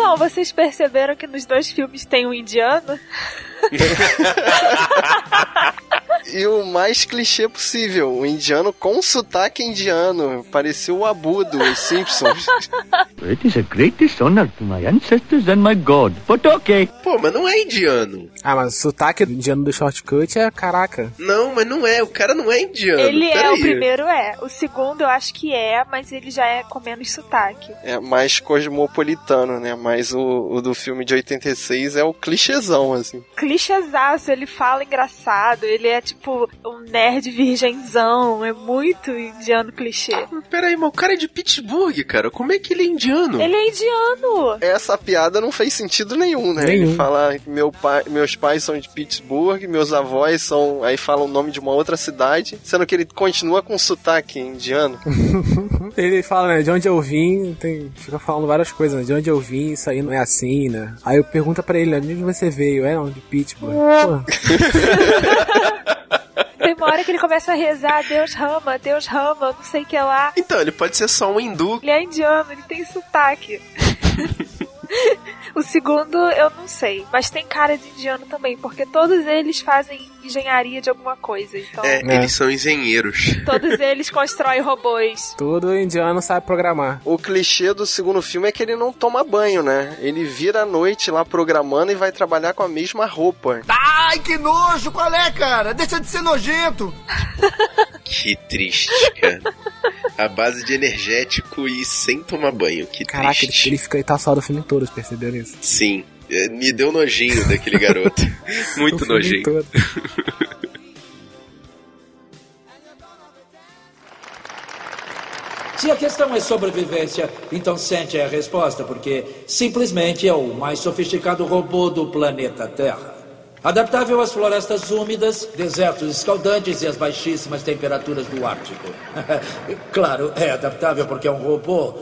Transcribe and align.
Então, 0.00 0.16
vocês 0.16 0.52
perceberam 0.52 1.16
que 1.16 1.26
nos 1.26 1.44
dois 1.44 1.72
filmes 1.72 2.04
tem 2.04 2.24
um 2.24 2.32
indiano? 2.32 3.00
e 6.32 6.46
o 6.46 6.64
mais 6.64 7.04
clichê 7.04 7.48
possível, 7.48 8.12
o 8.12 8.26
indiano 8.26 8.72
com 8.72 9.00
sotaque 9.02 9.62
indiano, 9.62 10.44
parecia 10.50 10.94
o 10.94 11.04
Abu 11.04 11.44
dos 11.44 11.78
Simpsons. 11.78 12.46
It 13.22 13.46
is 13.46 13.56
a 13.56 13.62
great 13.62 13.96
dishonor 13.98 14.48
to 14.58 14.64
my 14.64 14.86
ancestors 14.86 15.48
and 15.48 15.56
my 15.56 15.74
God, 15.74 16.14
but 16.26 16.44
okay. 16.46 16.88
Pô, 17.02 17.18
mas 17.18 17.32
não 17.32 17.48
é 17.48 17.62
indiano. 17.62 18.30
Ah, 18.42 18.54
mas 18.54 18.74
o 18.74 18.80
sotaque 18.80 19.24
indiano 19.24 19.64
do 19.64 19.72
shortcut 19.72 20.38
é 20.38 20.50
caraca. 20.50 21.12
Não, 21.18 21.54
mas 21.54 21.66
não 21.66 21.86
é, 21.86 22.02
o 22.02 22.06
cara 22.06 22.34
não 22.34 22.50
é 22.50 22.62
indiano. 22.62 23.00
Ele 23.00 23.28
Pera 23.28 23.48
é, 23.48 23.50
aí. 23.50 23.58
o 23.58 23.60
primeiro 23.60 24.02
é. 24.04 24.36
O 24.40 24.48
segundo 24.48 25.02
eu 25.02 25.08
acho 25.08 25.34
que 25.34 25.52
é, 25.52 25.84
mas 25.90 26.12
ele 26.12 26.30
já 26.30 26.46
é 26.46 26.62
com 26.62 26.80
menos 26.80 27.10
sotaque. 27.12 27.72
É 27.82 27.98
mais 27.98 28.40
cosmopolitano, 28.40 29.58
né? 29.60 29.74
Mas 29.74 30.12
o, 30.12 30.48
o 30.50 30.60
do 30.62 30.74
filme 30.74 31.04
de 31.04 31.14
86 31.14 31.96
é 31.96 32.04
o 32.04 32.14
clichêzão, 32.14 32.92
assim. 32.92 33.24
Clichêzaço, 33.36 34.30
ele 34.30 34.46
fala 34.46 34.84
engraçado, 34.84 35.64
ele 35.64 35.88
é 35.88 36.00
tipo 36.08 36.48
um 36.64 36.80
nerd 36.80 37.30
virgenzão, 37.30 38.44
é 38.44 38.52
muito 38.52 39.10
indiano 39.10 39.72
clichê. 39.72 40.12
Pera 40.50 40.68
aí, 40.68 40.76
mas 40.76 40.88
o 40.88 40.92
cara 40.92 41.14
é 41.14 41.16
de 41.16 41.28
Pittsburgh, 41.28 41.98
cara. 42.04 42.30
Como 42.30 42.52
é 42.52 42.58
que 42.58 42.72
ele 42.72 42.82
é 42.82 42.86
indiano? 42.86 43.40
Ele 43.40 43.54
é 43.54 43.68
indiano! 43.68 44.58
Essa 44.60 44.96
piada 44.96 45.40
não 45.40 45.52
fez 45.52 45.72
sentido 45.72 46.16
nenhum, 46.16 46.52
né? 46.52 46.64
Nenhum. 46.64 46.88
Ele 46.88 46.96
fala 46.96 47.38
que 47.38 47.48
meu 47.48 47.70
pai, 47.70 48.04
meus 48.08 48.34
pais 48.36 48.64
são 48.64 48.78
de 48.78 48.88
Pittsburgh, 48.88 49.62
meus 49.68 49.92
avós 49.92 50.42
são. 50.42 50.82
Aí 50.82 50.96
fala 50.96 51.22
o 51.22 51.28
nome 51.28 51.50
de 51.50 51.60
uma 51.60 51.72
outra 51.72 51.96
cidade, 51.96 52.58
sendo 52.62 52.86
que 52.86 52.94
ele 52.94 53.04
continua 53.04 53.62
com 53.62 53.78
sotaque 53.78 54.38
indiano. 54.38 54.98
Ele 55.96 56.22
fala, 56.22 56.48
né, 56.48 56.62
de 56.62 56.70
onde 56.70 56.86
eu 56.86 57.00
vim, 57.00 57.54
tem, 57.54 57.90
fica 57.96 58.18
falando 58.18 58.46
várias 58.46 58.70
coisas, 58.70 58.98
né, 58.98 59.04
de 59.04 59.12
onde 59.12 59.28
eu 59.28 59.40
vim, 59.40 59.72
isso 59.72 59.88
aí 59.90 60.02
não 60.02 60.12
é 60.12 60.18
assim, 60.18 60.68
né. 60.68 60.94
Aí 61.04 61.16
eu 61.16 61.24
pergunto 61.24 61.62
pra 61.62 61.78
ele, 61.78 61.90
né, 61.90 62.00
de 62.00 62.12
onde 62.12 62.22
você 62.22 62.50
veio? 62.50 62.84
É, 62.84 62.94
não, 62.94 63.10
de 63.10 63.20
Pittsburgh. 63.20 63.72
Pô, 63.74 64.22
uma 66.78 66.86
hora 66.86 67.04
que 67.04 67.10
ele 67.10 67.18
começa 67.18 67.52
a 67.52 67.54
rezar, 67.54 68.04
Deus 68.08 68.32
rama, 68.32 68.78
Deus 68.78 69.06
rama, 69.06 69.52
não 69.52 69.64
sei 69.64 69.82
o 69.82 69.86
que 69.86 69.98
lá. 69.98 70.32
Então, 70.36 70.60
ele 70.60 70.70
pode 70.70 70.96
ser 70.96 71.08
só 71.08 71.32
um 71.32 71.40
hindu. 71.40 71.80
Ele 71.82 71.90
é 71.90 72.02
indiano, 72.02 72.52
ele 72.52 72.62
tem 72.62 72.84
sotaque. 72.84 73.60
o 75.54 75.62
segundo 75.62 76.16
eu 76.30 76.50
não 76.50 76.66
sei, 76.68 77.04
mas 77.12 77.30
tem 77.30 77.46
cara 77.46 77.76
de 77.76 77.88
indiano 77.88 78.26
também, 78.26 78.56
porque 78.56 78.84
todos 78.86 79.26
eles 79.26 79.60
fazem 79.60 80.08
engenharia 80.22 80.80
de 80.80 80.90
alguma 80.90 81.16
coisa. 81.16 81.58
Então, 81.58 81.84
É, 81.84 82.00
É. 82.02 82.16
eles 82.16 82.32
são 82.32 82.50
engenheiros. 82.50 83.30
todos 83.44 83.78
eles 83.80 84.10
constroem 84.10 84.60
robôs. 84.60 85.34
todo 85.38 85.74
indiano 85.76 86.20
sabe 86.20 86.44
programar. 86.46 87.00
O 87.04 87.16
clichê 87.18 87.72
do 87.72 87.86
segundo 87.86 88.20
filme 88.20 88.48
é 88.48 88.52
que 88.52 88.62
ele 88.62 88.76
não 88.76 88.92
toma 88.92 89.24
banho, 89.24 89.62
né? 89.62 89.96
Ele 90.00 90.24
vira 90.24 90.62
à 90.62 90.66
noite 90.66 91.10
lá 91.10 91.24
programando 91.24 91.92
e 91.92 91.94
vai 91.94 92.12
trabalhar 92.12 92.52
com 92.52 92.62
a 92.62 92.68
mesma 92.68 93.06
roupa. 93.06 93.60
Ai, 93.68 94.18
que 94.18 94.36
nojo! 94.38 94.90
Qual 94.92 95.12
é, 95.14 95.30
cara? 95.30 95.72
Deixa 95.74 96.00
de 96.00 96.06
ser 96.08 96.22
nojento! 96.22 96.92
Que 98.04 98.36
triste, 98.48 98.90
cara. 99.20 99.40
A 100.16 100.28
base 100.28 100.64
de 100.64 100.72
energético 100.74 101.68
e 101.68 101.84
sem 101.84 102.22
tomar 102.22 102.50
banho. 102.52 102.86
Que 102.86 103.04
Caraca, 103.04 103.38
ele, 103.40 103.48
triste. 103.48 103.68
ele 103.68 103.78
fica 103.78 104.02
tá 104.02 104.18
só 104.18 104.34
do 104.34 104.42
filme 104.42 104.62
todo, 104.62 104.80
vocês 104.80 104.90
perceberam 104.94 105.36
isso? 105.36 105.56
Sim. 105.60 106.04
É, 106.30 106.48
Me 106.48 106.72
deu 106.72 106.92
nojinho 106.92 107.46
daquele 107.48 107.78
garoto. 107.78 108.20
O 108.76 108.80
Muito 108.80 108.98
filme 108.98 109.14
nojinho. 109.14 109.42
todo. 109.44 109.66
Se 115.76 115.90
a 115.90 115.96
questão 115.96 116.34
é 116.34 116.40
sobrevivência, 116.40 117.30
então 117.52 117.78
sente 117.78 118.20
a 118.20 118.26
resposta, 118.26 118.82
porque 118.82 119.24
simplesmente 119.46 120.26
é 120.26 120.34
o 120.34 120.52
mais 120.54 120.80
sofisticado 120.80 121.44
robô 121.46 121.88
do 121.88 122.08
planeta 122.08 122.66
Terra. 122.66 123.14
Adaptável 123.68 124.18
às 124.22 124.32
florestas 124.32 124.90
úmidas, 124.90 125.46
desertos 125.54 126.08
escaldantes 126.16 126.80
e 126.80 126.86
às 126.86 126.96
baixíssimas 126.96 127.62
temperaturas 127.62 128.26
do 128.28 128.46
Ártico. 128.46 128.88
claro, 129.92 130.32
é 130.36 130.52
adaptável 130.52 131.06
porque 131.06 131.28
é 131.28 131.30
um 131.30 131.42
robô. 131.42 131.94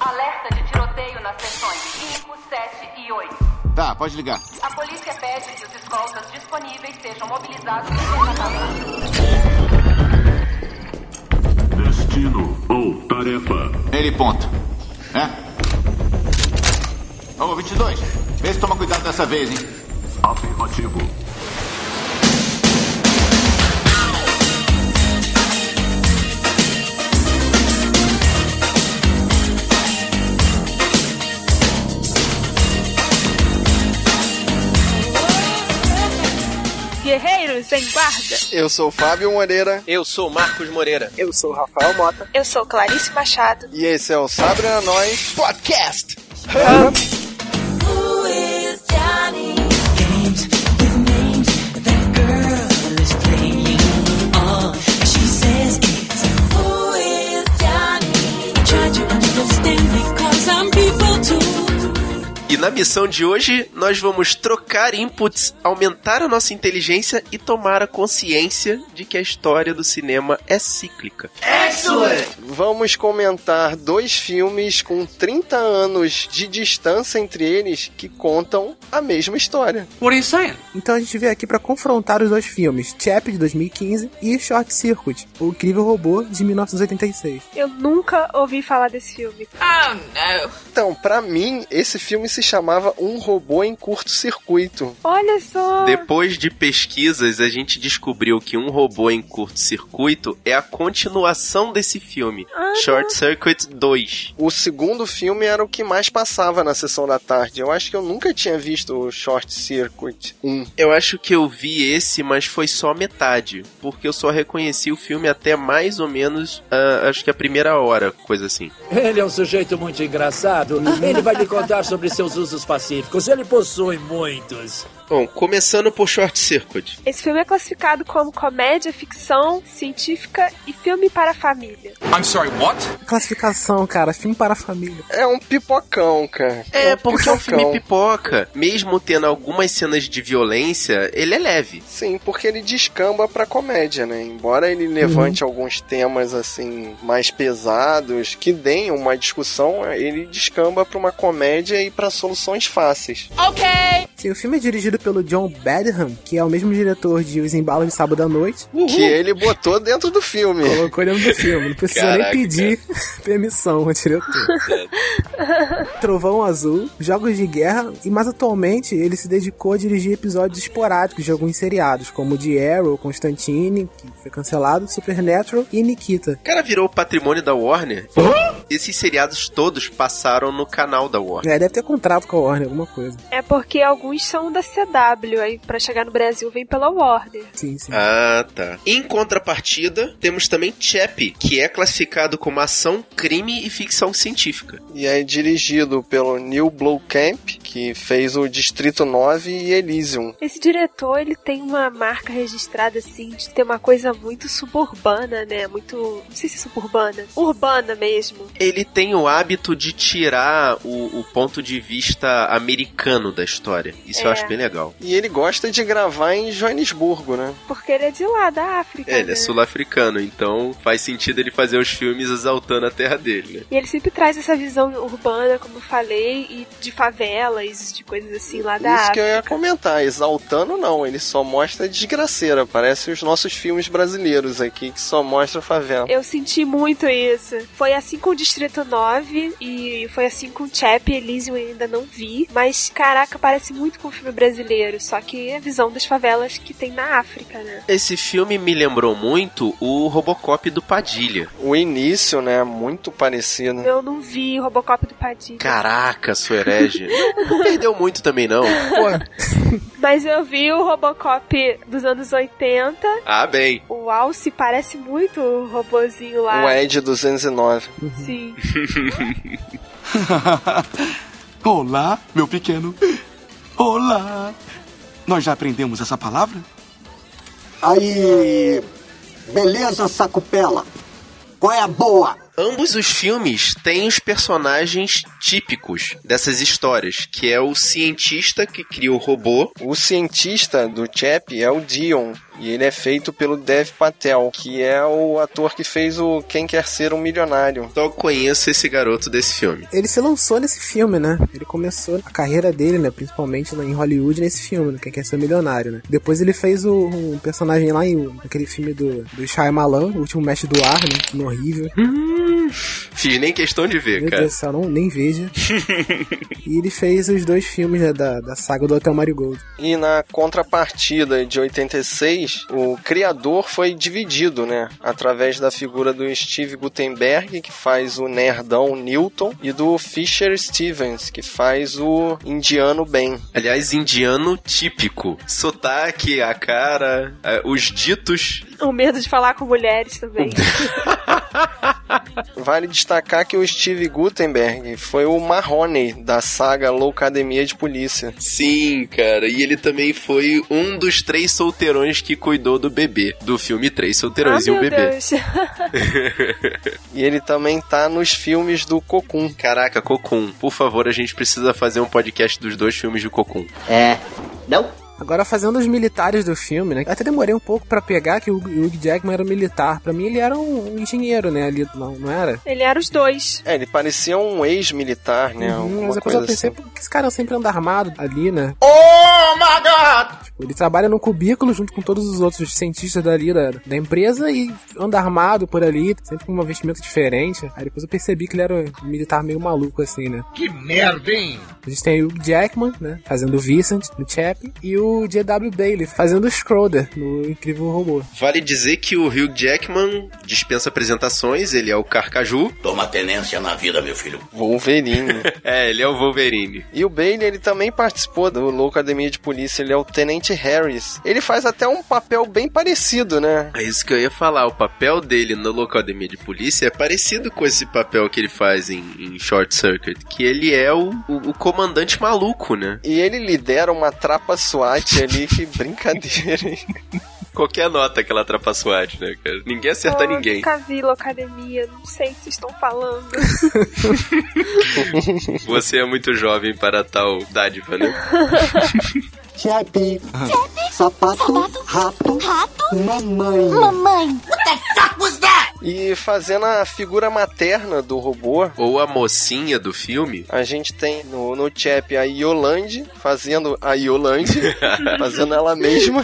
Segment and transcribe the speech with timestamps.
[0.00, 1.76] Alerta de tiroteio nas seções
[2.16, 3.36] 5, 7 e 8.
[3.74, 4.40] Tá, pode ligar.
[4.62, 8.80] A polícia pede que os escoltas disponíveis sejam mobilizados imediatamente.
[11.76, 13.70] Destino ou tarefa.
[13.94, 14.48] Ele ponto.
[15.12, 15.28] É?
[17.38, 18.00] Ô, 22,
[18.40, 19.81] vê se toma cuidado dessa vez, hein?
[20.22, 21.00] Afirmativo.
[37.02, 38.38] Guerreiros em guarda.
[38.52, 41.10] Eu sou o Fábio Moreira Eu sou o Marcos Moreira.
[41.18, 42.28] Eu sou o Rafael Mota.
[42.32, 43.68] Eu sou Clarice Machado.
[43.72, 46.16] e esse é o Sabre na Nós Podcast.
[62.52, 67.80] E na missão de hoje, nós vamos trocar inputs, aumentar a nossa inteligência e tomar
[67.80, 71.30] a consciência de que a história do cinema é cíclica.
[72.40, 79.38] Vamos comentar dois filmes com 30 anos de distância entre eles que contam a mesma
[79.38, 79.88] história.
[79.98, 80.54] What are you saying?
[80.74, 84.74] Então a gente veio aqui pra confrontar os dois filmes, Chap de 2015 e Short
[84.74, 87.44] Circuit, o incrível robô de 1986.
[87.56, 89.48] Eu nunca ouvi falar desse filme.
[90.70, 94.96] Então, pra mim, esse filme se chamava Um Robô em Curto-Circuito.
[95.04, 95.84] Olha só.
[95.84, 102.00] Depois de pesquisas, a gente descobriu que um robô em curto-circuito é a continuação desse
[102.00, 102.46] filme,
[102.82, 104.34] Short Circuit 2.
[104.36, 107.60] O segundo filme era o que mais passava na sessão da tarde.
[107.60, 110.66] Eu acho que eu nunca tinha visto o Short Circuit 1.
[110.76, 114.96] Eu acho que eu vi esse, mas foi só metade, porque eu só reconheci o
[114.96, 118.70] filme até mais ou menos, ah, acho que a primeira hora, coisa assim.
[118.90, 120.82] Ele é um sujeito muito engraçado.
[121.02, 123.28] Ele vai lhe contar sobre seus usos pacíficos.
[123.28, 124.86] Ele possui muitos.
[125.08, 126.98] Bom, começando por Short Circuit.
[127.04, 131.92] Esse filme é classificado como comédia, ficção, científica e filme para a família.
[132.02, 132.78] I'm sorry, what?
[133.06, 135.04] Classificação, cara, filme para a família.
[135.10, 136.64] É um pipocão, cara.
[136.72, 137.58] É, um porque é um pipocão.
[137.58, 138.48] filme pipoca.
[138.54, 141.82] Mesmo tendo algumas cenas de violência, ele é leve.
[141.86, 144.22] Sim, porque ele descamba pra comédia, né?
[144.22, 150.98] Embora ele levante alguns temas assim mais pesados que deem uma discussão, ele descamba pra
[150.98, 153.28] uma comédia e pra soluções fáceis.
[154.16, 157.52] Sim, o filme é dirigido pelo John Badham, que é o mesmo diretor de Os
[157.52, 158.68] Embalos de Sábado à Noite.
[158.72, 160.62] Que ele botou dentro do filme.
[160.62, 162.78] Colocou dentro do filme, não precisa Caraca, nem pedir
[163.24, 164.46] permissão ao diretor.
[166.00, 171.24] Trovão Azul, Jogos de Guerra, e mais atualmente ele se dedicou a dirigir episódios esporádicos
[171.24, 176.38] de alguns seriados, como The Arrow, Constantine, que foi cancelado, Supernatural e Nikita.
[176.40, 178.08] O cara virou patrimônio da Warner.
[178.74, 181.52] Esses seriados todos passaram no canal da Warner.
[181.52, 183.16] É, deve ter contrato com a Warner, alguma coisa.
[183.30, 187.44] É porque alguns são da CW, aí pra chegar no Brasil vem pela Warner.
[187.52, 187.92] Sim, sim.
[187.92, 188.78] Ah, tá.
[188.86, 194.80] Em contrapartida, temos também Chappie, que é classificado como ação, crime e ficção científica.
[194.94, 197.38] E é dirigido pelo Neil Blomkamp,
[197.72, 200.34] que fez o Distrito 9 e Elysium.
[200.40, 205.66] Esse diretor, ele tem uma marca registrada, assim, de ter uma coisa muito suburbana, né?
[205.66, 205.96] Muito.
[205.96, 207.24] Não sei se é suburbana.
[207.34, 208.46] Urbana mesmo.
[208.60, 213.94] Ele tem o hábito de tirar o, o ponto de vista americano da história.
[214.06, 214.32] Isso eu É.
[214.32, 214.94] acho bem legal.
[215.00, 217.54] E ele gosta de gravar em Joanesburgo, né?
[217.66, 219.10] Porque ele é de lá, da África.
[219.10, 219.32] É, ele né?
[219.32, 223.64] é sul-africano, então faz sentido ele fazer os filmes exaltando a terra dele, né?
[223.70, 226.92] E ele sempre traz essa visão urbana, como eu falei, e de
[227.62, 229.12] de coisas assim lá da Isso África.
[229.12, 234.60] que eu ia comentar, exaltando não, ele só mostra desgraceira, parece os nossos filmes brasileiros
[234.60, 236.06] aqui, que só mostra favela.
[236.08, 237.56] Eu senti muito isso.
[237.74, 241.68] Foi assim com o Distrito 9 e foi assim com o Chap e Elysium eu
[241.68, 242.48] ainda não vi.
[242.52, 245.00] Mas, caraca, parece muito com o filme brasileiro.
[245.00, 247.82] Só que é a visão das favelas que tem na África, né?
[247.88, 251.48] Esse filme me lembrou muito o Robocop do Padilha.
[251.60, 253.80] O início, né, muito parecido.
[253.82, 255.58] Eu não vi o Robocop do Padilha.
[255.58, 257.06] Caraca, sua herege.
[257.52, 258.62] Não, perdeu muito também, não.
[260.00, 262.98] Mas eu vi o Robocop dos anos 80.
[263.24, 263.82] Ah, bem.
[263.88, 266.64] O Alce parece muito o robozinho lá.
[266.64, 267.88] O Ed 209.
[268.24, 268.54] Sim.
[271.64, 272.94] Olá, meu pequeno.
[273.76, 274.52] Olá.
[275.26, 276.58] Nós já aprendemos essa palavra?
[277.80, 278.82] Aí.
[279.52, 280.84] Beleza, sacupela.
[281.60, 282.36] Qual é a boa?
[282.56, 289.10] Ambos os filmes têm os personagens típicos dessas histórias, que é o cientista que cria
[289.10, 289.72] o robô.
[289.80, 294.80] O cientista do Chap é o Dion, e ele é feito pelo Dev Patel, que
[294.80, 297.90] é o ator que fez o Quem Quer Ser um Milionário.
[297.92, 299.86] Só conheço esse garoto desse filme.
[299.92, 301.38] Ele se lançou nesse filme, né?
[301.52, 303.10] Ele começou a carreira dele, né?
[303.10, 304.98] Principalmente em Hollywood nesse filme, né?
[305.02, 306.02] Quem quer ser milionário, né?
[306.08, 310.42] Depois ele fez o, um personagem lá em aquele filme do, do Shyamalan, O Último
[310.42, 311.18] Mestre do Ar, né?
[311.28, 311.90] Filme horrível.
[312.70, 314.42] Fiz nem questão de ver, Meu cara.
[314.42, 315.50] Deus do céu, não, nem veja.
[316.66, 319.60] e ele fez os dois filmes né, da, da saga do Hotel Marigold.
[319.78, 324.88] E na contrapartida de 86, o criador foi dividido, né?
[325.00, 331.30] Através da figura do Steve Gutenberg, que faz o nerdão Newton, e do Fisher Stevens,
[331.30, 333.38] que faz o indiano Ben.
[333.54, 335.38] Aliás, indiano típico.
[335.46, 338.64] Sotaque, a cara, eh, os ditos.
[338.80, 340.50] O medo de falar com mulheres também.
[342.56, 348.34] Vale destacar que o Steve Gutenberg foi o Marrone da saga Loucademia de Polícia.
[348.38, 349.46] Sim, cara.
[349.46, 353.34] E ele também foi um dos três solteirões que cuidou do bebê.
[353.42, 355.10] Do filme Três Solteirões ah, e o Bebê.
[355.10, 355.30] Deus.
[357.14, 359.52] E ele também tá nos filmes do Cocum.
[359.52, 360.50] Caraca, Cocum.
[360.52, 363.66] Por favor, a gente precisa fazer um podcast dos dois filmes de Cocum.
[363.88, 364.16] É.
[364.66, 365.01] Não?
[365.22, 367.04] Agora, fazendo os militares do filme, né?
[367.06, 370.00] Eu até demorei um pouco pra pegar que o Hugh Jackman era um militar.
[370.00, 371.62] Pra mim, ele era um engenheiro, né?
[371.64, 372.58] Ali, não, não era?
[372.66, 373.62] Ele era os dois.
[373.64, 375.76] É, ele parecia um ex-militar, né?
[375.76, 376.82] Uhum, mas depois eu coisa pensei, assim.
[376.82, 378.74] por que esse cara sempre anda armado ali, né?
[378.82, 379.11] Oh
[379.56, 380.42] my god!
[380.44, 384.50] Tipo, ele trabalha num cubículo junto com todos os outros cientistas dali da, da empresa
[384.50, 387.70] e anda armado por ali, sempre com um vestimento diferente.
[387.76, 390.44] Aí depois eu percebi que ele era um militar meio maluco, assim, né?
[390.54, 391.58] Que merda, hein?
[391.84, 393.18] A gente tem o Hugh Jackman, né?
[393.24, 395.70] Fazendo o Vincent no Chap, e o J.W.
[395.70, 398.22] Bailey fazendo o Schroeder no Incrível Robô.
[398.38, 402.70] Vale dizer que o Hugh Jackman dispensa apresentações, ele é o Carcaju.
[402.82, 404.40] Toma tenência na vida, meu filho.
[404.52, 405.42] Wolverine.
[405.64, 406.84] É, ele é o Wolverine.
[406.92, 411.20] E o Bailey, ele também participou do Loucademia de Polícia, ele é o Tenente Harris.
[411.24, 413.70] Ele faz até um papel bem parecido, né?
[413.74, 414.66] É isso que eu ia falar.
[414.66, 418.90] O papel dele no Locademia de Polícia é parecido com esse papel que ele faz
[418.90, 423.00] em, em Short Circuit, que ele é o, o, o comandante maluco, né?
[423.02, 426.86] E ele lidera uma trapa SWAT ali, que brincadeira, hein?
[427.54, 429.60] Qualquer nota que ela atrapa SWAT, né, cara?
[429.66, 430.56] Ninguém acerta Eu ninguém.
[430.56, 433.26] Nunca vi Locademia, não sei o que vocês estão falando.
[435.66, 438.12] Você é muito jovem para tal dádiva, né?
[439.56, 440.20] Chepe.
[440.90, 441.52] Sapato,
[441.84, 442.84] rato, Rato?
[443.04, 443.68] mamãe.
[443.68, 444.28] Mamãe.
[444.48, 445.72] What the fuck was that?
[445.82, 450.44] E fazendo a figura materna do robô, Ou a mocinha do filme.
[450.48, 454.60] a gente tem no, no chap a Yolande fazendo a Yolande,
[455.18, 456.22] fazendo ela mesma.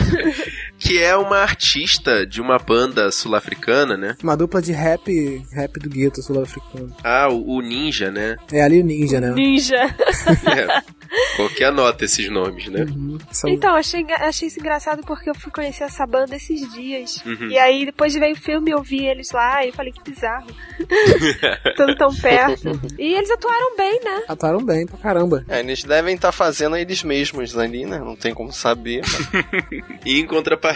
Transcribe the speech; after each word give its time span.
Que 0.78 1.02
é 1.02 1.16
uma 1.16 1.38
artista 1.38 2.26
de 2.26 2.40
uma 2.40 2.58
banda 2.58 3.10
sul-africana, 3.10 3.96
né? 3.96 4.16
Uma 4.22 4.36
dupla 4.36 4.62
de 4.62 4.72
rap, 4.72 5.42
rap 5.52 5.78
do 5.80 5.88
gueto 5.90 6.22
sul-africano. 6.22 6.94
Ah, 7.02 7.28
o, 7.28 7.56
o 7.56 7.60
Ninja, 7.60 8.10
né? 8.10 8.36
É 8.52 8.62
ali 8.62 8.80
o 8.80 8.84
ninja, 8.84 9.20
né? 9.20 9.32
Ninja. 9.32 9.76
É. 10.48 10.98
Qualquer 11.36 11.64
anota 11.68 12.04
esses 12.04 12.28
nomes, 12.30 12.68
né? 12.68 12.84
São- 13.32 13.48
Então, 13.48 13.74
achei, 13.74 14.04
achei 14.12 14.48
isso 14.48 14.60
engraçado 14.60 15.02
porque 15.06 15.30
eu 15.30 15.34
fui 15.34 15.50
conhecer 15.50 15.84
essa 15.84 16.06
banda 16.06 16.36
esses 16.36 16.70
dias. 16.74 17.24
Uhum. 17.24 17.48
E 17.48 17.56
aí, 17.58 17.86
depois 17.86 18.12
de 18.12 18.20
ver 18.20 18.32
o 18.32 18.36
filme, 18.36 18.70
eu 18.72 18.82
vi 18.82 19.06
eles 19.06 19.30
lá 19.32 19.64
e 19.64 19.72
falei 19.72 19.90
que 19.90 20.02
bizarro. 20.10 20.46
Tudo 21.76 21.96
tão 21.96 22.14
perto. 22.14 22.78
E 22.98 23.14
eles 23.14 23.30
atuaram 23.30 23.74
bem, 23.74 24.00
né? 24.04 24.22
Atuaram 24.28 24.62
bem 24.62 24.86
pra 24.86 24.98
caramba. 24.98 25.44
É, 25.48 25.60
eles 25.60 25.82
devem 25.82 26.14
estar 26.14 26.30
fazendo 26.30 26.76
eles 26.76 27.02
mesmos 27.02 27.56
ali, 27.56 27.86
né? 27.86 27.98
Não 27.98 28.14
tem 28.16 28.34
como 28.34 28.52
saber. 28.52 29.00
E 30.04 30.20
em 30.20 30.26
contrapartida, 30.26 30.67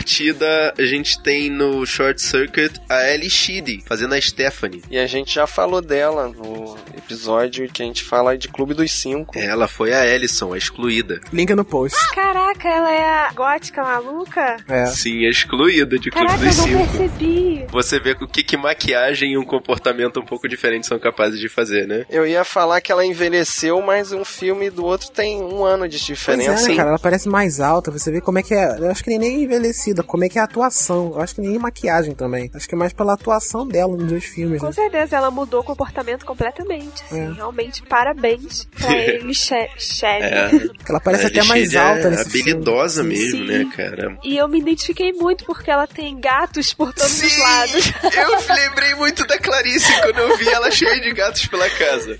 a 0.76 0.84
gente 0.84 1.20
tem 1.22 1.50
no 1.50 1.84
Short 1.86 2.20
Circuit 2.20 2.72
a 2.88 3.10
Ellie 3.10 3.30
Sheedy 3.30 3.82
fazendo 3.86 4.14
a 4.14 4.20
Stephanie. 4.20 4.82
E 4.90 4.98
a 4.98 5.06
gente 5.06 5.34
já 5.34 5.46
falou 5.46 5.80
dela 5.80 6.28
no 6.28 6.76
episódio 6.96 7.68
que 7.68 7.82
a 7.82 7.86
gente 7.86 8.02
fala 8.04 8.36
de 8.36 8.48
Clube 8.48 8.74
dos 8.74 8.90
Cinco. 8.92 9.38
Ela 9.38 9.68
foi 9.68 9.92
a 9.92 10.06
Ellison, 10.06 10.52
a 10.52 10.58
excluída. 10.58 11.20
Link 11.32 11.52
no 11.54 11.64
post. 11.64 11.96
Caraca, 12.14 12.68
ela 12.68 12.90
é 12.92 13.04
a 13.28 13.32
gótica 13.32 13.82
maluca? 13.82 14.56
É. 14.68 14.86
Sim, 14.86 15.26
a 15.26 15.30
excluída 15.30 15.98
de 15.98 16.10
Clube 16.10 16.26
Caraca, 16.26 16.44
eu 16.44 16.48
dos 16.48 16.58
não 16.58 16.64
Cinco. 16.64 16.78
percebi. 16.98 17.66
Você 17.70 18.00
vê 18.00 18.12
o 18.12 18.26
que, 18.28 18.42
que 18.42 18.56
maquiagem 18.56 19.32
e 19.32 19.38
um 19.38 19.44
comportamento 19.44 20.20
um 20.20 20.24
pouco 20.24 20.48
diferente 20.48 20.86
são 20.86 20.98
capazes 20.98 21.38
de 21.40 21.48
fazer, 21.48 21.86
né? 21.86 22.04
Eu 22.10 22.26
ia 22.26 22.44
falar 22.44 22.80
que 22.80 22.90
ela 22.92 23.04
envelheceu, 23.04 23.80
mas 23.80 24.12
um 24.12 24.24
filme 24.24 24.70
do 24.70 24.84
outro 24.84 25.10
tem 25.10 25.40
um 25.42 25.64
ano 25.64 25.88
de 25.88 25.96
Pois 25.98 26.06
diferença. 26.06 26.70
é, 26.72 26.76
cara, 26.76 26.88
ela 26.90 26.98
parece 26.98 27.28
mais 27.28 27.60
alta. 27.60 27.90
Você 27.90 28.10
vê 28.10 28.20
como 28.20 28.38
é 28.38 28.42
que 28.42 28.54
é. 28.54 28.78
Eu 28.78 28.90
acho 28.90 29.02
que 29.02 29.10
nem, 29.10 29.18
nem 29.18 29.46
envelhecida, 29.82 30.02
como 30.02 30.24
é 30.24 30.28
que 30.28 30.38
é 30.38 30.40
a 30.40 30.44
atuação. 30.44 31.12
Eu 31.14 31.20
acho 31.20 31.34
que 31.34 31.40
nem 31.40 31.58
maquiagem 31.58 32.14
também. 32.14 32.50
Acho 32.54 32.68
que 32.68 32.74
é 32.74 32.78
mais 32.78 32.92
pela 32.92 33.14
atuação 33.14 33.66
dela 33.66 33.96
nos 33.96 34.06
dois 34.06 34.24
filmes. 34.24 34.60
Com 34.60 34.66
Né? 34.66 34.72
certeza, 34.72 35.16
ela 35.16 35.30
mudou 35.30 35.60
o 35.60 35.64
comportamento 35.64 36.24
completamente. 36.24 37.02
Assim, 37.04 37.20
É. 37.20 37.32
Realmente, 37.32 37.82
parabéns 37.82 38.66
pra 38.78 38.92
ele, 38.96 39.34
She- 39.34 39.68
Shelly. 39.78 40.24
É. 40.24 40.50
Ela 40.88 41.00
parece 41.00 41.24
A 41.24 41.28
até 41.28 41.42
mais 41.44 41.74
alta 41.74 42.06
é 42.08 42.10
nesse 42.10 42.28
habilidosa 42.28 43.02
filme. 43.02 43.18
mesmo, 43.18 43.38
Sim. 43.46 43.46
né, 43.64 43.72
cara? 43.76 44.18
E 44.22 44.36
eu 44.36 44.48
me 44.48 44.60
identifiquei 44.60 45.12
muito 45.12 45.44
porque 45.44 45.70
ela 45.70 45.86
tem 45.86 46.18
gatos 46.20 46.72
por 46.72 46.92
todos 46.92 47.20
os 47.22 47.38
lados. 47.38 47.92
Eu 48.14 48.54
lembrei 48.54 48.94
muito 48.94 49.26
da 49.26 49.38
Clarice 49.38 49.92
quando 50.02 50.18
eu 50.18 50.36
vi 50.36 50.48
ela 50.48 50.70
cheia 50.70 51.00
de 51.00 51.12
gatos 51.12 51.46
pela 51.46 51.68
casa. 51.70 52.18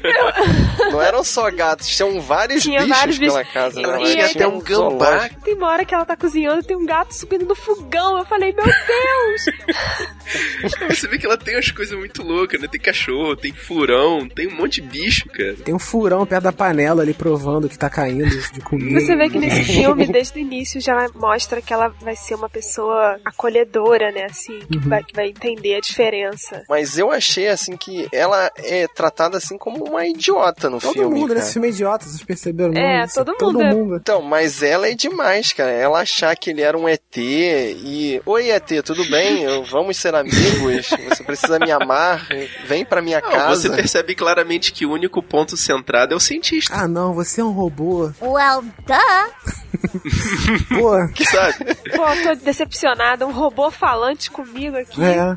Não 0.91 1.01
eram 1.01 1.23
só 1.25 1.51
gatos, 1.51 1.87
tinham 1.89 2.21
vários 2.21 2.63
Tinha 2.63 2.81
bichos 2.83 2.97
vários 2.97 3.19
pela 3.19 3.39
bichos. 3.41 3.53
casa. 3.55 3.81
E- 3.81 3.87
né? 3.87 3.89
e 3.89 3.93
Ela 4.19 4.29
tinha 4.29 4.29
tem 4.35 4.47
um 4.47 4.61
gambá. 4.61 5.29
Tem 5.45 5.55
uma 5.55 5.69
hora 5.69 5.85
que 5.85 5.95
ela 5.95 6.05
tá 6.05 6.17
cozinhando 6.17 6.63
tem 6.63 6.77
um 6.77 6.87
gato 6.87 7.13
subindo 7.15 7.47
no 7.53 7.55
fogão. 7.55 8.19
Eu 8.19 8.25
falei, 8.25 8.53
meu 8.53 8.65
Deus! 8.65 9.45
Você 10.89 11.07
vê 11.09 11.19
que 11.19 11.27
ela 11.27 11.37
tem 11.37 11.55
umas 11.57 11.71
coisas 11.71 11.97
muito 11.99 12.23
loucas, 12.23 12.61
né? 12.61 12.67
Tem 12.71 12.81
cachorro, 12.81 13.37
tem 13.37 13.53
furão, 13.53 14.27
tem 14.29 14.47
um 14.49 14.55
monte 14.57 14.81
de 14.81 14.89
bicho, 14.89 15.29
cara. 15.29 15.55
Tem 15.55 15.75
um 15.75 15.79
furão 15.79 16.25
perto 16.25 16.45
da 16.45 16.53
panela 16.53 17.03
ali 17.03 17.13
provando 17.13 17.69
que 17.69 17.79
tá 17.79 17.91
caindo 17.91 18.29
de 18.53 18.61
comida. 18.61 19.01
Você 19.01 19.15
vê 19.17 19.29
que 19.29 19.39
nesse 19.39 19.65
filme, 19.73 20.07
desde 20.07 20.39
o 20.39 20.41
início, 20.41 20.81
já 20.81 21.07
mostra 21.15 21.61
que 21.61 21.73
ela 21.73 21.89
vai 22.01 22.17
ser 22.17 22.35
uma 22.35 22.49
pessoa 22.49 23.19
acolhedora, 23.25 24.11
né? 24.13 24.25
Assim, 24.25 24.59
que, 24.61 24.77
Uhum. 24.79 24.89
vai, 24.89 25.05
que 25.05 25.15
vai 25.15 25.29
entender 25.29 25.75
a 25.77 25.81
diferença. 25.81 26.63
Mas 26.69 26.97
eu 26.99 27.11
achei, 27.11 27.49
assim, 27.49 27.77
que 27.77 28.09
ela 28.13 28.51
é 28.59 28.87
tratada, 28.89 29.37
assim, 29.37 29.59
como 29.59 29.85
uma 29.85 30.07
idiota 30.07 30.71
no 30.71 30.79
Todo 30.81 30.93
filme, 30.95 31.15
mundo 31.15 31.29
cara. 31.29 31.41
nesse 31.41 31.53
filme 31.53 31.69
é 31.69 31.71
idiota, 31.71 32.05
vocês 32.07 32.23
perceberam? 32.23 32.73
É, 32.75 32.99
não? 32.99 33.05
Isso, 33.05 33.15
todo 33.25 33.37
Todo 33.37 33.59
mundo 33.59 33.63
é. 33.63 33.75
mundo. 33.75 33.97
Então, 33.97 34.23
mas 34.23 34.63
ela 34.63 34.89
é 34.89 34.95
demais, 34.95 35.53
cara. 35.53 35.71
Ela 35.71 36.01
achar 36.01 36.35
que 36.37 36.51
ele 36.51 36.63
era 36.63 36.79
um 36.79 36.89
ET 36.89 37.03
e... 37.45 38.23
Oi, 38.25 38.51
ET, 38.51 38.71
tudo 38.85 39.05
bem? 39.07 39.43
Eu- 39.43 39.65
Vamos 39.65 39.97
ser 39.97 40.15
amigos? 40.15 40.89
Você 41.09 41.23
precisa 41.25 41.59
me 41.59 41.71
amar? 41.71 42.27
Vem 42.67 42.85
pra 42.85 43.01
minha 43.03 43.21
Não, 43.21 43.31
casa. 43.31 43.61
você 43.63 43.71
percebe 43.71 44.15
claramente 44.15 44.73
que 44.73 44.85
o 44.87 44.91
único 44.93 45.23
ponto 45.23 45.57
centrado 45.57 46.13
é 46.15 46.17
o 46.17 46.21
cientista, 46.21 46.75
Ah, 46.75 46.89
não, 46.89 47.15
você 47.15 47.41
é 47.41 47.45
um 47.45 47.53
robô. 47.53 48.11
Well, 48.21 48.63
duh. 48.87 49.33
Pô, 50.69 50.93
sabe? 51.25 51.75
Pô, 51.97 52.05
tô 52.23 52.35
decepcionada. 52.45 53.27
Um 53.27 53.33
robô 53.33 53.71
falante 53.71 54.31
comigo 54.31 54.77
aqui. 54.77 55.01
é. 55.03 55.37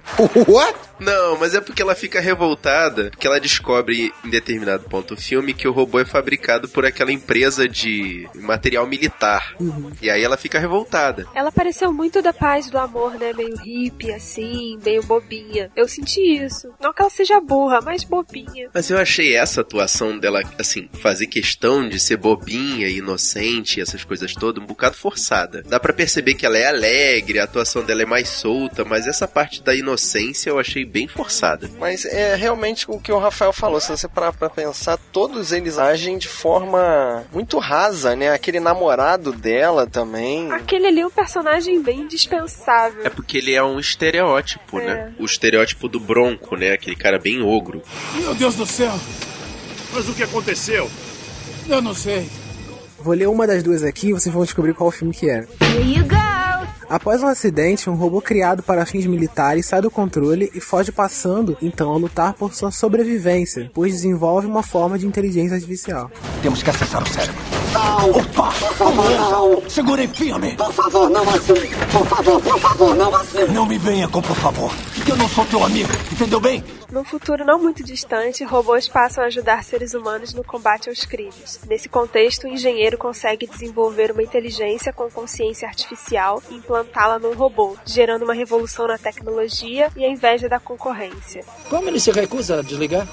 What? 0.50 0.76
Não, 1.00 1.38
mas 1.38 1.54
é 1.54 1.62
porque 1.62 1.82
ela 1.82 1.96
fica 1.96 2.20
revoltada, 2.22 3.10
porque 3.12 3.28
ela 3.28 3.40
descobre 3.40 4.14
em 4.24 4.30
determinado 4.30 4.84
ponto 4.90 5.16
do 5.16 5.22
filme 5.22 5.54
que 5.54 5.68
o 5.68 5.72
robô 5.72 6.00
é 6.00 6.06
fabricado 6.06 6.68
por 6.70 6.86
aquela 6.86 7.12
empresa 7.12 7.68
de 7.68 8.28
material 8.36 8.86
militar. 8.88 9.56
E 10.02 10.10
aí 10.10 10.24
ela 10.24 10.38
fica 10.38 10.60
revoltada. 10.60 11.26
Ela 11.34 11.52
pareceu 11.52 11.92
muito 11.96 12.22
da 12.22 12.34
paz 12.34 12.70
do 12.70 12.78
amor, 12.78 13.14
né? 13.16 13.34
Meio 13.34 13.56
hippie, 13.58 14.12
assim, 14.12 14.78
meio 14.84 15.02
bobinha. 15.04 15.72
Eu 15.76 15.88
senti 15.88 16.22
isso. 16.22 16.74
Não 16.80 16.94
que 16.94 17.02
ela 17.02 17.10
seja 17.10 17.40
burra, 17.40 17.80
mas 17.82 18.04
bobinha. 18.04 18.70
Mas 18.74 18.90
eu 18.90 18.98
achei 18.98 19.36
essa 19.36 19.62
atuação 19.62 20.18
dela, 20.20 20.42
assim, 20.60 20.90
fazer 21.02 21.28
questão 21.28 21.88
de 21.88 22.00
ser 22.00 22.18
bobinha, 22.18 22.88
inocente, 22.88 23.82
essas 23.82 24.04
coisas 24.04 24.34
todas, 24.34 24.62
um 24.62 24.68
bocado 24.68 24.96
forçada. 24.96 25.64
Dá 25.68 25.80
pra 25.80 25.94
perceber 25.94 26.36
que 26.36 26.46
ela 26.46 26.58
é 26.58 26.68
alegre, 26.68 27.40
a 27.40 27.46
atuação 27.46 27.84
dela 27.84 28.04
é 28.04 28.06
mais 28.06 28.28
solta, 28.28 28.84
mas 28.84 29.08
essa 29.08 29.28
parte 29.28 29.64
da 29.64 29.74
inocência 29.74 30.50
eu 30.50 30.60
achei 30.60 30.86
bem 30.86 31.08
forçada. 31.08 31.70
Mas 31.80 32.06
é 32.06 32.36
realmente 32.36 32.86
o 32.90 33.00
que 33.00 33.12
o 33.12 33.18
Rafael 33.18 33.54
falou. 33.54 33.80
Se 33.80 33.90
você 33.90 34.08
parar 34.08 34.34
pra 34.34 34.50
pensar, 34.50 34.98
todos 35.12 35.52
eles 35.52 35.78
agem 35.78 36.18
de 36.18 36.28
forma 36.28 37.26
muito 37.32 37.58
rasa, 37.58 38.16
né? 38.16 38.32
Aquele 38.32 38.60
namorado 38.60 39.32
dela 39.32 39.88
também. 39.88 40.52
Aquele 40.52 40.88
ali 40.88 41.02
é 41.02 41.08
um 41.08 41.12
personagem 41.12 41.82
bem 41.86 42.02
indispensável. 42.02 43.06
É 43.06 43.10
porque 43.10 43.38
ele 43.38 43.54
é 43.54 43.64
um 43.64 43.80
estereótipo, 43.80 44.80
É. 44.80 44.86
né? 44.86 45.14
O 45.20 45.26
estereótipo 45.26 45.88
do 45.88 46.00
bronco, 46.00 46.56
né? 46.58 46.72
Aquele 46.74 46.96
cara 46.96 47.20
bem 47.20 47.42
ogro. 47.42 47.82
Meu 48.16 48.34
Deus 48.36 48.56
do 48.56 48.66
céu! 48.66 48.94
Mas 49.94 50.10
o 50.10 50.14
que 50.14 50.24
aconteceu? 50.24 50.90
Eu 51.70 51.82
não 51.82 51.94
sei. 51.94 52.28
Vou 53.00 53.14
ler 53.14 53.28
uma 53.28 53.46
das 53.48 53.62
duas 53.64 53.84
aqui 53.84 54.10
e 54.10 54.14
vocês 54.14 54.34
vão 54.34 54.44
descobrir 54.44 54.74
qual 54.74 54.90
filme 54.92 55.14
que 55.14 55.30
é. 55.30 55.46
Here 55.62 55.98
you 55.98 56.04
go. 56.06 56.55
Após 56.90 57.24
um 57.24 57.28
acidente, 57.28 57.90
um 57.90 57.96
robô 57.96 58.22
criado 58.22 58.62
para 58.62 58.86
fins 58.86 59.06
militares 59.06 59.66
sai 59.66 59.82
do 59.82 59.90
controle 59.90 60.52
e 60.54 60.60
foge 60.60 60.92
passando, 60.92 61.58
então, 61.62 61.92
a 61.92 61.98
lutar 61.98 62.34
por 62.34 62.54
sua 62.54 62.72
sobrevivência, 62.72 63.72
pois 63.74 63.94
desenvolve 63.94 64.48
uma 64.48 64.62
forma 64.64 64.98
de 64.98 65.08
inteligência 65.08 65.56
artificial. 65.56 66.12
Temos 66.42 66.62
que 66.62 66.70
acessar 66.70 67.02
o 67.02 67.08
cérebro. 67.08 67.42
Não! 67.74 68.12
Opa! 68.12 68.52
Por 68.52 68.74
favor, 68.76 69.10
não! 69.10 69.70
Segurem 69.70 70.08
firme! 70.08 70.56
Por 70.56 70.72
favor, 70.72 71.10
não 71.10 71.24
assim! 71.30 71.54
Por 71.92 72.08
favor, 72.08 72.42
por 72.42 72.60
favor, 72.60 72.96
não 72.96 73.16
assim! 73.16 73.46
Não 73.52 73.66
me 73.66 73.78
venha 73.78 74.08
com 74.08 74.22
por 74.22 74.36
favor. 74.36 74.72
Eu 75.08 75.16
não 75.16 75.30
sou 75.30 75.46
teu 75.46 75.64
amigo, 75.64 75.90
entendeu 76.12 76.40
bem? 76.40 76.64
Num 76.92 77.04
futuro 77.04 77.46
não 77.46 77.62
muito 77.62 77.84
distante, 77.84 78.44
robôs 78.44 78.88
passam 78.88 79.24
a 79.24 79.28
ajudar 79.28 79.64
seres 79.64 79.94
humanos 79.94 80.34
no 80.34 80.44
combate 80.44 80.90
aos 80.90 81.06
crimes. 81.06 81.60
Nesse 81.68 81.88
contexto, 81.88 82.46
o 82.46 82.48
engenheiro 82.48 82.98
consegue 82.98 83.46
desenvolver 83.46 84.12
uma 84.12 84.24
inteligência 84.24 84.92
com 84.92 85.10
consciência 85.12 85.68
artificial 85.68 86.42
e 86.50 86.56
implantá-la 86.56 87.20
num 87.20 87.36
robô, 87.36 87.78
gerando 87.86 88.24
uma 88.24 88.34
revolução 88.34 88.88
na 88.88 88.98
tecnologia 88.98 89.92
e 89.96 90.04
a 90.04 90.10
inveja 90.10 90.50
da 90.50 90.60
concorrência. 90.60 91.44
Como 91.70 91.88
ele 91.88 92.00
se 92.00 92.12
recusa 92.12 92.60
a 92.60 92.62
desligar? 92.64 93.08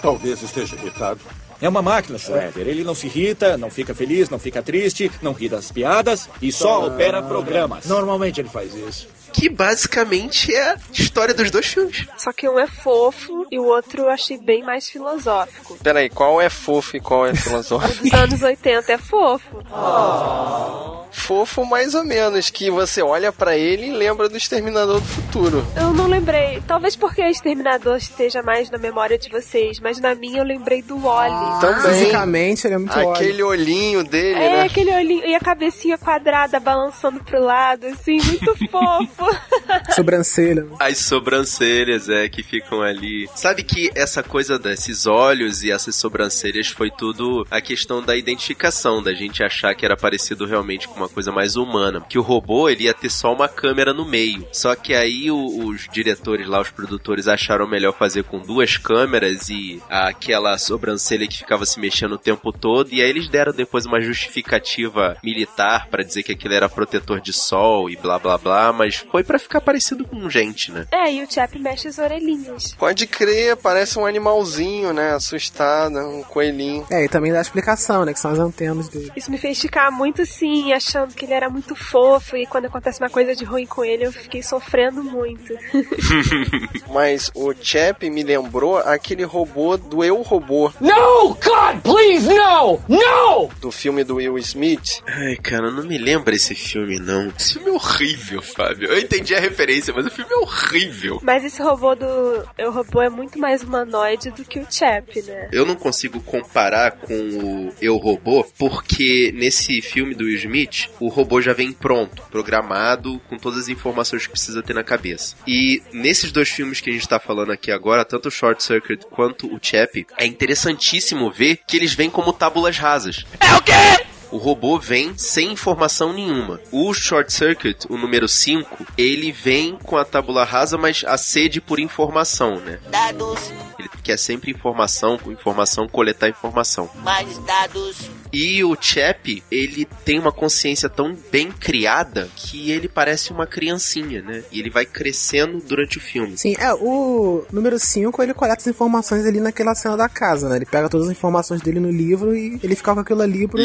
Talvez 0.00 0.42
esteja 0.42 0.76
irritado. 0.76 1.20
É 1.60 1.68
uma 1.68 1.82
máquina, 1.82 2.18
Schroeder. 2.18 2.66
Ele 2.66 2.84
não 2.84 2.94
se 2.94 3.06
irrita, 3.06 3.56
não 3.56 3.70
fica 3.70 3.94
feliz, 3.94 4.30
não 4.30 4.38
fica 4.38 4.62
triste, 4.62 5.10
não 5.20 5.32
ri 5.32 5.48
das 5.48 5.70
piadas 5.70 6.28
e 6.40 6.50
só 6.50 6.86
opera 6.86 7.22
programas. 7.22 7.84
Normalmente 7.86 8.40
ele 8.40 8.48
faz 8.48 8.74
isso. 8.74 9.08
Que 9.34 9.48
basicamente 9.48 10.54
é 10.54 10.70
a 10.72 10.76
história 10.92 11.34
dos 11.34 11.50
dois 11.50 11.66
filmes. 11.66 12.06
Só 12.16 12.32
que 12.32 12.48
um 12.48 12.58
é 12.58 12.66
fofo 12.68 13.46
e 13.50 13.58
o 13.58 13.64
outro 13.66 14.02
eu 14.02 14.08
achei 14.10 14.38
bem 14.38 14.62
mais 14.62 14.88
filosófico. 14.88 15.76
Peraí, 15.82 16.08
qual 16.08 16.40
é 16.40 16.48
fofo 16.48 16.96
e 16.96 17.00
qual 17.00 17.26
é 17.26 17.32
O 17.32 17.36
filosófico? 17.36 18.02
dos 18.04 18.12
anos 18.14 18.42
80 18.42 18.92
é 18.92 18.96
fofo. 18.98 19.58
fofo 21.10 21.64
mais 21.64 21.94
ou 21.94 22.04
menos, 22.04 22.50
que 22.50 22.70
você 22.70 23.00
olha 23.02 23.32
pra 23.32 23.56
ele 23.56 23.86
e 23.88 23.92
lembra 23.92 24.28
do 24.28 24.36
Exterminador 24.36 25.00
do 25.00 25.06
Futuro. 25.06 25.64
Eu 25.76 25.92
não 25.92 26.06
lembrei. 26.06 26.62
Talvez 26.66 26.96
porque 26.96 27.22
o 27.22 27.26
Exterminador 27.26 27.96
esteja 27.96 28.42
mais 28.42 28.70
na 28.70 28.78
memória 28.78 29.16
de 29.18 29.28
vocês, 29.30 29.78
mas 29.80 29.98
na 30.00 30.14
minha 30.14 30.38
eu 30.40 30.44
lembrei 30.44 30.82
do 30.82 30.98
Wally. 30.98 31.60
Também. 31.60 31.92
Fisicamente, 31.98 32.66
ele 32.66 32.74
é 32.74 32.78
muito 32.78 32.98
Aquele 32.98 33.42
olhinho 33.42 34.02
dele, 34.04 34.38
É, 34.38 34.56
né? 34.56 34.62
aquele 34.62 34.92
olhinho 34.94 35.24
e 35.26 35.34
a 35.34 35.40
cabecinha 35.40 35.96
quadrada 35.96 36.58
balançando 36.60 37.22
pro 37.24 37.42
lado, 37.42 37.86
assim, 37.86 38.16
muito 38.20 38.54
fofo. 38.70 39.23
Sobrancelha. 39.94 40.66
As 40.80 40.98
sobrancelhas, 40.98 42.08
é, 42.08 42.28
que 42.28 42.42
ficam 42.42 42.82
ali. 42.82 43.28
Sabe 43.34 43.62
que 43.62 43.90
essa 43.94 44.22
coisa 44.22 44.58
desses 44.58 45.06
olhos 45.06 45.62
e 45.62 45.70
essas 45.70 45.94
sobrancelhas 45.94 46.68
foi 46.68 46.90
tudo 46.90 47.46
a 47.50 47.60
questão 47.60 48.02
da 48.02 48.16
identificação, 48.16 49.02
da 49.02 49.14
gente 49.14 49.42
achar 49.42 49.74
que 49.74 49.84
era 49.84 49.96
parecido 49.96 50.46
realmente 50.46 50.88
com 50.88 50.96
uma 50.96 51.04
uma 51.04 51.08
coisa 51.08 51.30
mais 51.30 51.56
humana. 51.56 52.00
Que 52.08 52.18
o 52.18 52.22
robô, 52.22 52.68
ele 52.68 52.84
ia 52.84 52.94
ter 52.94 53.10
só 53.10 53.32
uma 53.32 53.48
câmera 53.48 53.92
no 53.92 54.04
meio. 54.04 54.46
Só 54.52 54.74
que 54.74 54.94
aí 54.94 55.30
o, 55.30 55.66
os 55.66 55.86
diretores 55.92 56.48
lá, 56.48 56.60
os 56.60 56.70
produtores, 56.70 57.28
acharam 57.28 57.68
melhor 57.68 57.92
fazer 57.92 58.24
com 58.24 58.38
duas 58.38 58.76
câmeras 58.76 59.48
e 59.48 59.82
aquela 59.88 60.56
sobrancelha 60.58 61.26
que 61.26 61.38
ficava 61.38 61.66
se 61.66 61.78
mexendo 61.78 62.12
o 62.12 62.18
tempo 62.18 62.52
todo. 62.52 62.92
E 62.92 63.02
aí 63.02 63.08
eles 63.08 63.28
deram 63.28 63.52
depois 63.52 63.86
uma 63.86 64.00
justificativa 64.00 65.16
militar 65.22 65.88
para 65.88 66.02
dizer 66.02 66.22
que 66.22 66.32
aquilo 66.32 66.54
era 66.54 66.68
protetor 66.68 67.20
de 67.20 67.32
sol 67.32 67.90
e 67.90 67.96
blá 67.96 68.18
blá 68.18 68.38
blá. 68.38 68.72
Mas 68.72 68.96
foi 69.14 69.22
para 69.22 69.38
ficar 69.38 69.60
parecido 69.60 70.04
com 70.04 70.28
gente, 70.28 70.72
né? 70.72 70.88
É, 70.90 71.12
e 71.12 71.22
o 71.22 71.32
Chap 71.32 71.56
mexe 71.60 71.86
as 71.86 71.98
orelhinhas. 71.98 72.74
Pode 72.74 73.06
crer, 73.06 73.56
parece 73.56 73.96
um 73.96 74.04
animalzinho, 74.04 74.92
né? 74.92 75.12
Assustado, 75.12 76.00
um 76.00 76.24
coelhinho. 76.24 76.84
É, 76.90 77.04
e 77.04 77.08
também 77.08 77.30
dá 77.30 77.38
a 77.38 77.42
explicação, 77.42 78.04
né? 78.04 78.12
Que 78.12 78.18
são 78.18 78.32
as 78.32 78.40
antenas 78.40 78.88
dele. 78.88 79.12
Isso 79.14 79.30
me 79.30 79.38
fez 79.38 79.60
ficar 79.60 79.92
muito 79.92 80.22
assim, 80.22 80.72
achando 80.72 81.14
que 81.14 81.26
ele 81.26 81.32
era 81.32 81.48
muito 81.48 81.76
fofo. 81.76 82.36
E 82.36 82.44
quando 82.44 82.64
acontece 82.64 82.98
uma 82.98 83.08
coisa 83.08 83.36
de 83.36 83.44
ruim 83.44 83.66
com 83.66 83.84
ele, 83.84 84.04
eu 84.04 84.12
fiquei 84.12 84.42
sofrendo 84.42 85.04
muito. 85.04 85.54
Mas 86.92 87.30
o 87.36 87.54
Chap 87.54 88.02
me 88.10 88.24
lembrou 88.24 88.78
aquele 88.78 89.22
robô 89.22 89.76
do 89.76 90.02
Eu 90.02 90.22
Robô. 90.22 90.72
No, 90.80 91.34
God, 91.34 91.80
please, 91.84 92.26
no! 92.26 92.80
No! 92.88 93.48
Do 93.60 93.70
filme 93.70 94.02
do 94.02 94.16
Will 94.16 94.36
Smith. 94.38 95.04
Ai, 95.06 95.36
cara, 95.36 95.70
não 95.70 95.84
me 95.84 95.98
lembra 95.98 96.34
esse 96.34 96.56
filme, 96.56 96.98
não. 96.98 97.28
Esse 97.38 97.54
filme 97.54 97.68
é 97.68 97.72
horrível, 97.72 98.42
Fábio. 98.42 98.88
Eu 98.88 99.03
entendi 99.04 99.34
a 99.34 99.40
referência, 99.40 99.92
mas 99.94 100.06
o 100.06 100.10
filme 100.10 100.32
é 100.32 100.36
horrível. 100.36 101.20
Mas 101.22 101.44
esse 101.44 101.62
robô 101.62 101.94
do 101.94 102.06
Eu 102.58 102.72
Robô 102.72 103.02
é 103.02 103.08
muito 103.08 103.38
mais 103.38 103.62
humanoide 103.62 104.30
do 104.30 104.44
que 104.44 104.58
o 104.58 104.66
Chap, 104.70 105.22
né? 105.22 105.48
Eu 105.52 105.64
não 105.64 105.74
consigo 105.74 106.20
comparar 106.20 106.92
com 106.92 107.14
o 107.14 107.72
Eu 107.80 107.96
Robô, 107.96 108.44
porque 108.58 109.32
nesse 109.34 109.80
filme 109.80 110.14
do 110.14 110.24
Will 110.24 110.36
Smith, 110.36 110.88
o 111.00 111.08
robô 111.08 111.40
já 111.40 111.52
vem 111.52 111.72
pronto, 111.72 112.22
programado, 112.30 113.20
com 113.28 113.38
todas 113.38 113.60
as 113.60 113.68
informações 113.68 114.26
que 114.26 114.32
precisa 114.32 114.62
ter 114.62 114.74
na 114.74 114.84
cabeça. 114.84 115.36
E 115.46 115.82
nesses 115.92 116.32
dois 116.32 116.48
filmes 116.48 116.80
que 116.80 116.90
a 116.90 116.92
gente 116.92 117.08
tá 117.08 117.18
falando 117.18 117.52
aqui 117.52 117.70
agora, 117.70 118.04
tanto 118.04 118.28
o 118.28 118.32
Short 118.32 118.62
Circuit 118.62 119.04
quanto 119.10 119.46
o 119.46 119.58
Chap, 119.60 120.06
é 120.18 120.26
interessantíssimo 120.26 121.30
ver 121.30 121.60
que 121.66 121.76
eles 121.76 121.94
vêm 121.94 122.10
como 122.10 122.32
tábulas 122.32 122.78
rasas. 122.78 123.24
É 123.40 123.54
o 123.54 123.62
quê? 123.62 124.13
O 124.34 124.36
robô 124.36 124.80
vem 124.80 125.16
sem 125.16 125.52
informação 125.52 126.12
nenhuma. 126.12 126.60
O 126.72 126.92
Short 126.92 127.32
Circuit, 127.32 127.86
o 127.88 127.96
número 127.96 128.26
5, 128.26 128.84
ele 128.98 129.30
vem 129.30 129.78
com 129.80 129.96
a 129.96 130.04
tábula 130.04 130.42
rasa, 130.42 130.76
mas 130.76 131.04
a 131.06 131.16
sede 131.16 131.60
por 131.60 131.78
informação, 131.78 132.56
né? 132.58 132.80
Dados. 132.90 133.52
Ele 133.78 133.88
quer 134.02 134.18
sempre 134.18 134.50
informação, 134.50 135.16
com 135.18 135.30
informação, 135.30 135.86
coletar 135.86 136.28
informação. 136.28 136.90
Mais 137.04 137.38
dados. 137.38 138.10
E 138.32 138.64
o 138.64 138.76
Chap, 138.80 139.44
ele 139.48 139.86
tem 140.04 140.18
uma 140.18 140.32
consciência 140.32 140.88
tão 140.88 141.16
bem 141.30 141.52
criada 141.52 142.28
que 142.34 142.72
ele 142.72 142.88
parece 142.88 143.30
uma 143.30 143.46
criancinha, 143.46 144.20
né? 144.20 144.42
E 144.50 144.58
ele 144.58 144.70
vai 144.70 144.84
crescendo 144.84 145.60
durante 145.60 145.98
o 145.98 146.00
filme. 146.00 146.36
Sim, 146.36 146.56
é, 146.58 146.74
o 146.74 147.44
número 147.52 147.78
5 147.78 148.20
ele 148.20 148.34
coleta 148.34 148.60
as 148.60 148.66
informações 148.66 149.24
ali 149.24 149.38
naquela 149.38 149.76
cena 149.76 149.96
da 149.96 150.08
casa, 150.08 150.48
né? 150.48 150.56
Ele 150.56 150.66
pega 150.66 150.88
todas 150.88 151.06
as 151.06 151.12
informações 151.12 151.60
dele 151.60 151.78
no 151.78 151.90
livro 151.92 152.34
e 152.34 152.58
ele 152.60 152.74
fica 152.74 152.92
com 152.92 153.00
aquilo 153.00 153.22
ali 153.22 153.46
pro. 153.46 153.60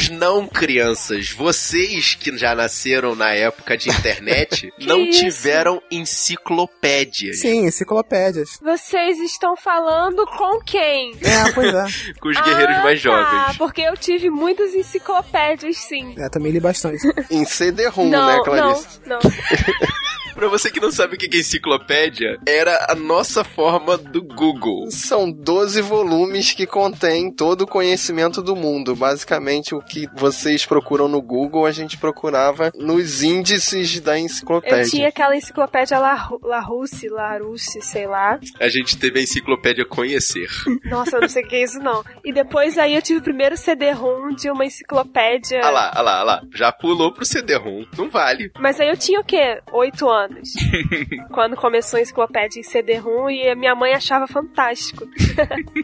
Livros 0.00 0.08
não, 0.18 0.46
crianças. 0.46 1.30
Vocês 1.30 2.14
que 2.14 2.36
já 2.36 2.54
nasceram 2.54 3.14
na 3.14 3.32
época 3.32 3.76
de 3.76 3.90
internet 3.90 4.72
não 4.80 5.00
isso? 5.00 5.20
tiveram 5.20 5.82
enciclopédias. 5.90 7.40
Sim, 7.40 7.66
enciclopédias. 7.66 8.58
Vocês 8.62 9.18
estão 9.18 9.56
falando 9.56 10.24
com 10.26 10.60
quem? 10.60 11.12
É, 11.20 11.52
pois 11.52 11.74
é. 11.74 11.84
com 12.20 12.28
os 12.28 12.40
guerreiros 12.40 12.76
ah, 12.76 12.82
mais 12.82 13.02
tá, 13.02 13.10
jovens. 13.10 13.58
porque 13.58 13.82
eu 13.82 13.96
tive 13.96 14.30
muitas 14.30 14.74
enciclopédias, 14.74 15.76
sim. 15.76 16.14
É, 16.16 16.28
também 16.28 16.52
li 16.52 16.60
bastante. 16.60 17.02
em 17.30 17.44
CD-ROM, 17.44 18.08
né, 18.08 18.40
Clarice? 18.44 19.00
Não, 19.06 19.18
não. 19.22 19.30
Pra 20.40 20.48
você 20.48 20.70
que 20.70 20.80
não 20.80 20.90
sabe 20.90 21.16
o 21.16 21.18
que 21.18 21.36
é 21.36 21.38
enciclopédia, 21.38 22.38
era 22.46 22.86
a 22.88 22.94
nossa 22.94 23.44
forma 23.44 23.98
do 23.98 24.22
Google. 24.22 24.90
São 24.90 25.30
12 25.30 25.82
volumes 25.82 26.54
que 26.54 26.66
contêm 26.66 27.30
todo 27.30 27.60
o 27.60 27.66
conhecimento 27.66 28.40
do 28.40 28.56
mundo. 28.56 28.96
Basicamente, 28.96 29.74
o 29.74 29.82
que 29.82 30.08
vocês 30.14 30.64
procuram 30.64 31.08
no 31.08 31.20
Google, 31.20 31.66
a 31.66 31.72
gente 31.72 31.98
procurava 31.98 32.72
nos 32.74 33.22
índices 33.22 34.00
da 34.00 34.18
enciclopédia. 34.18 34.80
Eu 34.80 34.88
tinha 34.88 35.08
aquela 35.08 35.36
enciclopédia 35.36 35.98
Larousse, 35.98 37.10
Larousse, 37.10 37.82
sei 37.82 38.06
lá. 38.06 38.40
A 38.58 38.68
gente 38.70 38.96
teve 38.96 39.20
a 39.20 39.22
enciclopédia 39.22 39.84
Conhecer. 39.84 40.48
Nossa, 40.88 41.16
eu 41.16 41.20
não 41.20 41.28
sei 41.28 41.44
o 41.44 41.48
que 41.48 41.56
é 41.56 41.64
isso, 41.64 41.78
não. 41.80 42.02
E 42.24 42.32
depois 42.32 42.78
aí 42.78 42.94
eu 42.94 43.02
tive 43.02 43.18
o 43.18 43.22
primeiro 43.22 43.58
CD-ROM 43.58 44.34
de 44.34 44.50
uma 44.50 44.64
enciclopédia. 44.64 45.60
Ah 45.62 45.70
lá, 45.70 45.92
ah 45.94 46.00
lá, 46.00 46.20
ah 46.20 46.24
lá. 46.24 46.42
Já 46.54 46.72
pulou 46.72 47.12
pro 47.12 47.26
CD-ROM. 47.26 47.84
Não 47.98 48.08
vale. 48.08 48.50
Mas 48.58 48.80
aí 48.80 48.88
eu 48.88 48.96
tinha 48.96 49.20
o 49.20 49.24
quê? 49.24 49.60
Oito 49.70 50.08
anos 50.08 50.29
anos. 50.30 50.54
quando 51.30 51.56
começou 51.56 51.98
a 51.98 52.02
enciclopédia 52.02 52.60
em 52.60 52.62
CD-ROM 52.62 53.30
e 53.30 53.48
a 53.48 53.54
minha 53.54 53.74
mãe 53.74 53.92
achava 53.92 54.26
fantástico. 54.26 55.06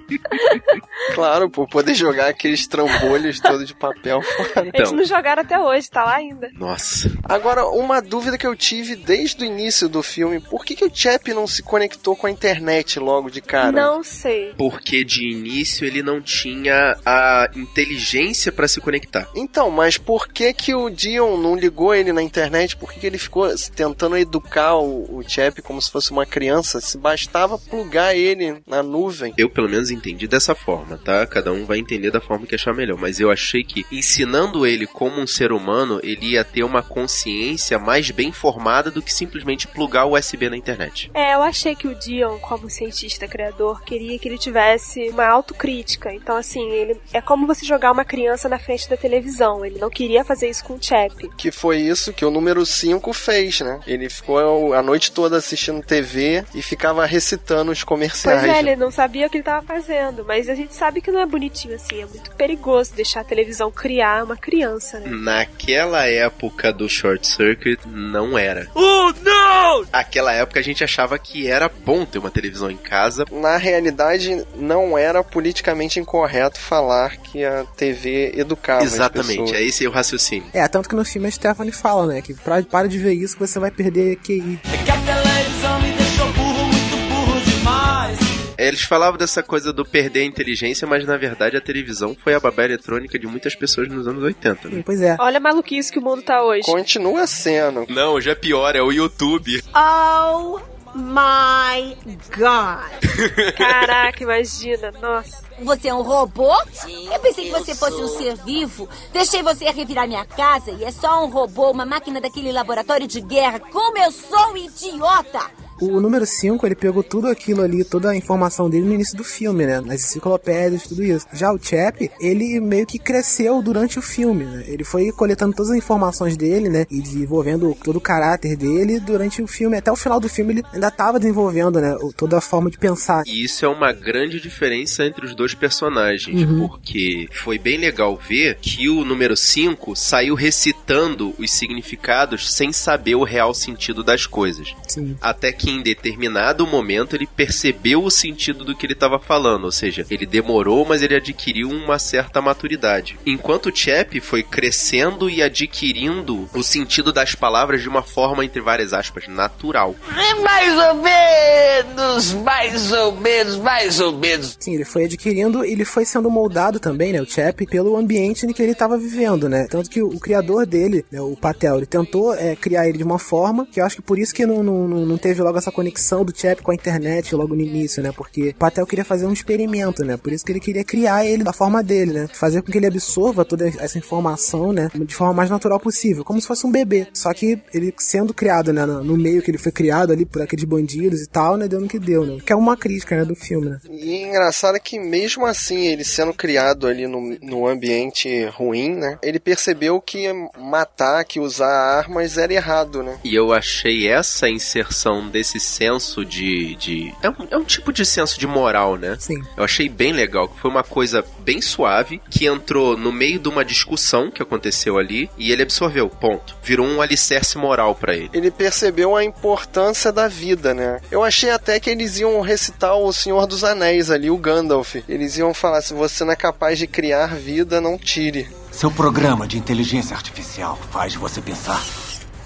claro, 1.14 1.50
por 1.50 1.68
poder 1.68 1.94
jogar 1.94 2.28
aqueles 2.28 2.66
trambolhos 2.66 3.40
todos 3.40 3.66
de 3.66 3.74
papel 3.74 4.22
fora. 4.22 4.70
Eles 4.72 4.92
não 4.92 5.04
jogaram 5.04 5.42
até 5.42 5.58
hoje, 5.58 5.90
tá 5.90 6.04
lá 6.04 6.16
ainda. 6.16 6.50
Nossa. 6.54 7.10
Agora, 7.24 7.66
uma 7.66 8.00
dúvida 8.00 8.38
que 8.38 8.46
eu 8.46 8.56
tive 8.56 8.96
desde 8.96 9.44
o 9.44 9.46
início 9.46 9.88
do 9.88 10.02
filme, 10.02 10.40
por 10.40 10.64
que, 10.64 10.74
que 10.74 10.84
o 10.84 10.90
Chap 10.92 11.32
não 11.32 11.46
se 11.46 11.62
conectou 11.62 12.16
com 12.16 12.26
a 12.26 12.30
internet 12.30 12.98
logo 12.98 13.30
de 13.30 13.40
cara? 13.40 13.72
Não 13.72 14.02
sei. 14.02 14.52
Porque 14.56 15.04
de 15.04 15.30
início 15.30 15.86
ele 15.86 16.02
não 16.02 16.20
tinha 16.20 16.96
a 17.04 17.48
inteligência 17.54 18.52
para 18.52 18.68
se 18.68 18.80
conectar. 18.80 19.28
Então, 19.34 19.70
mas 19.70 19.98
por 19.98 20.28
que 20.28 20.52
que 20.52 20.74
o 20.74 20.90
Dion 20.90 21.36
não 21.36 21.56
ligou 21.56 21.94
ele 21.94 22.12
na 22.12 22.22
internet? 22.22 22.76
Por 22.76 22.92
que, 22.92 23.00
que 23.00 23.06
ele 23.06 23.18
ficou 23.18 23.48
tentando 23.74 24.16
educar 24.16 24.35
o, 24.74 25.18
o 25.18 25.22
Chap 25.26 25.60
como 25.62 25.80
se 25.80 25.90
fosse 25.90 26.10
uma 26.10 26.26
criança, 26.26 26.80
se 26.80 26.98
bastava 26.98 27.58
plugar 27.58 28.14
ele 28.16 28.62
na 28.66 28.82
nuvem. 28.82 29.34
Eu, 29.36 29.50
pelo 29.50 29.68
menos, 29.68 29.90
entendi 29.90 30.26
dessa 30.26 30.54
forma, 30.54 30.98
tá? 30.98 31.26
Cada 31.26 31.52
um 31.52 31.64
vai 31.64 31.78
entender 31.78 32.10
da 32.10 32.20
forma 32.20 32.46
que 32.46 32.54
achar 32.54 32.74
melhor. 32.74 32.98
Mas 32.98 33.20
eu 33.20 33.30
achei 33.30 33.64
que, 33.64 33.84
ensinando 33.90 34.66
ele 34.66 34.86
como 34.86 35.20
um 35.20 35.26
ser 35.26 35.52
humano, 35.52 36.00
ele 36.02 36.32
ia 36.32 36.44
ter 36.44 36.62
uma 36.62 36.82
consciência 36.82 37.78
mais 37.78 38.10
bem 38.10 38.32
formada 38.32 38.90
do 38.90 39.02
que 39.02 39.12
simplesmente 39.12 39.66
plugar 39.66 40.04
o 40.04 40.16
USB 40.16 40.48
na 40.48 40.56
internet. 40.56 41.10
É, 41.14 41.34
eu 41.34 41.42
achei 41.42 41.74
que 41.74 41.88
o 41.88 41.94
Dion, 41.94 42.38
como 42.38 42.70
cientista 42.70 43.28
criador, 43.28 43.82
queria 43.82 44.18
que 44.18 44.28
ele 44.28 44.38
tivesse 44.38 45.08
uma 45.10 45.26
autocrítica. 45.26 46.12
Então, 46.12 46.36
assim, 46.36 46.68
ele 46.70 47.00
é 47.12 47.20
como 47.20 47.46
você 47.46 47.64
jogar 47.64 47.92
uma 47.92 48.04
criança 48.04 48.48
na 48.48 48.58
frente 48.58 48.88
da 48.88 48.96
televisão. 48.96 49.64
Ele 49.64 49.78
não 49.78 49.90
queria 49.90 50.24
fazer 50.24 50.48
isso 50.48 50.64
com 50.64 50.74
o 50.74 50.82
Chap. 50.82 51.28
Que 51.36 51.50
foi 51.50 51.78
isso 51.78 52.12
que 52.12 52.24
o 52.24 52.30
número 52.30 52.64
5 52.64 53.12
fez, 53.12 53.60
né? 53.60 53.80
Ele 53.86 54.08
ficou 54.16 54.72
a 54.72 54.82
noite 54.82 55.12
toda 55.12 55.36
assistindo 55.36 55.82
TV 55.82 56.44
e 56.54 56.62
ficava 56.62 57.04
recitando 57.04 57.70
os 57.70 57.82
comerciais. 57.84 58.40
Pois 58.40 58.52
é, 58.52 58.58
ele 58.58 58.76
não 58.76 58.90
sabia 58.90 59.26
o 59.26 59.30
que 59.30 59.36
ele 59.36 59.42
estava 59.42 59.64
fazendo, 59.64 60.24
mas 60.24 60.48
a 60.48 60.54
gente 60.54 60.74
sabe 60.74 61.00
que 61.00 61.10
não 61.10 61.20
é 61.20 61.26
bonitinho 61.26 61.74
assim, 61.74 62.02
é 62.02 62.06
muito 62.06 62.30
perigoso 62.32 62.94
deixar 62.94 63.20
a 63.20 63.24
televisão 63.24 63.70
criar 63.70 64.24
uma 64.24 64.36
criança, 64.36 64.98
né? 65.00 65.10
Naquela 65.10 66.06
época 66.06 66.72
do 66.72 66.88
Short 66.88 67.26
Circuit, 67.26 67.78
não 67.86 68.38
era. 68.38 68.68
Oh, 68.74 69.12
não! 69.22 69.84
Aquela 69.92 70.32
época 70.32 70.60
a 70.60 70.62
gente 70.62 70.82
achava 70.82 71.18
que 71.18 71.46
era 71.46 71.68
bom 71.68 72.04
ter 72.04 72.18
uma 72.18 72.30
televisão 72.30 72.70
em 72.70 72.76
casa. 72.76 73.24
Na 73.30 73.56
realidade, 73.56 74.44
não 74.54 74.96
era 74.96 75.22
politicamente 75.22 76.00
incorreto 76.00 76.58
falar 76.58 77.16
que 77.16 77.44
a 77.44 77.64
TV 77.76 78.32
educava 78.36 78.84
Exatamente, 78.84 79.54
é 79.54 79.62
esse 79.62 79.86
o 79.86 79.90
raciocínio. 79.90 80.48
É, 80.52 80.66
tanto 80.68 80.88
que 80.88 80.94
no 80.94 81.04
filme 81.04 81.28
a 81.28 81.30
Stephanie 81.30 81.72
fala, 81.72 82.06
né, 82.06 82.22
que 82.22 82.34
pra, 82.34 82.62
para 82.62 82.88
de 82.88 82.98
ver 82.98 83.14
isso 83.14 83.34
que 83.34 83.46
você 83.46 83.58
vai 83.58 83.70
perder 83.70 84.05
QI. 84.14 84.60
É 84.72 84.84
que 84.84 84.90
a 84.90 84.96
televisão 85.00 85.80
me 85.80 85.90
deixou 85.92 86.26
burro, 86.32 86.64
muito 86.66 86.96
burro 87.08 87.40
demais. 87.40 88.18
Eles 88.58 88.82
falavam 88.82 89.18
dessa 89.18 89.42
coisa 89.42 89.72
do 89.72 89.84
perder 89.84 90.20
a 90.20 90.24
inteligência, 90.24 90.86
mas 90.86 91.04
na 91.04 91.16
verdade 91.16 91.56
a 91.56 91.60
televisão 91.60 92.16
foi 92.22 92.34
a 92.34 92.40
babá 92.40 92.64
eletrônica 92.64 93.18
de 93.18 93.26
muitas 93.26 93.54
pessoas 93.54 93.88
nos 93.88 94.06
anos 94.06 94.22
80, 94.22 94.68
né? 94.68 94.82
Pois 94.84 95.00
é. 95.02 95.16
Olha 95.18 95.36
a 95.36 95.40
maluquice 95.40 95.92
que 95.92 95.98
o 95.98 96.02
mundo 96.02 96.22
tá 96.22 96.42
hoje. 96.42 96.62
Continua 96.62 97.26
sendo. 97.26 97.84
Não, 97.88 98.20
já 98.20 98.32
é 98.32 98.34
pior, 98.34 98.74
é 98.74 98.80
o 98.80 98.92
YouTube. 98.92 99.62
Oh 99.74 100.58
my 100.94 101.96
god. 102.36 102.90
Caraca, 103.58 104.22
imagina, 104.22 104.90
nossa. 105.02 105.45
Você 105.62 105.88
é 105.88 105.94
um 105.94 106.02
robô? 106.02 106.52
Sim, 106.72 107.12
eu 107.12 107.18
pensei 107.20 107.46
que 107.46 107.50
você 107.50 107.74
fosse 107.74 108.02
um 108.02 108.08
ser 108.08 108.36
vivo. 108.36 108.88
Deixei 109.12 109.42
você 109.42 109.70
revirar 109.70 110.06
minha 110.06 110.24
casa 110.24 110.70
e 110.70 110.84
é 110.84 110.90
só 110.90 111.24
um 111.24 111.30
robô, 111.30 111.70
uma 111.70 111.86
máquina 111.86 112.20
daquele 112.20 112.52
laboratório 112.52 113.06
de 113.06 113.20
guerra. 113.20 113.60
Como 113.60 113.96
eu 113.96 114.12
sou 114.12 114.56
idiota! 114.56 115.65
O 115.80 116.00
número 116.00 116.24
5, 116.26 116.64
ele 116.66 116.74
pegou 116.74 117.02
tudo 117.02 117.28
aquilo 117.28 117.62
ali, 117.62 117.84
toda 117.84 118.10
a 118.10 118.16
informação 118.16 118.68
dele 118.70 118.86
no 118.86 118.94
início 118.94 119.16
do 119.16 119.24
filme, 119.24 119.66
né? 119.66 119.80
Nas 119.80 120.02
enciclopédias, 120.04 120.84
tudo 120.84 121.02
isso. 121.04 121.26
Já 121.32 121.52
o 121.52 121.58
Chap, 121.62 122.10
ele 122.20 122.60
meio 122.60 122.86
que 122.86 122.98
cresceu 122.98 123.60
durante 123.62 123.98
o 123.98 124.02
filme, 124.02 124.44
né? 124.44 124.64
Ele 124.66 124.84
foi 124.84 125.10
coletando 125.12 125.54
todas 125.54 125.70
as 125.72 125.76
informações 125.78 126.36
dele, 126.36 126.68
né? 126.68 126.86
E 126.90 127.00
desenvolvendo 127.00 127.76
todo 127.84 127.96
o 127.96 128.00
caráter 128.00 128.56
dele 128.56 128.98
durante 129.00 129.42
o 129.42 129.46
filme. 129.46 129.76
Até 129.76 129.90
o 129.92 129.96
final 129.96 130.18
do 130.20 130.28
filme 130.28 130.54
ele 130.54 130.64
ainda 130.72 130.90
tava 130.90 131.18
desenvolvendo, 131.18 131.80
né? 131.80 131.96
Toda 132.16 132.38
a 132.38 132.40
forma 132.40 132.70
de 132.70 132.78
pensar. 132.78 133.22
E 133.26 133.44
isso 133.44 133.64
é 133.64 133.68
uma 133.68 133.92
grande 133.92 134.40
diferença 134.40 135.04
entre 135.04 135.26
os 135.26 135.34
dois 135.34 135.54
personagens, 135.54 136.42
Uhum. 136.42 136.68
porque 136.68 137.28
foi 137.32 137.58
bem 137.58 137.78
legal 137.78 138.16
ver 138.16 138.58
que 138.60 138.88
o 138.88 139.04
número 139.04 139.36
5 139.36 139.94
saiu 139.96 140.34
recitando 140.34 141.34
os 141.38 141.50
significados 141.50 142.52
sem 142.52 142.72
saber 142.72 143.14
o 143.14 143.24
real 143.24 143.52
sentido 143.54 144.02
das 144.02 144.26
coisas. 144.26 144.74
Sim. 144.88 145.16
Até 145.20 145.52
que 145.52 145.65
em 145.70 145.82
determinado 145.82 146.66
momento 146.66 147.16
ele 147.16 147.26
percebeu 147.26 148.04
o 148.04 148.10
sentido 148.10 148.64
do 148.64 148.76
que 148.76 148.86
ele 148.86 148.92
estava 148.92 149.18
falando, 149.18 149.64
ou 149.64 149.72
seja, 149.72 150.06
ele 150.10 150.26
demorou, 150.26 150.84
mas 150.84 151.02
ele 151.02 151.16
adquiriu 151.16 151.68
uma 151.70 151.98
certa 151.98 152.40
maturidade. 152.40 153.18
Enquanto 153.26 153.66
o 153.66 153.76
Chap 153.76 154.20
foi 154.20 154.42
crescendo 154.42 155.28
e 155.28 155.42
adquirindo 155.42 156.48
o 156.54 156.62
sentido 156.62 157.12
das 157.12 157.34
palavras 157.34 157.82
de 157.82 157.88
uma 157.88 158.02
forma, 158.02 158.44
entre 158.44 158.60
várias 158.60 158.92
aspas, 158.92 159.26
natural. 159.26 159.94
É 160.16 160.34
mais 160.40 160.78
ou 160.78 160.94
menos, 161.02 162.32
mais 162.34 162.92
ou 162.92 163.16
menos, 163.16 163.56
mais 163.56 164.00
ou 164.00 164.12
menos. 164.12 164.56
Sim, 164.60 164.74
ele 164.74 164.84
foi 164.84 165.04
adquirindo 165.04 165.64
e 165.64 165.72
ele 165.72 165.84
foi 165.84 166.04
sendo 166.04 166.30
moldado 166.30 166.78
também, 166.78 167.12
né, 167.12 167.20
o 167.20 167.26
Chap, 167.26 167.66
pelo 167.66 167.96
ambiente 167.96 168.46
em 168.46 168.52
que 168.52 168.62
ele 168.62 168.72
estava 168.72 168.96
vivendo, 168.96 169.48
né? 169.48 169.66
Tanto 169.68 169.90
que 169.90 170.02
o, 170.02 170.08
o 170.08 170.20
criador 170.20 170.66
dele, 170.66 171.04
né, 171.10 171.20
o 171.20 171.36
Patel, 171.36 171.78
ele 171.78 171.86
tentou 171.86 172.34
é, 172.34 172.54
criar 172.54 172.88
ele 172.88 172.98
de 172.98 173.04
uma 173.04 173.18
forma 173.18 173.66
que 173.66 173.80
eu 173.80 173.84
acho 173.84 173.96
que 173.96 174.02
por 174.02 174.18
isso 174.18 174.34
que 174.34 174.46
não, 174.46 174.62
não, 174.62 174.88
não 174.88 175.16
não 175.16 175.18
teve 175.18 175.42
logo 175.42 175.55
essa 175.58 175.72
conexão 175.72 176.24
do 176.24 176.36
Chap 176.36 176.62
com 176.62 176.70
a 176.70 176.74
internet 176.74 177.34
logo 177.34 177.54
no 177.54 177.62
início, 177.62 178.02
né? 178.02 178.12
Porque 178.12 178.50
o 178.50 178.54
Patel 178.54 178.86
queria 178.86 179.04
fazer 179.04 179.26
um 179.26 179.32
experimento, 179.32 180.04
né? 180.04 180.16
Por 180.16 180.32
isso 180.32 180.44
que 180.44 180.52
ele 180.52 180.60
queria 180.60 180.84
criar 180.84 181.24
ele 181.24 181.42
da 181.42 181.52
forma 181.52 181.82
dele, 181.82 182.12
né? 182.12 182.28
Fazer 182.32 182.62
com 182.62 182.70
que 182.70 182.78
ele 182.78 182.86
absorva 182.86 183.44
toda 183.44 183.66
essa 183.66 183.98
informação, 183.98 184.72
né? 184.72 184.88
De 184.94 185.14
forma 185.14 185.34
mais 185.34 185.50
natural 185.50 185.80
possível, 185.80 186.24
como 186.24 186.40
se 186.40 186.46
fosse 186.46 186.66
um 186.66 186.70
bebê. 186.70 187.08
Só 187.12 187.32
que 187.32 187.60
ele 187.74 187.92
sendo 187.98 188.32
criado, 188.32 188.72
né? 188.72 188.84
No 188.86 189.16
no 189.16 189.22
meio 189.22 189.42
que 189.42 189.50
ele 189.50 189.58
foi 189.58 189.72
criado 189.72 190.12
ali 190.12 190.24
por 190.24 190.42
aqueles 190.42 190.64
bandidos 190.64 191.22
e 191.22 191.26
tal, 191.26 191.56
né? 191.56 191.66
Deu 191.66 191.80
no 191.80 191.88
que 191.88 191.98
deu, 191.98 192.24
né? 192.26 192.38
Que 192.44 192.52
é 192.52 192.56
uma 192.56 192.76
crítica, 192.76 193.16
né? 193.16 193.24
Do 193.24 193.34
filme, 193.34 193.70
né? 193.70 193.78
E 193.90 194.22
engraçado 194.22 194.76
é 194.76 194.80
que 194.80 194.98
mesmo 194.98 195.46
assim, 195.46 195.86
ele 195.86 196.04
sendo 196.04 196.34
criado 196.34 196.86
ali 196.86 197.06
no, 197.06 197.36
no 197.40 197.66
ambiente 197.66 198.44
ruim, 198.46 198.94
né? 198.94 199.18
Ele 199.22 199.40
percebeu 199.40 200.00
que 200.00 200.28
matar, 200.58 201.24
que 201.24 201.40
usar 201.40 201.66
armas 201.66 202.36
era 202.36 202.52
errado, 202.52 203.02
né? 203.02 203.18
E 203.24 203.34
eu 203.34 203.52
achei 203.52 204.08
essa 204.08 204.48
inserção 204.48 205.28
desse 205.28 205.45
senso 205.58 206.24
de. 206.24 206.74
de 206.76 207.14
é, 207.22 207.30
um, 207.30 207.34
é 207.50 207.56
um 207.56 207.64
tipo 207.64 207.92
de 207.92 208.04
senso 208.04 208.38
de 208.38 208.46
moral, 208.46 208.96
né? 208.96 209.16
Sim. 209.18 209.42
Eu 209.56 209.64
achei 209.64 209.88
bem 209.88 210.12
legal, 210.12 210.48
que 210.48 210.58
foi 210.58 210.70
uma 210.70 210.82
coisa 210.82 211.24
bem 211.40 211.60
suave, 211.60 212.20
que 212.30 212.46
entrou 212.46 212.96
no 212.96 213.12
meio 213.12 213.38
de 213.38 213.48
uma 213.48 213.64
discussão 213.64 214.30
que 214.30 214.42
aconteceu 214.42 214.98
ali 214.98 215.30
e 215.38 215.52
ele 215.52 215.62
absorveu, 215.62 216.08
ponto. 216.08 216.56
Virou 216.62 216.86
um 216.86 217.00
alicerce 217.00 217.56
moral 217.58 217.94
para 217.94 218.14
ele. 218.14 218.30
Ele 218.32 218.50
percebeu 218.50 219.16
a 219.16 219.24
importância 219.24 220.12
da 220.12 220.28
vida, 220.28 220.74
né? 220.74 221.00
Eu 221.10 221.22
achei 221.22 221.50
até 221.50 221.78
que 221.78 221.90
eles 221.90 222.18
iam 222.18 222.40
recitar 222.40 222.96
o 222.96 223.12
Senhor 223.12 223.46
dos 223.46 223.64
Anéis 223.64 224.10
ali, 224.10 224.30
o 224.30 224.36
Gandalf. 224.36 224.96
Eles 225.08 225.36
iam 225.38 225.54
falar: 225.54 225.82
se 225.82 225.94
você 225.94 226.24
não 226.24 226.32
é 226.32 226.36
capaz 226.36 226.78
de 226.78 226.86
criar 226.86 227.34
vida, 227.34 227.80
não 227.80 227.98
tire. 227.98 228.48
Seu 228.70 228.90
programa 228.90 229.46
de 229.46 229.56
inteligência 229.56 230.14
artificial 230.14 230.78
faz 230.90 231.14
você 231.14 231.40
pensar 231.40 231.82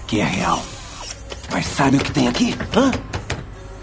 que 0.07 0.19
é 0.19 0.25
real. 0.25 0.63
Mas 1.51 1.67
sabe 1.67 1.97
o 1.97 1.99
que 1.99 2.11
tem 2.11 2.27
aqui? 2.27 2.55
Hã? 2.75 2.91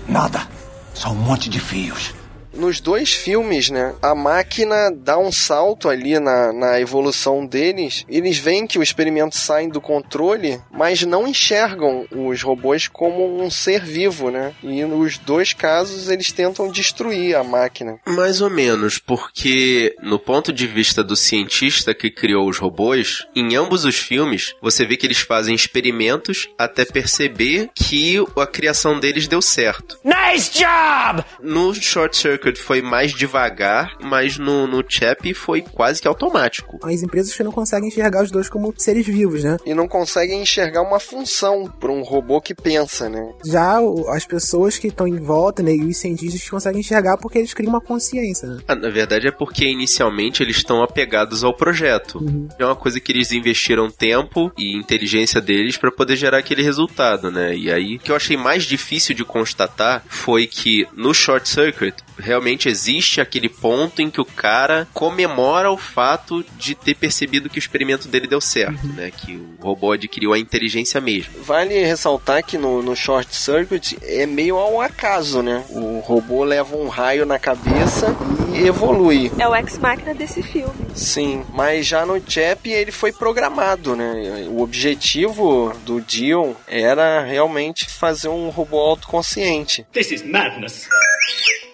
Nada. 0.09 0.48
Só 0.94 1.11
um 1.11 1.14
monte 1.14 1.50
de 1.50 1.61
fios. 1.61 2.14
Nos 2.52 2.80
dois 2.80 3.12
filmes, 3.12 3.70
né, 3.70 3.94
a 4.00 4.14
máquina 4.14 4.90
dá 4.90 5.18
um 5.18 5.30
salto 5.30 5.88
ali 5.88 6.18
na, 6.18 6.52
na 6.52 6.80
evolução 6.80 7.46
deles. 7.46 8.04
Eles 8.08 8.38
veem 8.38 8.66
que 8.66 8.78
os 8.78 8.88
experimentos 8.88 9.38
saem 9.38 9.68
do 9.68 9.80
controle, 9.80 10.61
mas 10.70 11.02
não 11.02 11.26
enxergam 11.26 12.06
os 12.11 12.42
robôs 12.42 12.88
como 12.88 13.42
um 13.42 13.50
ser 13.50 13.84
vivo, 13.84 14.30
né? 14.30 14.54
E 14.62 14.84
nos 14.84 15.18
dois 15.18 15.52
casos 15.52 16.08
eles 16.08 16.32
tentam 16.32 16.70
destruir 16.70 17.37
a 17.37 17.44
máquina. 17.44 18.00
Mais 18.06 18.40
ou 18.40 18.50
menos, 18.50 18.98
porque 18.98 19.94
no 20.02 20.18
ponto 20.18 20.52
de 20.52 20.66
vista 20.66 21.04
do 21.04 21.16
cientista 21.16 21.94
que 21.94 22.11
criou 22.11 22.48
os 22.48 22.58
robôs, 22.58 23.26
em 23.34 23.56
ambos 23.56 23.84
os 23.84 23.96
filmes, 23.96 24.54
você 24.61 24.84
vê 24.87 24.96
que 24.96 25.06
eles 25.06 25.20
fazem 25.20 25.54
experimentos 25.54 26.48
até 26.58 26.84
perceber 26.84 27.70
que 27.74 28.16
a 28.37 28.46
criação 28.46 28.98
deles 28.98 29.28
deu 29.28 29.42
certo. 29.42 29.98
Nice 30.04 30.50
job! 30.52 31.24
No 31.42 31.74
Short 31.74 32.16
Circuit 32.16 32.38
foi 32.57 32.83
mais 32.83 33.12
devagar, 33.12 33.96
mas 34.03 34.38
no, 34.38 34.66
no 34.66 34.85
Chap 34.88 35.33
foi 35.35 35.62
quase 35.62 36.01
que 36.01 36.09
automático. 36.09 36.79
As 36.83 37.03
empresas 37.03 37.35
que 37.35 37.42
não 37.42 37.53
conseguem 37.53 37.88
enxergar 37.88 38.22
os 38.22 38.31
dois 38.31 38.48
como 38.48 38.72
seres 38.77 39.07
vivos, 39.07 39.44
né? 39.44 39.57
E 39.64 39.74
não 39.74 39.87
conseguem 39.87 40.42
enxergar 40.42 40.83
uma 40.83 41.01
função 41.01 41.64
para 41.79 41.92
um 41.92 42.03
robô 42.03 42.40
que 42.40 42.55
pensa, 42.55 43.09
né? 43.09 43.33
Já 43.44 43.79
as 44.09 44.24
pessoas 44.24 44.79
que 44.79 44.88
estão 44.88 45.07
em 45.07 45.18
volta, 45.18 45.62
né, 45.62 45.74
e 45.74 45.85
os 45.85 45.96
cientistas 45.96 46.42
que 46.42 46.51
conseguem 46.51 46.81
enxergar 46.81 47.16
porque 47.18 47.38
eles 47.38 47.55
criam 47.55 47.70
uma 47.70 47.81
consciência, 47.81 48.48
né? 48.48 48.59
Ah, 48.66 48.74
na 48.74 48.90
verdade 48.90 49.29
é 49.29 49.33
porque 49.33 49.66
inicialmente 49.66 50.42
eles 50.42 50.57
estão 50.57 50.83
apegados 50.83 51.44
ao 51.44 51.55
projeto. 51.55 52.20
É 52.59 52.64
uma 52.64 52.77
coisa 52.77 53.01
que 53.01 53.12
eles 53.12 53.33
investiram 53.33 53.90
tempo 53.90 54.53
e 54.57 54.77
inteligência 54.77 55.40
deles 55.40 55.77
para 55.77 55.90
poder 55.90 56.16
gerar 56.16 56.38
aquele 56.38 56.62
resultado, 56.62 57.31
né? 57.31 57.55
E 57.57 57.70
aí 57.70 57.96
o 57.96 57.98
que 57.98 58.11
eu 58.11 58.16
achei 58.16 58.37
mais 58.37 58.64
difícil 58.64 59.14
de 59.14 59.24
constatar 59.24 60.05
foi 60.09 60.46
que 60.46 60.87
no 60.94 61.12
Short 61.14 61.48
Circuit 61.48 61.94
realmente 62.29 62.69
existe 62.69 63.21
aquele 63.21 63.49
ponto 63.49 64.03
em 64.03 64.11
que 64.11 64.21
o 64.21 64.25
cara 64.25 64.87
comemora 64.93 65.71
o 65.71 65.79
fato 65.79 66.45
de 66.57 66.75
ter 66.75 66.95
percebido 66.95 67.49
que 67.49 67.59
o 67.59 67.59
experimento 67.59 68.07
dele 68.07 68.27
deu 68.27 68.41
certo, 68.41 68.87
né? 68.88 69.11
Que 69.11 69.37
o 69.37 69.57
robô 69.61 69.93
adquiriu 69.93 70.35
a 70.35 70.38
inteligência 70.38 71.01
mesmo. 71.01 71.43
Vale 71.43 71.75
ressaltar 71.85 72.45
que 72.45 72.59
no, 72.59 72.83
no 72.83 72.95
Short 72.95 73.35
Circuit 73.35 73.99
é 74.03 74.27
meio 74.27 74.57
ao 74.57 74.81
acaso, 74.81 75.43
né? 75.43 75.64
O 75.71 76.01
robô 76.01 76.45
leva 76.45 76.77
um 76.77 76.88
raio 76.88 77.25
na 77.25 77.38
cabeça 77.38 78.14
e 78.55 78.67
evolui. 78.67 79.33
É 79.38 79.49
o 79.49 79.57
ex-máquina 79.57 80.14
desse 80.14 80.43
filme. 80.43 80.75
Sim, 80.95 81.45
mas 81.55 81.87
já 81.87 82.05
no 82.05 82.21
Chap 82.29 82.67
ele 82.67 82.93
foi 82.93 83.11
programado, 83.11 83.97
né? 83.97 84.47
O 84.51 84.61
objetivo 84.61 85.73
do 85.87 86.01
Dion 86.01 86.53
era 86.67 87.23
realmente 87.23 87.88
fazer 87.88 88.29
um 88.29 88.51
robô 88.51 88.79
autoconsciente. 88.79 89.87
This 89.93 90.11
is 90.11 90.23
madness. 90.23 90.87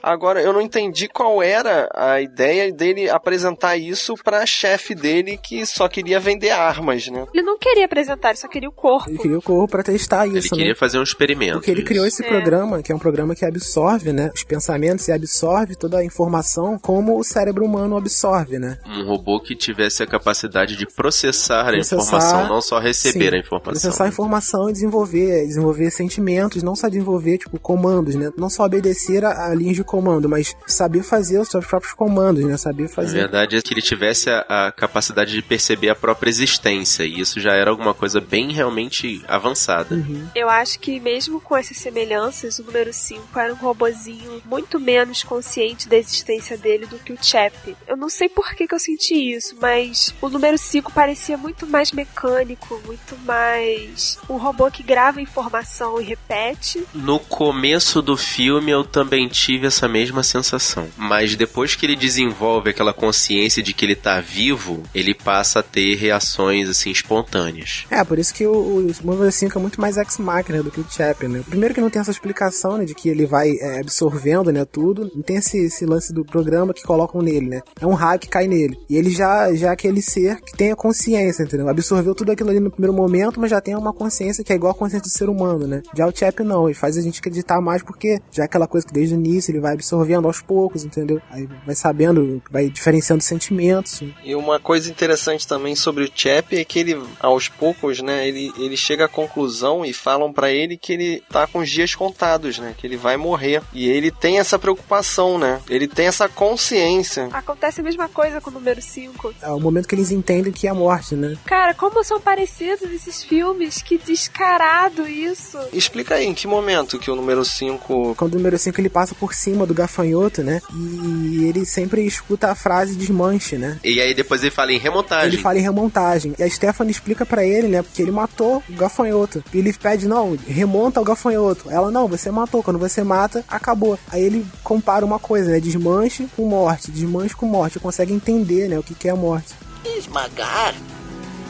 Agora, 0.05 0.43
eu 0.43 0.53
não 0.53 0.61
entendi 0.61 1.09
qual 1.09 1.43
era 1.43 1.89
a 1.95 2.21
ideia 2.21 2.71
dele 2.73 3.09
apresentar 3.09 3.77
isso 3.77 4.15
pra 4.23 4.45
chefe 4.45 4.95
dele 4.95 5.39
que 5.43 5.65
só 5.65 5.89
queria 5.89 6.21
vender 6.21 6.51
armas, 6.51 7.09
né? 7.09 7.25
Ele 7.33 7.43
não 7.43 7.59
queria 7.59 7.87
apresentar, 7.87 8.29
ele 8.31 8.39
só 8.39 8.47
queria 8.49 8.69
o 8.69 8.73
corpo. 8.73 9.09
Ele 9.09 9.19
queria 9.19 9.39
o 9.39 9.43
corpo 9.43 9.71
pra 9.73 9.83
testar 9.83 10.27
Ele 10.27 10.39
isso, 10.39 10.51
queria 10.51 10.69
né? 10.73 10.75
fazer 10.75 10.99
um 10.99 11.03
experimento. 11.03 11.55
Porque 11.55 11.71
ele 11.71 11.83
criou 11.83 12.07
esse 12.07 12.23
É. 12.25 12.29
programa, 12.29 12.83
que 12.83 12.93
é 12.93 12.95
um 12.95 12.99
programa 12.99 13.35
que 13.35 13.45
absorve, 13.45 14.13
né, 14.13 14.31
os 14.35 14.45
pensamentos 14.45 15.09
e 15.09 15.13
absorve 15.13 15.75
toda 15.75 15.99
a 15.99 16.05
informação 16.05 16.79
como 16.79 17.19
o 17.19 17.25
cérebro 17.25 17.65
humano 17.65 17.97
absorve, 17.97 18.59
né? 18.59 18.79
Um 18.87 19.05
robô 19.07 19.41
que 19.41 19.57
tivesse 19.57 20.03
a 20.03 20.07
capacidade 20.07 20.77
de 20.77 20.87
processar, 20.87 21.65
Processar, 21.65 21.71
a 21.73 21.77
informação, 22.03 22.49
não 22.49 22.61
só 22.61 22.79
receber 22.79 23.31
sim, 23.31 23.37
a 23.37 23.39
informação. 23.41 23.73
Processar 23.73 24.05
a 24.05 24.09
informação 24.09 24.69
e 24.69 24.73
desenvolver, 24.73 25.47
desenvolver 25.47 25.91
sentimentos, 25.91 26.63
não 26.63 26.77
só 26.77 26.89
desenvolver, 26.89 27.39
tipo, 27.39 27.59
comandos, 27.59 28.15
né? 28.15 28.31
Não 28.37 28.51
só 28.51 28.65
obedecer 28.65 29.25
a, 29.25 29.47
a 29.51 29.55
linhas 29.55 29.77
de 29.77 29.85
comando, 29.95 30.29
mas 30.29 30.57
saber 30.67 31.05
fazer 31.05 31.39
os 31.39 31.49
seus 31.49 31.65
próprios 31.65 31.95
comandos, 31.95 32.45
né? 32.45 32.57
Saber 32.57 32.85
Na 32.85 32.89
fazer. 32.89 33.19
verdade, 33.19 33.57
é 33.57 33.63
que 33.63 33.73
ele 33.73 33.81
tivesse 33.81 34.29
a, 34.29 34.67
a 34.67 34.73
capacidade 34.73 35.33
de 35.33 35.41
perceber 35.41 35.89
a 35.89 35.95
própria 35.95 36.29
existência, 36.29 37.05
e 37.05 37.21
isso 37.21 37.39
já 37.39 37.53
era 37.53 37.71
alguma 37.71 37.95
coisa 37.95 38.21
bem 38.21 38.51
realmente 38.51 39.25
avançada. 39.29 39.95
Uhum. 39.95 40.27
Eu 40.35 40.51
acho 40.51 40.81
que 40.81 40.99
mesmo 40.99 41.41
com 41.41 41.57
essas 41.57 41.77
semelhanças, 41.77 42.59
o 42.59 42.65
número 42.65 42.93
5 42.93 43.39
era 43.39 43.53
um 43.53 43.57
robozinho 43.57 44.43
muito 44.45 44.81
menos 44.81 45.23
consciente 45.23 45.89
da 45.89 45.97
existência 45.97 46.59
dele 46.59 46.87
do 46.87 46.99
que 46.99 47.13
o 47.13 47.19
Chap. 47.23 47.55
Eu 47.87 47.97
não 47.97 48.09
sei 48.09 48.29
por 48.29 48.53
que, 48.55 48.67
que 48.67 48.75
eu 48.75 48.81
senti 48.81 49.15
isso, 49.15 49.57
mas 49.61 50.13
o 50.21 50.29
número 50.29 50.59
5 50.59 50.93
parecia 50.93 51.37
muito 51.37 51.69
mais 51.69 51.93
mecânico, 51.93 52.81
muito 52.85 53.17
mais 53.25 54.19
um 54.29 54.39
robô 54.39 54.69
que 54.73 54.83
grava 54.83 55.21
informação 55.21 56.01
e 56.01 56.05
repete. 56.05 56.85
No 56.93 57.21
começo 57.21 58.03
do 58.03 58.17
filme, 58.17 58.73
eu 58.73 58.83
também 58.83 59.29
tive 59.29 59.69
essa 59.69 59.84
essa 59.85 59.89
mesma 59.89 60.23
sensação. 60.23 60.87
Mas 60.97 61.37
depois 61.37 61.75
que 61.75 61.85
ele 61.85 61.97
desenvolve 61.97 62.71
aquela 62.71 62.93
consciência 62.93 63.63
de 63.63 63.75
que 63.75 63.85
ele 63.85 63.95
tá 63.95 64.21
vivo, 64.21 64.83
ele 64.95 65.15
passa 65.15 65.61
a 65.61 65.63
ter 65.63 65.95
reações 65.97 66.69
assim 66.69 66.91
espontâneas. 66.91 67.85
É, 67.91 68.03
por 68.03 68.19
isso 68.19 68.33
que 68.33 68.47
o, 68.47 68.53
o 68.53 68.95
número 69.03 69.31
5 69.31 69.59
é 69.59 69.61
muito 69.61 69.81
mais 69.81 69.97
ex-máquina 69.97 70.63
do 70.63 70.71
que 70.71 70.81
o 70.81 70.87
Chap, 70.89 71.27
né? 71.29 71.43
Primeiro 71.47 71.75
que 71.75 71.81
não 71.81 71.91
tem 71.91 72.01
essa 72.01 72.11
explicação, 72.11 72.79
né, 72.79 72.85
de 72.85 72.95
que 72.95 73.09
ele 73.09 73.27
vai 73.27 73.51
é, 73.61 73.81
absorvendo, 73.81 74.51
né, 74.51 74.65
tudo. 74.65 75.11
Não 75.15 75.23
tem 75.23 75.37
esse, 75.37 75.59
esse 75.59 75.85
lance 75.85 76.13
do 76.13 76.25
programa 76.25 76.73
que 76.73 76.83
colocam 76.83 77.21
nele, 77.21 77.49
né? 77.49 77.61
É 77.81 77.87
um 77.87 77.95
raio 77.95 78.19
que 78.19 78.29
cai 78.29 78.47
nele. 78.47 78.79
E 78.89 78.97
ele 78.97 79.11
já, 79.11 79.55
já 79.55 79.69
é 79.69 79.73
aquele 79.73 80.01
ser 80.01 80.41
que 80.41 80.57
tem 80.57 80.73
a 80.73 80.77
consciência, 80.77 81.43
entendeu? 81.43 81.69
Absorveu 81.69 82.15
tudo 82.15 82.33
aquilo 82.33 82.51
ali 82.51 82.61
no 82.61 82.71
primeiro 82.71 82.95
momento, 82.95 83.39
mas 83.39 83.51
já 83.51 83.61
tem 83.61 83.77
uma 83.77 83.93
consciência 83.93 84.43
que 84.43 84.53
é 84.53 84.57
igual 84.57 84.73
a 84.73 84.75
consciência 84.75 85.09
do 85.09 85.13
ser 85.13 85.29
humano, 85.29 85.67
né? 85.67 85.83
Já 85.95 86.07
o 86.07 86.17
Chap 86.17 86.43
não, 86.43 86.69
ele 86.69 86.75
faz 86.75 86.97
a 86.97 87.03
gente 87.03 87.21
acreditar 87.21 87.61
mais 87.61 87.83
porque 87.83 88.21
já 88.31 88.45
é 88.45 88.47
aquela 88.47 88.67
coisa 88.67 88.87
que 88.87 88.93
desde 88.93 89.15
o 89.15 89.19
início 89.19 89.51
ele 89.51 89.61
vai 89.61 89.74
absorvendo 89.75 90.27
aos 90.27 90.41
poucos, 90.41 90.85
entendeu? 90.85 91.21
Aí 91.31 91.49
vai 91.65 91.75
sabendo, 91.75 92.43
vai 92.51 92.69
diferenciando 92.69 93.23
sentimentos. 93.23 94.03
E 94.25 94.35
uma 94.35 94.59
coisa 94.59 94.91
interessante 94.91 95.47
também 95.47 95.75
sobre 95.75 96.05
o 96.05 96.11
Chap 96.15 96.57
é 96.57 96.65
que 96.65 96.79
ele, 96.79 97.03
aos 97.21 97.49
poucos, 97.49 98.01
né, 98.01 98.27
ele, 98.27 98.53
ele 98.59 98.77
chega 98.77 99.05
à 99.05 99.09
conclusão 99.09 99.85
e 99.85 99.93
falam 99.93 100.33
para 100.33 100.51
ele 100.51 100.77
que 100.77 100.93
ele 100.93 101.23
tá 101.31 101.47
com 101.47 101.61
os 101.61 101.71
dias 101.71 101.95
contados, 101.95 102.59
né? 102.59 102.75
Que 102.77 102.87
ele 102.87 102.97
vai 102.97 103.17
morrer. 103.17 103.63
E 103.73 103.89
ele 103.89 104.11
tem 104.11 104.39
essa 104.39 104.59
preocupação, 104.59 105.39
né? 105.39 105.61
Ele 105.69 105.89
tem 105.89 106.07
essa 106.07 106.29
consciência. 106.29 107.29
Acontece 107.33 107.81
a 107.81 107.85
mesma 107.85 108.09
coisa 108.09 108.41
com 108.41 108.51
o 108.51 108.53
número 108.53 108.81
5. 108.81 109.35
É 109.43 109.51
o 109.51 109.61
momento 109.61 109.89
que 109.89 109.95
eles 109.95 110.11
entendem 110.11 110.53
que 110.53 110.67
é 110.67 110.71
a 110.71 110.75
morte, 110.75 111.15
né? 111.15 111.37
Cara, 111.45 111.75
como 111.75 112.03
são 112.05 112.21
parecidos 112.21 112.91
esses 112.91 113.23
filmes? 113.23 113.83
Que 113.83 113.99
descarado 113.99 115.07
isso. 115.07 115.59
Explica 115.73 116.17
aí, 116.17 116.27
em 116.27 116.35
que 116.35 116.47
momento 116.47 116.99
que 116.99 117.11
o 117.11 117.17
número 117.17 117.45
5. 117.45 118.15
Quando 118.17 118.35
o 118.35 118.37
número 118.37 118.59
5 118.59 118.81
ele 118.81 118.91
passa 118.91 119.15
por 119.15 119.35
cima 119.35 119.54
do 119.67 119.75
gafanhoto, 119.75 120.43
né? 120.43 120.61
E 120.73 121.45
ele 121.45 121.65
sempre 121.65 122.05
escuta 122.05 122.51
a 122.51 122.55
frase 122.55 122.97
desmanche, 122.97 123.57
né? 123.57 123.79
E 123.85 124.01
aí 124.01 124.13
depois 124.15 124.43
ele 124.43 124.51
fala 124.51 124.73
em 124.73 124.79
remontagem. 124.79 125.29
Ele 125.29 125.43
fala 125.43 125.59
em 125.59 125.63
remontagem. 125.63 126.35
E 126.39 126.43
a 126.43 126.51
Stephanie 126.51 126.91
explica 126.91 127.25
para 127.25 127.45
ele, 127.45 127.69
né? 127.69 127.83
Porque 127.83 128.03
ele 128.03 128.11
matou 128.11 128.63
o 128.69 128.73
gafanhoto. 128.73 129.45
E 129.53 129.59
ele 129.59 129.73
pede, 129.73 130.07
não, 130.07 130.37
remonta 130.47 131.01
o 131.01 131.05
gafanhoto. 131.05 131.71
Ela, 131.71 131.91
não, 131.91 132.09
você 132.09 132.31
matou. 132.31 132.63
Quando 132.63 132.79
você 132.79 133.05
mata, 133.05 133.45
acabou. 133.49 133.99
Aí 134.11 134.23
ele 134.23 134.47
compara 134.63 135.05
uma 135.05 135.19
coisa, 135.19 135.51
né? 135.51 135.61
Desmanche 135.61 136.29
com 136.37 136.47
morte. 136.47 136.91
Desmanche 136.91 137.37
com 137.37 137.47
morte. 137.47 137.79
Consegue 137.79 138.13
entender, 138.13 138.69
né? 138.69 138.79
O 138.79 138.83
que, 138.83 138.95
que 138.95 139.09
é 139.09 139.13
a 139.13 139.17
morte. 139.17 139.55
Esmagar. 139.85 140.75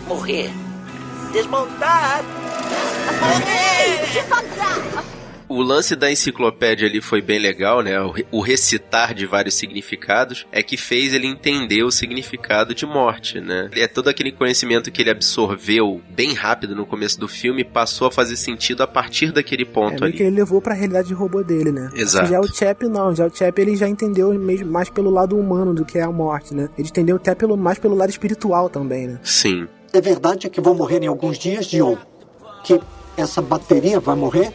Morrer. 0.06 0.50
Desmontar. 1.32 2.22
Morrer. 3.20 4.12
Devagar. 4.12 5.13
O 5.54 5.62
lance 5.62 5.94
da 5.94 6.10
enciclopédia 6.10 6.88
ali 6.88 7.00
foi 7.00 7.22
bem 7.22 7.38
legal, 7.38 7.80
né? 7.80 7.94
O 8.32 8.40
recitar 8.40 9.14
de 9.14 9.24
vários 9.24 9.54
significados 9.54 10.44
é 10.50 10.64
que 10.64 10.76
fez 10.76 11.14
ele 11.14 11.28
entender 11.28 11.84
o 11.84 11.92
significado 11.92 12.74
de 12.74 12.84
morte, 12.84 13.40
né? 13.40 13.70
É 13.72 13.86
todo 13.86 14.08
aquele 14.08 14.32
conhecimento 14.32 14.90
que 14.90 15.00
ele 15.00 15.10
absorveu 15.10 16.00
bem 16.10 16.34
rápido 16.34 16.74
no 16.74 16.84
começo 16.84 17.20
do 17.20 17.28
filme 17.28 17.62
passou 17.62 18.08
a 18.08 18.10
fazer 18.10 18.34
sentido 18.36 18.82
a 18.82 18.86
partir 18.88 19.30
daquele 19.30 19.64
ponto 19.64 20.02
é, 20.02 20.08
ali. 20.08 20.16
que 20.16 20.24
ele 20.24 20.34
levou 20.34 20.60
para 20.60 20.74
a 20.74 20.76
realidade 20.76 21.06
de 21.06 21.14
robô 21.14 21.40
dele, 21.44 21.70
né? 21.70 21.88
Exato. 21.94 22.28
Já 22.28 22.40
o 22.40 22.52
Chap 22.52 22.82
não, 22.88 23.14
já 23.14 23.24
o 23.24 23.30
Chap 23.32 23.56
ele 23.56 23.76
já 23.76 23.88
entendeu 23.88 24.34
mesmo 24.34 24.72
mais 24.72 24.90
pelo 24.90 25.08
lado 25.08 25.38
humano 25.38 25.72
do 25.72 25.84
que 25.84 25.98
é 25.98 26.02
a 26.02 26.10
morte, 26.10 26.52
né? 26.52 26.68
Ele 26.76 26.88
entendeu 26.88 27.14
até 27.14 27.32
pelo 27.32 27.56
mais 27.56 27.78
pelo 27.78 27.94
lado 27.94 28.10
espiritual 28.10 28.68
também, 28.68 29.06
né? 29.06 29.20
Sim. 29.22 29.68
É 29.92 30.00
verdade 30.00 30.50
que 30.50 30.60
vou 30.60 30.74
morrer 30.74 31.00
em 31.00 31.06
alguns 31.06 31.38
dias, 31.38 31.66
John? 31.66 31.96
Que 32.64 32.80
essa 33.16 33.40
bateria 33.40 34.00
vai 34.00 34.16
morrer? 34.16 34.52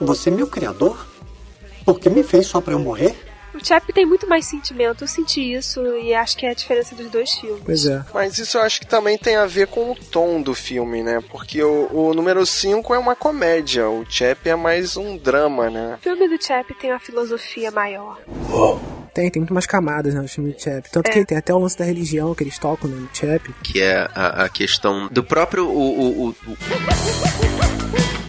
Você 0.00 0.30
é 0.30 0.32
meu 0.32 0.46
criador? 0.46 1.06
Por 1.84 1.98
que 2.00 2.08
me 2.08 2.22
fez 2.22 2.46
só 2.46 2.60
pra 2.60 2.72
eu 2.72 2.78
morrer? 2.78 3.14
O 3.54 3.64
Chap 3.64 3.92
tem 3.92 4.04
muito 4.04 4.28
mais 4.28 4.46
sentimento, 4.46 5.04
eu 5.04 5.08
senti 5.08 5.52
isso 5.54 5.80
e 5.98 6.12
acho 6.12 6.36
que 6.36 6.44
é 6.44 6.50
a 6.50 6.54
diferença 6.54 6.92
dos 6.96 7.08
dois 7.08 7.32
filmes. 7.34 7.62
Pois 7.64 7.86
é. 7.86 8.04
Mas 8.12 8.36
isso 8.36 8.58
eu 8.58 8.62
acho 8.62 8.80
que 8.80 8.86
também 8.86 9.16
tem 9.16 9.36
a 9.36 9.46
ver 9.46 9.68
com 9.68 9.92
o 9.92 9.94
tom 9.94 10.42
do 10.42 10.54
filme, 10.54 11.04
né? 11.04 11.22
Porque 11.30 11.62
o, 11.62 11.88
o 11.92 12.14
número 12.14 12.44
5 12.44 12.92
é 12.92 12.98
uma 12.98 13.14
comédia, 13.14 13.88
o 13.88 14.04
Chap 14.08 14.48
é 14.48 14.56
mais 14.56 14.96
um 14.96 15.16
drama, 15.16 15.70
né? 15.70 15.94
O 16.00 16.02
filme 16.02 16.28
do 16.28 16.42
Chap 16.44 16.74
tem 16.80 16.90
uma 16.90 16.98
filosofia 16.98 17.70
maior. 17.70 18.18
Tem, 19.14 19.30
tem 19.30 19.40
muito 19.40 19.54
mais 19.54 19.66
camadas 19.66 20.12
né, 20.14 20.20
no 20.20 20.28
filme 20.28 20.52
do 20.52 20.60
Chap. 20.60 20.90
Tanto 20.90 21.08
É. 21.08 21.12
que 21.12 21.24
tem 21.24 21.38
até 21.38 21.54
o 21.54 21.58
lance 21.58 21.78
da 21.78 21.84
religião 21.84 22.34
que 22.34 22.42
eles 22.42 22.58
tocam 22.58 22.90
no 22.90 23.08
Chap. 23.14 23.54
Que 23.62 23.80
é 23.80 24.08
a, 24.12 24.44
a 24.46 24.48
questão 24.48 25.06
do 25.08 25.22
próprio. 25.22 25.68
O, 25.68 26.00
o, 26.00 26.28
o, 26.30 26.36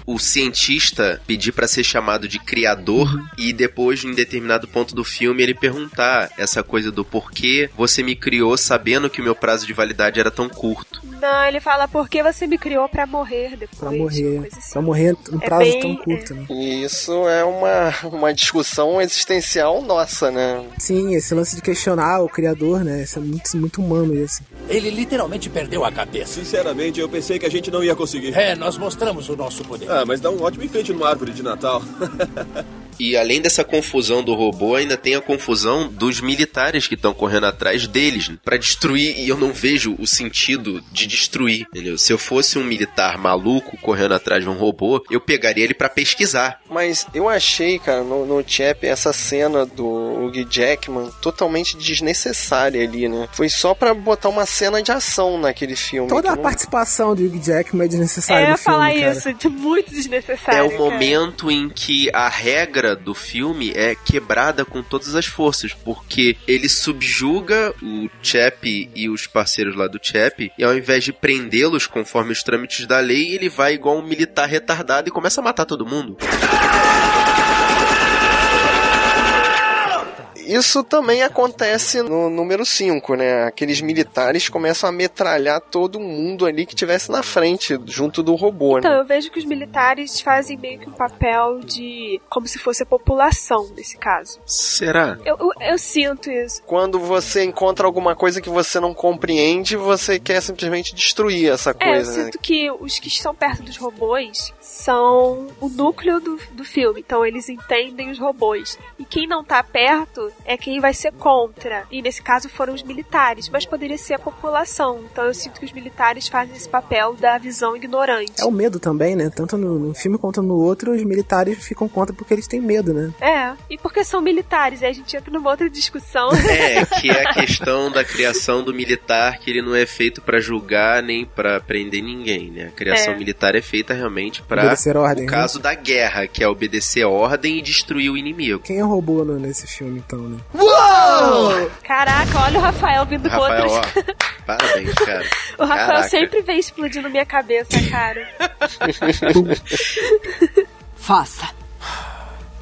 o 0.06 0.20
cientista 0.20 1.20
pedir 1.26 1.52
para 1.52 1.68
ser 1.68 1.84
chamado 1.84 2.28
de 2.28 2.38
criador 2.40 3.08
e 3.38 3.52
depois, 3.52 4.04
em 4.04 4.14
determinado 4.14 4.68
ponto 4.68 4.94
do 4.94 5.04
filme, 5.04 5.42
ele 5.42 5.54
perguntar 5.54 6.30
essa 6.38 6.62
coisa 6.64 6.92
do 6.92 7.04
porquê 7.04 7.70
você 7.76 8.04
me 8.04 8.16
criou 8.16 8.56
sabendo 8.58 9.10
que 9.10 9.20
o 9.22 9.24
meu 9.24 9.36
prazo 9.36 9.66
de 9.66 9.74
validade 9.74 10.20
era 10.20 10.30
tão 10.30 10.48
curto. 10.48 11.02
Não, 11.22 11.44
ele 11.46 11.60
fala 11.60 11.88
por 11.88 12.08
que 12.08 12.22
você 12.22 12.46
me 12.46 12.58
criou 12.58 12.88
pra 12.88 13.08
morrer 13.08 13.56
depois. 13.58 13.80
Pra 13.80 13.92
morrer. 13.92 14.48
assim. 14.52 14.72
Pra 14.74 14.82
morrer 14.82 15.16
um 15.32 15.38
É 15.42 15.46
prazo 15.46 15.64
bem- 15.64 15.82
tão 15.82 15.96
curto, 15.96 16.34
né? 16.36 16.46
E 16.50 16.84
isso 16.84 17.12
é 17.28 17.44
uma, 17.44 17.94
uma 18.10 18.34
discussão 18.34 19.02
existencial 19.02 19.82
nossa, 19.82 20.30
né? 20.30 20.64
Sim, 20.78 21.16
esse 21.16 21.34
lance 21.34 21.56
de 21.56 21.62
questionar 21.62 22.22
o 22.22 22.30
criador, 22.30 22.84
né? 22.84 23.04
Isso 23.04 23.18
é 23.18 23.22
muito, 23.22 23.58
muito 23.58 23.82
humano 23.82 24.14
isso. 24.14 24.42
Ele 24.70 24.90
literalmente 24.90 25.50
perdeu 25.50 25.84
a 25.86 25.92
cabeça. 25.92 26.34
Sinceramente, 26.34 27.00
eu 27.00 27.10
pensei 27.10 27.40
que 27.40 27.46
a 27.46 27.52
gente 27.52 27.72
não 27.72 27.84
ia 27.84 27.96
conseguir. 27.96 28.34
É, 28.36 28.56
nós 28.56 28.78
mostramos 28.78 29.30
o 29.30 29.36
nosso 29.36 29.64
poder. 29.64 29.90
Ah, 29.98 30.04
mas 30.06 30.20
dá 30.20 30.30
um 30.30 30.42
ótimo 30.42 30.66
enfeite 30.66 30.92
numa 30.92 31.08
árvore 31.08 31.32
de 31.32 31.42
Natal. 31.42 31.82
E 33.00 33.16
além 33.18 33.42
dessa 33.42 33.64
confusão 33.64 34.24
do 34.24 34.34
robô, 34.34 34.76
ainda 34.76 34.96
tem 34.98 35.16
a 35.16 35.22
confusão 35.22 35.88
dos 35.88 36.22
militares 36.22 36.88
que 36.88 36.96
estão 36.96 37.14
correndo 37.14 37.46
atrás 37.48 37.88
deles 37.88 38.30
né, 38.30 38.38
pra 38.44 38.58
destruir. 38.58 39.18
E 39.20 39.28
eu 39.30 39.38
não 39.38 39.52
vejo 39.52 39.96
o 40.00 40.06
sentido 40.08 40.84
de 40.92 41.06
destruir, 41.08 41.62
entendeu? 41.72 41.98
Se 41.98 42.12
eu 42.14 42.18
fosse 42.18 42.58
um 42.58 42.64
militar 42.64 43.18
maluco 43.18 43.78
correndo 43.78 44.14
atrás 44.14 44.44
de 44.44 44.50
um 44.50 44.54
robô, 44.54 45.04
eu 45.10 45.20
pegaria 45.20 45.64
ele 45.64 45.74
pra 45.74 45.90
pesquisar. 45.90 46.60
Mas 46.70 47.06
eu 47.14 47.28
achei, 47.28 47.80
cara, 47.80 48.04
no, 48.04 48.26
no 48.26 48.44
Chap, 48.48 48.86
essa 48.86 49.12
cena 49.14 49.66
do 49.66 49.86
Hugh 49.86 50.46
Jackman 50.50 51.10
totalmente 51.22 51.76
desnecessária 51.78 52.84
ali, 52.84 53.08
né? 53.10 53.28
Foi 53.34 53.50
só 53.50 53.74
pra 53.74 53.94
botar 53.94 54.30
uma 54.30 54.46
cena 54.46 54.82
de 54.82 54.92
ação 54.92 55.38
naquele 55.40 55.76
filme. 55.76 56.08
Toda 56.10 56.32
a 56.32 56.36
não- 56.36 56.44
participação 56.44 57.16
de 57.16 57.26
Hugh 57.26 57.42
Jackman 57.44 57.86
é 57.86 57.88
desnecessária 57.90 58.42
É, 58.42 58.44
eu 58.46 58.48
no 58.50 58.54
ia 58.54 58.58
falar 58.58 58.88
filme, 58.92 59.02
cara. 59.02 59.18
isso, 59.18 59.34
de 59.34 59.50
muito 59.50 59.92
desnecessário. 59.92 60.60
É 60.60 60.64
o 60.64 60.70
cara. 60.70 60.82
momento 60.84 61.50
em 61.52 61.70
que 61.70 62.10
a 62.14 62.30
regra 62.30 62.85
do 62.94 63.16
filme 63.16 63.72
é 63.72 63.96
quebrada 63.96 64.66
com 64.66 64.84
todas 64.84 65.16
as 65.16 65.26
forças, 65.26 65.74
porque 65.74 66.36
ele 66.48 66.68
subjuga 66.68 67.74
o 67.82 68.10
Chap 68.22 68.92
e 68.94 69.10
os 69.10 69.26
parceiros 69.26 69.76
lá 69.76 69.88
do 69.88 70.00
Chap, 70.02 70.52
e 70.58 70.64
ao 70.64 70.78
invés 70.78 71.04
de 71.04 71.14
prendê-los 71.14 71.88
conforme 71.88 72.34
os 72.34 72.44
trâmites 72.44 72.86
da 72.86 73.00
lei, 73.00 73.34
ele 73.34 73.50
vai 73.50 73.74
igual 73.74 73.98
um 73.98 74.06
militar 74.06 74.48
retardado 74.48 75.08
e 75.08 75.12
começa 75.12 75.40
a 75.42 75.44
matar 75.44 75.66
todo 75.66 75.86
mundo. 75.86 76.18
Isso 80.46 80.84
também 80.84 81.24
acontece 81.24 82.02
no 82.02 82.30
número 82.30 82.66
5, 82.66 83.16
né? 83.16 83.44
Aqueles 83.46 83.82
militares 83.82 84.48
começam 84.50 84.88
a 84.88 84.92
metralhar 84.92 85.60
todo 85.62 86.00
mundo 86.00 86.46
ali 86.46 86.66
que 86.66 86.76
tivesse 86.76 87.12
na 87.12 87.24
frente, 87.24 87.80
junto 87.86 88.22
do 88.22 88.36
robô, 88.36 88.78
Então, 88.80 88.92
né? 88.92 89.00
eu 89.00 89.06
vejo 89.06 89.32
que 89.32 89.40
os 89.40 89.46
militares 89.46 90.22
fazem 90.22 90.58
meio 90.58 90.80
que 90.80 90.90
um 90.90 90.94
papel 90.94 91.60
de. 91.62 92.22
como 92.30 92.48
se 92.48 92.60
fosse 92.60 92.84
a 92.84 92.86
população, 92.86 93.68
nesse 93.76 93.98
caso. 93.98 94.40
Será? 94.46 95.18
Eu, 95.26 95.38
eu, 95.40 95.52
eu 95.72 95.78
sinto 95.78 96.30
isso. 96.30 96.62
Quando 96.64 97.00
você 97.00 97.44
encontra 97.44 97.86
alguma 97.86 98.16
coisa 98.16 98.42
que 98.42 98.50
você 98.50 98.80
não 98.80 98.94
compreende, 98.94 99.76
você 99.76 100.20
quer 100.20 100.42
simplesmente 100.42 100.94
destruir 100.94 101.52
essa 101.52 101.72
É, 101.72 101.74
eu 101.74 101.78
coisa, 101.94 102.18
né? 102.18 102.24
sinto 102.26 102.40
que 102.40 102.70
os 102.72 103.00
que 103.00 103.08
estão 103.08 103.34
perto 103.34 103.64
dos 103.64 103.78
robôs 103.78 104.54
são 104.62 105.48
o 105.60 105.70
núcleo 105.70 106.20
do, 106.20 106.38
do 106.52 106.64
filme. 106.64 107.00
Então, 107.06 107.26
eles 107.26 107.50
entendem 107.50 108.10
os 108.12 108.20
robôs. 108.20 108.78
E 109.00 109.06
quem 109.06 109.28
não 109.28 109.44
tá 109.44 109.64
perto 109.64 110.32
é 110.44 110.58
quem 110.58 110.80
vai 110.80 110.94
ser 110.94 111.12
contra. 111.14 111.84
E 111.92 112.02
nesse 112.02 112.22
caso 112.22 112.50
foram 112.50 112.74
os 112.74 112.84
militares, 112.84 113.50
mas 113.50 113.66
poderia 113.66 113.98
ser 113.98 114.16
a 114.16 114.20
população. 114.20 115.02
Então, 115.12 115.26
eu 115.26 115.34
sinto 115.34 115.60
que 115.60 115.66
os 115.66 115.72
militares 115.72 116.28
fazem 116.28 116.56
esse 116.56 116.68
papel 116.70 117.16
da 117.16 117.38
visão 117.38 117.76
ignorante. 117.76 118.34
É 118.42 118.46
o 118.46 118.52
medo 118.52 118.80
também, 118.80 119.16
né? 119.16 119.30
Tanto 119.34 119.58
no, 119.58 119.80
no 119.80 119.94
filme 119.94 120.18
quanto 120.18 120.42
no 120.42 120.56
outro, 120.56 120.92
os 120.94 121.04
militares 121.04 121.64
ficam 121.66 121.88
contra 121.88 122.14
porque 122.16 122.34
eles 122.34 122.48
têm 122.48 122.62
medo, 122.62 122.94
né? 122.94 123.14
É, 123.22 123.54
e 123.70 123.78
porque 123.78 124.04
são 124.04 124.22
militares, 124.22 124.84
aí 124.84 124.90
a 124.90 124.94
gente 124.94 125.16
entra 125.16 125.32
numa 125.32 125.50
outra 125.50 125.70
discussão. 125.70 126.30
É, 126.56 126.86
que 126.86 127.10
é 127.10 127.24
a 127.28 127.34
questão 127.34 127.92
da 127.92 128.04
criação 128.04 128.64
do 128.64 128.74
militar, 128.74 129.38
que 129.40 129.50
ele 129.50 129.62
não 129.62 129.76
é 129.76 129.86
feito 129.86 130.22
pra 130.22 130.40
julgar 130.40 131.02
nem 131.04 131.26
pra 131.26 131.60
prender 131.60 132.02
ninguém, 132.04 132.50
né? 132.52 132.66
A 132.68 132.72
criação 132.72 133.14
É. 133.14 133.18
militar 133.18 133.56
é 133.56 133.62
feita 133.62 133.94
realmente 133.94 134.42
pra 134.42 134.62
Obedecer 134.64 134.96
ordem, 134.98 135.24
o 135.24 135.28
né? 135.28 135.32
caso 135.32 135.60
da 135.60 135.74
guerra, 135.74 136.28
que 136.28 136.44
é 136.44 136.48
obedecer 136.48 137.04
a 137.04 137.10
ordem 137.10 137.58
e 137.60 137.62
destruir 137.62 138.10
o 138.10 138.18
inimigo. 138.18 138.60
Quem 138.60 138.78
é 138.80 138.82
robô 138.84 139.24
no- 139.24 139.40
nesse 139.40 139.68
filme, 139.68 140.02
então, 140.06 140.20
né? 140.30 140.38
Uou! 140.54 141.72
Caraca, 141.84 142.40
olha 142.46 142.60
o 142.60 142.62
Rafael 142.62 143.06
vindo 143.06 143.30
com 143.30 143.36
Rafael, 143.40 143.72
ó, 143.72 143.82
parabéns, 144.46 144.94
cara. 144.94 145.26
O 145.58 145.64
Rafael 145.66 145.88
Caraca. 145.88 146.10
sempre 146.10 146.42
vem 146.42 146.60
explodindo 146.60 147.10
minha 147.10 147.26
cabeça, 147.26 147.78
cara. 147.90 148.28
Faça. 150.98 151.48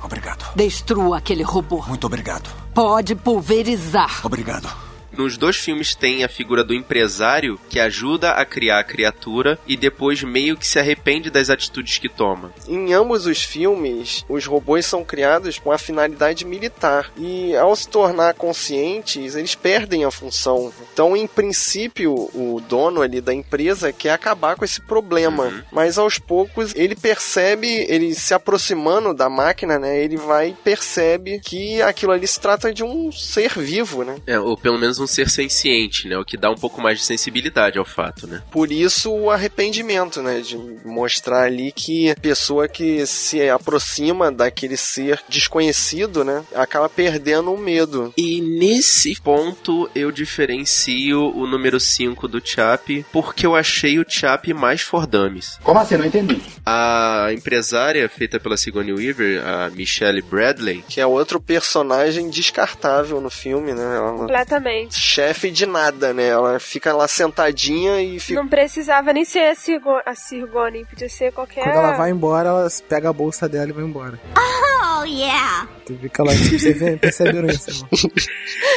Obrigado. 0.04 0.46
Destrua 0.56 1.18
aquele 1.18 1.44
robô. 1.44 1.84
Muito 1.88 2.06
obrigado. 2.06 2.50
Pode 2.74 3.16
pulverizar. 3.16 4.20
Obrigado. 4.24 4.70
Nos 5.18 5.38
dois 5.38 5.56
filmes 5.58 5.94
tem 5.96 6.24
a 6.24 6.30
figura 6.30 6.64
do 6.64 6.74
empresário 6.74 7.60
que 7.70 7.80
ajuda 7.80 8.32
a 8.32 8.46
criar 8.46 8.80
a 8.80 8.84
criatura 8.84 9.58
e 9.68 9.76
depois 9.78 10.22
meio 10.24 10.58
que 10.58 10.68
se 10.68 10.80
arrepende 10.80 11.30
das 11.30 11.50
atitudes 11.50 11.98
que 11.98 12.10
toma. 12.10 12.52
Em 12.68 12.94
ambos 12.94 13.26
os 13.26 13.44
filmes, 13.44 14.26
os 14.28 14.46
robôs 14.46 14.86
são 14.86 15.04
criados 15.04 15.60
com 15.60 15.72
a 15.72 15.78
finalidade 15.78 16.46
militar 16.46 17.12
e 17.18 17.56
ao 17.56 17.76
se 17.76 17.88
tornar 17.88 18.34
conscientes, 18.34 19.36
eles 19.36 19.56
perdem 19.56 20.04
a 20.06 20.12
função. 20.12 20.72
Então, 20.92 21.16
em 21.16 21.28
princípio, 21.28 22.14
o 22.14 22.62
dono 22.68 23.02
ali 23.02 23.22
da 23.22 23.34
empresa 23.34 23.92
quer 23.94 24.12
acabar 24.12 24.56
com 24.56 24.66
esse 24.66 24.82
problema, 24.82 25.44
Uhum. 25.46 25.62
mas 25.72 25.98
aos 25.98 26.18
poucos 26.18 26.74
ele 26.76 26.96
percebe, 26.96 27.68
ele 27.90 28.14
se 28.14 28.34
aproximando 28.34 29.14
da 29.14 29.30
máquina, 29.30 29.78
né? 29.80 30.04
Ele 30.04 30.18
vai 30.18 30.50
e 30.50 30.54
percebe 30.54 31.40
que 31.40 31.82
aquilo 31.82 32.12
ali 32.12 32.28
se 32.28 32.40
trata 32.40 32.74
de 32.74 32.84
um 32.84 33.12
ser 33.12 33.52
vivo, 33.60 34.04
né? 34.04 34.16
É, 34.26 34.40
ou 34.40 34.58
pelo 34.58 34.78
menos 34.80 35.00
um 35.04 35.08
ser 35.08 35.30
senciente, 35.30 36.08
né? 36.08 36.18
O 36.18 36.26
que 36.26 36.38
dá 36.38 36.50
um 36.50 36.56
pouco 36.56 36.82
mais 36.82 37.00
de 37.00 37.06
sensibilidade 37.06 37.78
ao 37.78 37.86
fato, 37.86 38.28
né? 38.28 38.42
Por 38.52 38.72
isso 38.72 39.12
o 39.12 39.30
arrependimento, 39.30 40.22
né? 40.22 40.40
De 40.42 40.58
mostrar 40.86 41.44
ali 41.44 41.72
que 41.72 42.10
a 42.10 42.16
pessoa 42.16 42.68
que 42.68 43.06
se 43.06 43.50
aproxima 43.50 44.32
daquele 44.32 44.78
ser 44.78 45.20
desconhecido, 45.28 46.24
né? 46.24 46.44
Acaba 46.56 46.90
perdendo 46.90 47.54
o 47.54 47.58
medo. 47.58 48.14
E 48.18 48.42
nesse 48.42 49.20
ponto 49.22 49.90
eu 49.94 50.12
diferencio 50.12 51.36
o 51.36 51.46
número 51.46 51.80
5 51.80 52.28
do 52.28 52.42
Chap, 52.44 53.06
porque 53.12 53.46
eu 53.46 53.56
achei 53.56 54.00
o 54.00 54.06
Chap 54.08 54.54
mais 54.54 54.82
for 54.82 55.06
dummies. 55.06 55.60
Como 55.64 55.80
assim? 55.80 55.98
Não 55.98 56.06
entendi. 56.06 56.42
A 56.66 57.30
empresária 57.34 58.08
feita 58.10 58.40
pela 58.40 58.58
Sigourney 58.58 58.94
Weaver, 58.94 59.46
a 59.46 59.70
Michelle 59.70 60.22
Bradley, 60.22 60.84
Que 60.88 61.02
é 61.02 61.06
outro 61.06 61.40
personagem 61.40 62.30
descartável 62.30 63.20
no 63.20 63.30
filme, 63.30 63.74
né? 63.74 63.98
Ela 63.98 64.14
Completamente. 64.14 64.93
Chefe 65.00 65.50
de 65.52 65.66
nada, 65.66 66.14
né? 66.14 66.28
Ela 66.28 66.60
fica 66.60 66.94
lá 66.94 67.08
sentadinha 67.08 68.02
e 68.02 68.20
fica. 68.20 68.40
Não 68.40 68.48
precisava 68.48 69.12
nem 69.14 69.26
ser 69.26 69.50
a, 69.50 69.56
Sigo 69.56 69.90
a 70.06 70.16
Sirgone, 70.16 70.86
podia 70.86 71.10
ser 71.10 71.32
qualquer. 71.32 71.64
Quando 71.64 71.76
ela 71.76 71.94
vai 71.94 72.12
embora, 72.12 72.50
ela 72.50 72.68
pega 72.88 73.10
a 73.10 73.14
bolsa 73.14 73.48
dela 73.48 73.70
e 73.70 73.74
vai 73.74 73.84
embora. 73.84 74.20
Oh, 74.96 75.04
yeah. 75.06 75.68
Tu 75.86 75.96
vê 75.96 76.08
que 76.08 76.22
ela, 76.22 76.34
você 76.34 76.74
vê, 76.74 76.96
perceberam 76.98 77.48
isso, 77.50 77.70
irmão. 77.70 77.90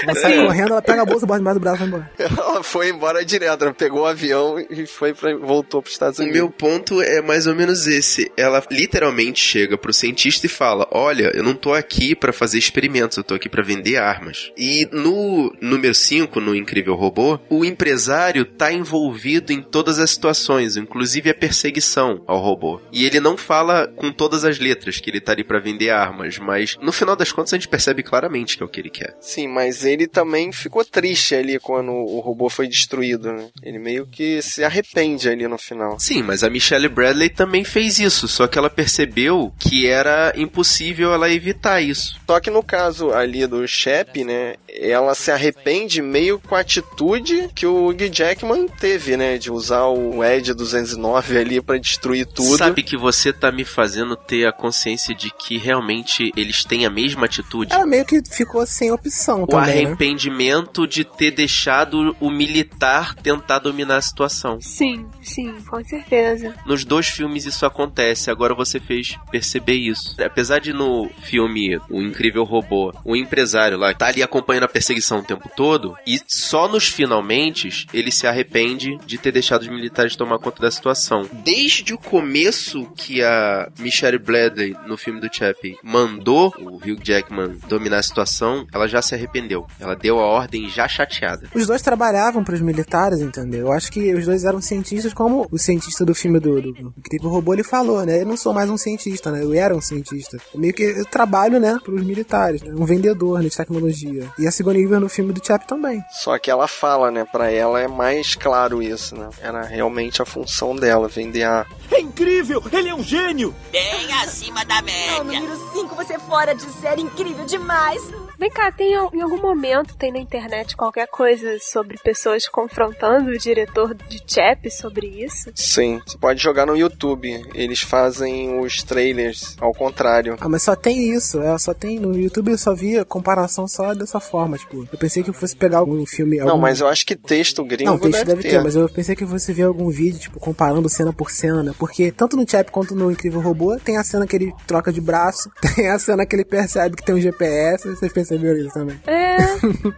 Ela 0.03 0.15
sai 0.15 0.45
correndo, 0.45 0.71
ela 0.73 0.83
pega 0.83 1.03
a 1.03 1.05
bolsa, 1.05 1.27
bota 1.27 1.41
embaixo 1.41 1.59
do 1.61 1.63
braço 1.63 1.77
e 1.77 1.79
vai 1.79 1.89
embora. 1.89 2.11
Ela 2.19 2.63
foi 2.63 2.89
embora 2.89 3.25
direto, 3.25 3.63
ela 3.63 3.75
pegou 3.75 4.03
o 4.03 4.07
avião 4.07 4.59
e 4.59 4.87
foi 4.87 5.15
pra... 5.15 5.37
voltou 5.37 5.81
para 5.83 5.89
os 5.89 5.95
Estados 5.95 6.19
O 6.19 6.23
Unidos. 6.23 6.41
meu 6.41 6.51
ponto 6.51 7.01
é 7.01 7.23
mais 7.23 7.47
ou 7.47 7.55
menos 7.55 7.87
esse. 7.87 8.31
Ela 8.37 8.63
literalmente 8.71 9.41
chega 9.41 9.79
pro 9.79 9.93
cientista 9.93 10.47
e 10.47 10.49
fala: 10.49 10.87
Olha, 10.91 11.31
eu 11.35 11.43
não 11.43 11.55
tô 11.55 11.73
aqui 11.73 12.15
pra 12.15 12.33
fazer 12.33 12.59
experimentos, 12.59 13.17
eu 13.17 13.25
tô 13.25 13.35
aqui 13.35 13.49
pra 13.49 13.63
vender 13.63 13.97
armas. 13.97 14.51
E 14.57 14.89
no 14.93 15.55
número 15.61 15.95
5, 16.07 16.41
no 16.41 16.55
Incrível 16.55 16.95
Robô, 16.95 17.39
o 17.51 17.65
empresário 17.65 18.45
tá 18.45 18.73
envolvido 18.73 19.53
em 19.53 19.61
todas 19.61 19.99
as 19.99 20.11
situações, 20.11 20.77
inclusive 20.77 21.31
a 21.31 21.35
perseguição 21.35 22.23
ao 22.27 22.39
robô. 22.39 22.81
E 22.93 23.05
ele 23.05 23.19
não 23.19 23.37
fala 23.37 23.89
com 23.97 24.13
todas 24.13 24.45
as 24.45 24.59
letras 24.59 25.01
que 25.01 25.11
ele 25.11 25.21
tá 25.21 25.33
ali 25.33 25.43
pra 25.43 25.59
vender 25.59 25.91
armas, 25.91 26.39
mas 26.39 26.77
no 26.81 26.93
final 26.93 27.17
das 27.17 27.33
contas 27.33 27.53
a 27.53 27.57
gente 27.57 27.69
percebe 27.69 28.03
claramente 28.03 28.57
que 28.57 28.63
é 28.63 28.67
o 28.67 28.69
que 28.69 28.81
ele 28.81 28.91
quer. 28.91 29.17
Sim, 29.21 29.49
mas 29.49 29.85
ele 29.85 30.07
também 30.07 30.53
ficou 30.53 30.85
triste 30.85 31.35
ali 31.35 31.59
quando 31.59 31.91
o 31.91 32.21
robô 32.21 32.49
foi 32.49 32.69
destruído, 32.69 33.33
né? 33.33 33.49
Ele 33.63 33.79
meio 33.79 34.07
que 34.07 34.41
se 34.43 34.63
arrepende 34.63 35.29
ali 35.29 35.49
no 35.49 35.59
final. 35.59 35.99
Sim, 35.99 36.23
mas 36.23 36.45
a 36.45 36.51
Michelle 36.51 36.89
Bradley 36.89 37.31
também 37.31 37.65
fez 37.65 37.99
isso, 37.99 38.29
só 38.29 38.47
que 38.47 38.59
ela 38.59 38.71
percebeu 38.71 39.53
que 39.59 39.87
era 39.87 40.33
impossível 40.37 41.13
ela 41.13 41.31
evitar 41.31 41.81
isso. 41.81 42.21
Só 42.27 42.39
que 42.39 42.51
no 42.51 42.63
caso 42.63 43.11
ali 43.11 43.47
do 43.47 43.67
Shep, 43.67 44.23
né? 44.25 44.55
Ela 44.79 45.15
se 45.15 45.31
arrepende 45.31 46.03
meio 46.03 46.39
com 46.39 46.55
a 46.55 46.61
atitude 46.61 47.49
que 47.55 47.67
o 47.67 47.89
Hugh 47.89 48.13
Jackman 48.13 48.69
teve, 48.69 49.17
né? 49.17 49.39
De 49.39 49.51
usar 49.51 49.87
o 49.87 50.23
Ed 50.23 50.53
209 50.53 51.39
ali 51.39 51.61
pra 51.61 51.79
destruir 51.79 52.27
tudo. 52.27 52.59
Sabe 52.59 52.83
que 52.83 52.97
você 52.97 53.33
tá 53.33 53.51
me 53.51 53.65
fazendo 53.65 54.17
ter 54.17 54.47
a 54.47 54.53
consciência 54.53 55.15
de 55.15 55.31
que 55.31 55.57
realmente 55.57 56.33
eles 56.37 56.65
têm 56.65 56.85
a 56.85 56.91
mesma 56.91 57.27
atitude? 57.27 57.73
Ela 57.73 57.87
meio 57.87 58.05
que 58.05 58.21
ficou 58.31 58.67
sem 58.67 58.91
opção 58.91 59.45
O 59.45 59.47
também, 59.47 59.67
né? 59.67 59.85
arrependimento 59.87 60.87
de 60.87 61.05
ter 61.05 61.31
deixado 61.31 62.17
o 62.21 62.31
militar 62.31 63.15
tentar 63.15 63.59
dominar 63.59 63.97
a 63.97 64.03
situação. 64.03 64.61
Sim, 64.61 65.07
sim, 65.23 65.55
com 65.69 65.83
certeza. 65.85 66.55
Nos 66.67 66.85
dois 66.85 67.09
filmes 67.09 67.47
isso 67.47 67.65
acontece, 67.65 68.31
agora 68.31 68.55
você 68.55 68.79
fez 68.79 69.17
perceber 69.31 69.75
isso. 69.75 70.15
Apesar 70.23 70.59
de 70.59 70.73
no 70.73 71.09
filme 71.23 71.79
O 71.89 72.01
Incrível 72.01 72.45
Robô, 72.45 72.93
o 73.05 73.17
empresário 73.17 73.79
lá 73.79 73.95
tá 73.95 74.07
ali 74.07 74.23
acompanhando 74.23 74.66
a 74.67 74.69
perseguição 74.69 75.19
o 75.19 75.25
tempo 75.25 75.51
todo, 75.57 75.97
e 76.07 76.21
só 76.27 76.69
nos 76.69 76.89
finalmente 76.89 77.87
ele 77.93 78.11
se 78.11 78.27
arrepende 78.27 78.99
de 79.07 79.19
ter 79.19 79.33
deixado 79.33 79.63
os 79.63 79.69
militares 79.69 80.17
tomar 80.17 80.39
conta 80.39 80.63
da 80.63 80.71
situação. 80.71 81.29
Desde 81.45 81.95
o 81.95 81.99
começo 81.99 82.87
que 82.97 83.23
a 83.23 83.71
Michelle 83.79 84.19
Bradley, 84.19 84.77
no 84.87 84.97
filme 84.97 85.21
do 85.21 85.29
Chappie, 85.33 85.77
mandou 85.83 86.53
o 86.59 86.77
Hugh 86.77 87.01
Jackman 87.03 87.59
dominar 87.69 87.99
a 87.99 88.03
situação, 88.03 88.67
ela 88.73 88.87
já 88.87 89.03
se 89.03 89.15
arrependeu. 89.15 89.67
Ela 89.81 89.95
deu 89.95 90.19
a 90.19 90.27
ordem 90.27 90.69
já 90.69 90.89
chateada. 90.89 91.49
Os 91.55 91.67
dois 91.67 91.83
trabalhavam 91.83 92.45
pros 92.45 92.61
militares, 92.61 93.21
entendeu? 93.21 93.67
Eu 93.67 93.73
acho 93.73 93.91
que 93.91 94.15
os 94.15 94.25
dois 94.25 94.45
eram 94.45 94.61
cientistas, 94.61 95.13
como 95.13 95.47
o 95.51 95.59
cientista 95.59 96.05
do 96.05 96.15
filme 96.15 96.39
do, 96.39 96.61
do, 96.61 96.73
do 96.73 96.95
Incrível 96.99 97.31
Robô, 97.31 97.55
ele 97.55 97.65
falou, 97.65 98.05
né? 98.05 98.23
Eu 98.23 98.27
não 98.27 98.37
sou 98.37 98.53
mais 98.53 98.71
um 98.71 98.77
cientista, 98.77 99.31
né? 99.31 99.43
Eu 99.43 99.55
era 99.55 99.75
um 99.75 99.81
cientista. 99.81 100.39
Meio 100.55 100.75
que 100.75 100.83
eu 100.83 101.05
trabalho, 101.05 101.59
né, 101.61 101.79
pros 101.83 102.05
militares, 102.05 102.63
né? 102.63 102.73
Um 102.75 102.85
vendedor 102.85 103.39
né, 103.39 103.49
de 103.49 103.57
tecnologia. 103.57 104.31
E 104.39 104.47
a 104.47 104.51
Sigourney 104.57 104.83
Weaver 104.85 105.01
no 105.01 105.09
filme 105.09 105.33
do 105.33 105.45
Chap 105.45 105.67
também. 105.67 106.05
Só 106.11 106.39
que 106.39 106.51
ela 106.51 106.67
fala, 106.67 107.11
né? 107.11 107.25
Pra 107.25 107.51
ela 107.51 107.81
é 107.81 107.87
mais 107.89 108.35
claro 108.35 108.83
isso, 108.83 109.15
né? 109.17 109.29
Era 109.41 109.63
realmente 109.63 110.23
a 110.23 110.25
função 110.25 110.75
dela, 110.75 111.09
vender 111.09 111.45
a. 111.45 111.67
É 111.91 112.01
incrível! 112.01 112.63
Ele 112.73 112.89
é 112.89 112.95
um 112.95 113.03
gênio! 113.03 113.55
Bem 113.71 114.13
acima 114.23 114.65
da 114.65 114.79
Oh, 114.79 114.83
média. 114.83 115.25
número 115.41 115.57
5, 115.73 115.95
você 115.95 116.15
é 116.15 116.19
fora 116.19 116.55
de 116.55 116.63
série, 116.81 117.03
incrível 117.03 117.45
demais. 117.45 118.03
Vem 118.39 118.51
cá, 118.51 118.71
tem 118.71 118.93
em 118.93 119.23
algum 119.23 119.41
momento 119.41 119.97
tem 119.97 120.13
na 120.13 120.19
internet 120.19 120.77
qualquer 120.77 121.09
coisa 121.09 121.59
sobre 121.61 121.97
pessoas 121.99 122.47
confrontando 122.47 123.31
o 123.31 123.39
diretor 123.39 123.95
de 123.95 124.23
Chap 124.27 124.71
sobre 124.71 125.07
isso? 125.07 125.51
Sim, 125.55 126.01
você 126.07 126.19
pode 126.19 126.43
jogar 126.43 126.67
no 126.67 126.77
YouTube. 126.77 127.45
Eles 127.55 127.81
fazem 127.81 128.61
os 128.61 128.83
trailers 128.83 129.57
ao 129.59 129.73
contrário. 129.73 130.37
Ah, 130.41 130.49
mas 130.49 130.63
só 130.63 130.77
tem 130.77 131.15
isso, 131.15 131.41
é, 131.41 131.57
só 131.59 131.73
tem. 131.73 131.99
No 131.99 132.15
YouTube 132.15 132.51
eu 132.51 132.59
só 132.59 132.75
via 132.75 133.05
comparação 133.05 133.67
só 133.67 133.95
dessa 133.95 134.21
forma, 134.21 134.59
tipo, 134.59 134.87
eu 134.93 134.99
pensei 134.99 135.23
que 135.23 135.31
eu 135.31 135.35
fosse 135.35 135.57
pegar 135.57 135.79
algum 135.79 136.05
filme. 136.05 136.39
Não, 136.39 136.51
algum... 136.51 136.61
mas 136.61 136.81
eu 136.81 136.89
acho 136.89 137.07
que 137.07 137.17
texto 137.17 137.65
gringo 137.65 137.91
Não, 137.91 137.99
texto 137.99 138.25
deve, 138.25 138.43
deve 138.43 138.49
ter, 138.49 138.63
mas 138.63 138.77
eu 138.77 138.89
pensei 138.89 139.17
que 139.17 139.25
você 139.25 139.53
ver 139.53 139.63
algum 139.63 139.89
vídeo, 139.89 140.19
tipo, 140.19 140.39
comparando 140.39 140.89
cena 140.89 141.13
por 141.13 141.31
cena. 141.31 141.75
Porque 141.79 142.13
tanto 142.13 142.37
no 142.37 142.49
Chap 142.49 142.71
quanto 142.71 142.95
no 142.95 143.11
Incrível 143.11 143.41
Robô, 143.41 143.79
tem 143.79 143.97
a 143.97 144.05
cena 144.05 144.27
que 144.27 144.37
ele 144.37 144.53
troca 144.67 144.93
de 144.93 145.01
braço, 145.01 145.51
tem 145.75 145.89
a 145.89 145.99
cena 145.99 146.27
que 146.27 146.37
ele 146.37 146.45
percebe 146.45 146.97
que 146.97 147.05
tem 147.05 147.15
um 147.15 147.21
GPS, 147.21 147.89
vocês 147.89 148.13
perceberam 148.27 148.59
isso 148.59 148.75
também. 148.75 149.01
É. 149.07 149.37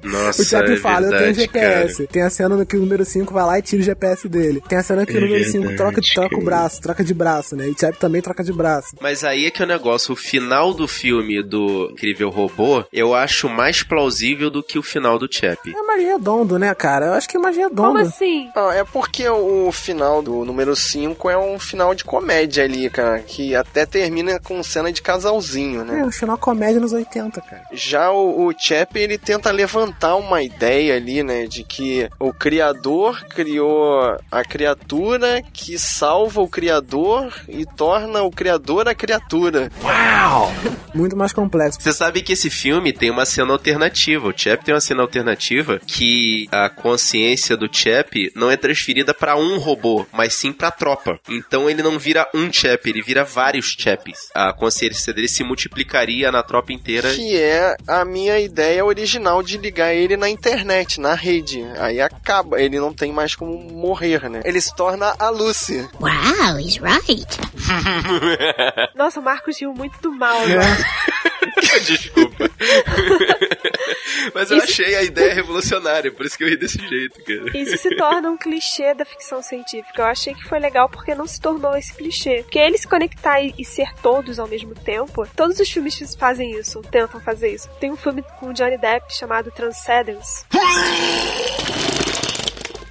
Nossa, 0.07 0.43
o 0.43 0.45
Chap 0.45 0.71
é 0.71 0.77
fala, 0.77 1.07
eu 1.07 1.11
tenho 1.11 1.35
verdade, 1.35 1.41
GPS. 1.41 1.97
cara. 1.97 2.09
Tem 2.09 2.23
a 2.23 2.31
cena 2.31 2.57
no 2.57 2.67
que 2.67 2.77
o 2.77 2.81
número 2.81 3.05
5 3.05 3.33
vai 3.33 3.45
lá 3.45 3.59
e 3.59 3.62
tira 3.62 3.83
o 3.83 3.85
GPS 3.85 4.29
dele. 4.29 4.62
Tem 4.69 4.79
a 4.79 4.83
cena 4.83 5.07
que 5.07 5.12
É 5.12 5.19
o 5.19 5.21
número 5.21 5.45
5 5.45 5.59
verdade, 5.59 5.77
troca, 5.77 6.01
troca 6.14 6.37
o 6.37 6.45
braço, 6.45 6.81
troca 6.81 7.05
de 7.05 7.14
braço, 7.14 7.57
né? 7.57 7.69
E 7.69 7.71
o 7.71 7.79
Chap 7.79 7.97
também 7.99 8.21
troca 8.21 8.45
de 8.45 8.53
braço. 8.53 8.97
Mas 9.01 9.25
aí 9.25 9.47
é 9.47 9.51
que 9.51 9.62
é 9.62 9.64
o 9.64 9.69
negócio, 9.69 10.12
o 10.12 10.17
final 10.17 10.75
do 10.75 10.87
filme 10.87 11.43
do 11.43 11.88
Incrível 11.93 12.31
Robô, 12.31 12.85
eu 12.93 13.14
acho 13.14 13.49
mais 13.49 13.83
plausível 13.83 14.51
do 14.51 14.62
que 14.62 14.79
o 14.79 14.83
final 14.83 15.19
do 15.19 15.29
Chap. 15.33 15.59
É 15.75 15.83
mais 15.83 16.03
redondo, 16.03 16.59
né, 16.59 16.75
cara? 16.75 17.07
Eu 17.07 17.12
acho 17.14 17.29
que 17.29 17.37
é 17.37 17.41
mais 17.41 17.57
redondo. 17.57 17.88
Como 17.88 17.99
assim? 17.99 18.51
Ah, 18.55 18.75
é 18.75 18.85
porque 18.85 19.29
o 19.29 19.71
final 19.73 20.23
do 20.23 20.45
número 20.45 20.75
5 20.75 21.31
é 21.31 21.38
um 21.38 21.59
final 21.59 21.95
de 21.95 22.05
comédia 22.05 22.64
ali, 22.64 22.88
cara. 22.91 23.21
Que 23.21 23.55
até 23.55 23.87
termina 23.87 24.38
com 24.41 24.62
cena 24.62 24.93
de 24.93 25.03
casalzinho, 25.03 25.85
né? 25.85 26.01
É, 26.01 26.05
o 26.05 26.11
final 26.11 26.37
comédia 26.37 26.81
nos 26.81 26.93
80, 26.93 27.41
cara. 27.41 27.62
Já 27.73 28.11
o, 28.11 28.17
o 28.18 28.52
Chap, 28.59 28.96
ele 28.96 29.18
tenta 29.18 29.50
levantar 29.50 30.16
uma 30.16 30.42
ideia 30.42 30.96
ali, 30.96 31.22
né? 31.22 31.46
De 31.46 31.64
que 31.64 32.09
o 32.18 32.33
criador 32.33 33.24
criou 33.26 34.16
a 34.31 34.44
criatura 34.44 35.42
que 35.52 35.78
salva 35.78 36.40
o 36.40 36.48
criador 36.48 37.33
e 37.48 37.64
torna 37.64 38.22
o 38.22 38.31
criador 38.31 38.88
a 38.88 38.94
criatura. 38.94 39.70
Uau! 39.83 40.52
Muito 40.94 41.16
mais 41.16 41.33
complexo. 41.33 41.81
Você 41.81 41.92
sabe 41.92 42.22
que 42.22 42.33
esse 42.33 42.50
filme 42.50 42.92
tem 42.92 43.11
uma 43.11 43.24
cena 43.24 43.52
alternativa. 43.52 44.28
O 44.28 44.37
Chap 44.37 44.64
tem 44.64 44.74
uma 44.74 44.81
cena 44.81 45.02
alternativa 45.02 45.78
que 45.87 46.48
a 46.50 46.68
consciência 46.68 47.57
do 47.57 47.68
Chap 47.70 48.33
não 48.35 48.50
é 48.50 48.57
transferida 48.57 49.12
pra 49.14 49.37
um 49.37 49.59
robô, 49.59 50.07
mas 50.12 50.35
sim 50.35 50.52
pra 50.52 50.70
tropa. 50.70 51.18
Então 51.28 51.68
ele 51.68 51.83
não 51.83 51.98
vira 51.98 52.28
um 52.35 52.52
Chap, 52.52 52.88
ele 52.88 53.02
vira 53.02 53.24
vários 53.24 53.76
Chaps. 53.78 54.31
A 54.35 54.52
consciência 54.52 55.12
dele 55.12 55.28
se 55.28 55.44
multiplicaria 55.44 56.33
na 56.33 56.42
tropa 56.42 56.72
inteira. 56.72 57.12
Que 57.14 57.37
é 57.37 57.76
a 57.87 58.04
minha 58.09 58.38
ideia 58.38 58.85
original 58.85 59.42
de 59.42 59.57
ligar 59.59 59.94
ele 59.94 60.16
na 60.16 60.29
internet, 60.29 61.01
na 61.01 61.14
rede. 61.14 61.64
Aí 61.79 62.01
acaba, 62.01 62.61
ele 62.61 62.81
não 62.81 62.92
tem 62.92 63.12
mais 63.12 63.35
como 63.35 63.59
morrer, 63.59 64.29
né? 64.29 64.40
Ele 64.44 64.61
se 64.61 64.75
torna 64.75 65.14
a 65.18 65.29
Lucy. 65.29 65.88
Wow, 66.01 66.59
he's 66.59 66.79
right. 66.79 67.38
Nossa, 68.97 69.21
o 69.21 69.23
Marcos 69.23 69.61
riu 69.61 69.73
muito 69.73 70.01
do 70.01 70.11
mal, 70.11 70.40
né? 70.47 70.59
Desculpa. 71.87 72.50
Mas 74.35 74.50
eu 74.50 74.59
achei 74.59 74.94
a 74.94 75.02
ideia 75.02 75.35
revolucionária, 75.35 76.12
por 76.12 76.26
isso 76.26 76.37
que 76.37 76.44
eu 76.44 76.48
ri 76.48 76.57
desse 76.57 76.78
jeito, 76.78 77.22
cara. 77.24 77.57
Isso 77.57 77.76
se 77.78 77.96
torna 77.96 78.31
um 78.31 78.37
clichê 78.37 78.94
da 78.94 79.04
ficção 79.04 79.42
científica. 79.42 80.02
Eu 80.02 80.07
achei 80.07 80.35
que 80.35 80.44
foi 80.44 80.59
legal 80.59 80.88
porque 80.88 81.14
não 81.14 81.26
se 81.26 81.40
tornou 81.40 81.76
esse 81.76 81.94
clichê. 81.94 82.42
Porque 82.42 82.59
ele 82.59 82.78
se 82.78 82.87
conectar 82.87 83.40
e, 83.40 83.54
e 83.59 83.64
ser 83.64 83.92
todos 84.02 84.38
ao 84.38 84.48
mesmo 84.48 84.74
tempo, 84.74 85.26
todos 85.37 85.59
os 85.59 85.70
filmes 85.70 86.14
fazem 86.14 86.59
isso, 86.59 86.81
tentam 86.83 87.20
fazer 87.20 87.54
isso. 87.54 87.68
Tem 87.81 87.90
um 87.90 87.96
filme 87.96 88.22
com 88.38 88.48
o 88.48 88.54
Johnny 88.54 88.78
Depp 88.78 89.12
chamado 89.14 89.50
Transcendence. 89.50 90.44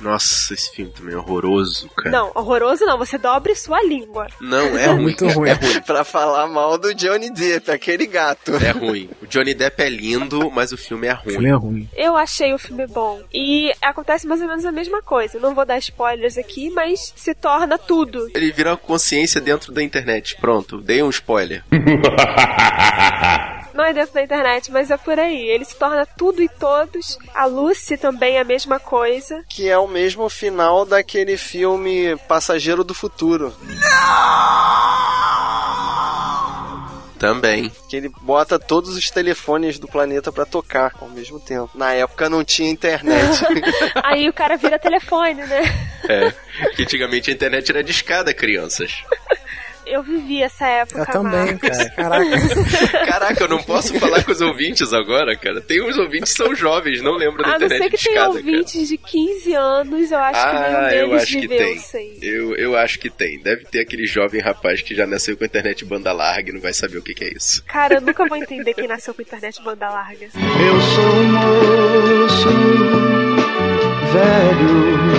Nossa, 0.07 0.53
esse 0.53 0.71
filme 0.71 0.91
também 0.91 1.13
é 1.13 1.17
horroroso, 1.17 1.89
cara. 1.89 2.09
Não, 2.11 2.31
horroroso 2.33 2.85
não, 2.85 2.97
você 2.97 3.17
dobre 3.17 3.53
sua 3.55 3.83
língua. 3.83 4.27
Não, 4.39 4.77
é 4.77 4.85
ruim. 4.93 5.01
Muito 5.03 5.27
ruim. 5.27 5.49
É 5.49 5.53
ruim. 5.53 5.81
pra 5.85 6.03
falar 6.05 6.47
mal 6.47 6.77
do 6.77 6.93
Johnny 6.93 7.29
Depp, 7.29 7.69
aquele 7.71 8.05
gato. 8.07 8.55
É 8.55 8.71
ruim. 8.71 9.09
O 9.21 9.27
Johnny 9.27 9.53
Depp 9.53 9.81
é 9.83 9.89
lindo, 9.89 10.49
mas 10.49 10.71
o 10.71 10.77
filme 10.77 11.07
é 11.07 11.13
O 11.13 11.17
ruim. 11.17 11.31
filme 11.33 11.49
é 11.49 11.53
ruim. 11.53 11.89
Eu 11.95 12.15
achei 12.15 12.53
o 12.53 12.57
filme 12.57 12.87
bom. 12.87 13.21
E 13.33 13.71
acontece 13.81 14.25
mais 14.25 14.41
ou 14.41 14.47
menos 14.47 14.63
a 14.65 14.71
mesma 14.71 15.01
coisa. 15.01 15.39
Não 15.39 15.53
vou 15.53 15.65
dar 15.65 15.77
spoilers 15.77 16.37
aqui, 16.37 16.69
mas 16.69 17.11
se 17.15 17.33
torna 17.35 17.77
tudo. 17.77 18.29
Ele 18.33 18.51
vira 18.51 18.71
uma 18.71 18.77
consciência 18.77 19.41
dentro 19.41 19.71
da 19.73 19.83
internet. 19.83 20.37
Pronto, 20.39 20.79
dei 20.81 21.03
um 21.03 21.09
spoiler. 21.09 21.63
Não 23.77 23.85
é 23.85 23.93
dentro 23.93 24.15
da 24.15 24.23
internet, 24.23 24.71
mas 24.71 24.89
é 24.89 24.97
por 24.97 25.19
aí. 25.19 25.49
Ele 25.49 25.63
se 25.63 25.75
torna 25.75 26.03
tudo 26.03 26.41
e 26.41 26.49
todos. 26.49 27.19
A 27.35 27.45
Lucy 27.45 27.95
também 27.95 28.37
é 28.37 28.41
a 28.41 28.43
mesma 28.43 28.79
coisa. 28.79 29.45
Que 29.47 29.69
é 29.69 29.77
o 29.77 29.87
mesmo 29.87 30.27
final 30.29 30.83
daquele 30.83 31.37
filme 31.37 32.17
Passageiro 32.27 32.83
do 32.83 32.95
Futuro. 32.95 33.53
Também. 37.19 37.71
Que 37.87 37.97
ele 37.97 38.09
bota 38.21 38.57
todos 38.57 38.97
os 38.97 39.11
telefones 39.11 39.77
do 39.77 39.87
planeta 39.87 40.31
pra 40.31 40.45
tocar 40.45 40.93
ao 40.99 41.09
mesmo 41.09 41.39
tempo. 41.39 41.69
Na 41.75 41.93
época 41.93 42.27
não 42.31 42.43
tinha 42.43 42.71
internet. 42.71 43.43
Aí 44.03 44.27
o 44.27 44.33
cara 44.33 44.57
vira 44.57 44.79
telefone, 44.79 45.45
né? 45.45 45.61
É. 46.09 46.33
Que 46.75 46.81
antigamente 46.81 47.29
a 47.29 47.33
internet 47.33 47.69
era 47.69 47.83
discada, 47.83 48.33
crianças. 48.33 49.03
Eu 49.89 50.03
vivi 50.03 50.41
essa 50.43 50.67
época. 50.67 50.99
Eu 50.99 51.05
também, 51.05 51.57
cara. 51.57 51.89
Caraca. 51.91 52.25
Caraca, 53.07 53.43
eu 53.43 53.47
não 53.47 53.63
posso 53.63 53.97
falar 53.99 54.23
com 54.23 54.31
os 54.31 54.41
ouvintes 54.41 54.93
agora, 54.93 55.35
cara. 55.35 55.61
Tem 55.61 55.81
uns 55.81 55.97
ouvintes 55.97 56.31
que 56.33 56.37
são 56.43 56.53
jovens, 56.55 57.01
não 57.01 57.13
lembram 57.13 57.43
da 57.43 57.55
A 57.55 57.59
não 57.59 57.65
internet 57.67 57.91
ser 57.91 57.97
que 57.97 58.03
tenha 58.03 58.13
discada, 58.27 58.33
cara. 58.43 58.55
ouvintes 58.57 58.87
de 58.87 58.97
15 58.97 59.53
anos, 59.53 60.11
eu 60.11 60.17
acho 60.19 60.47
que 60.47 60.53
nenhum 60.53 60.77
Ah, 60.77 60.93
eu 60.95 61.07
deles 61.09 61.23
acho 61.23 61.39
que 61.39 61.47
tem. 61.47 61.79
sem. 61.79 62.17
Eu, 62.21 62.55
eu 62.55 62.75
acho 62.77 62.99
que 62.99 63.09
tem. 63.09 63.39
Deve 63.41 63.63
ter 63.65 63.79
aquele 63.81 64.05
jovem 64.05 64.41
rapaz 64.41 64.81
que 64.81 64.93
já 64.95 65.07
nasceu 65.07 65.35
com 65.37 65.43
a 65.43 65.47
internet 65.47 65.83
banda 65.85 66.11
larga 66.11 66.49
e 66.49 66.53
não 66.53 66.61
vai 66.61 66.73
saber 66.73 66.97
o 66.97 67.01
que, 67.01 67.13
que 67.13 67.23
é 67.23 67.33
isso. 67.33 67.63
Cara, 67.65 67.95
eu 67.95 68.01
nunca 68.01 68.25
vou 68.27 68.37
entender 68.37 68.73
quem 68.73 68.87
nasceu 68.87 69.13
com 69.13 69.21
internet 69.21 69.61
banda 69.63 69.89
larga. 69.89 70.25
Eu 70.25 70.81
sou 70.81 71.13
um 71.13 71.31
moço 71.31 72.49
velho. 74.13 75.16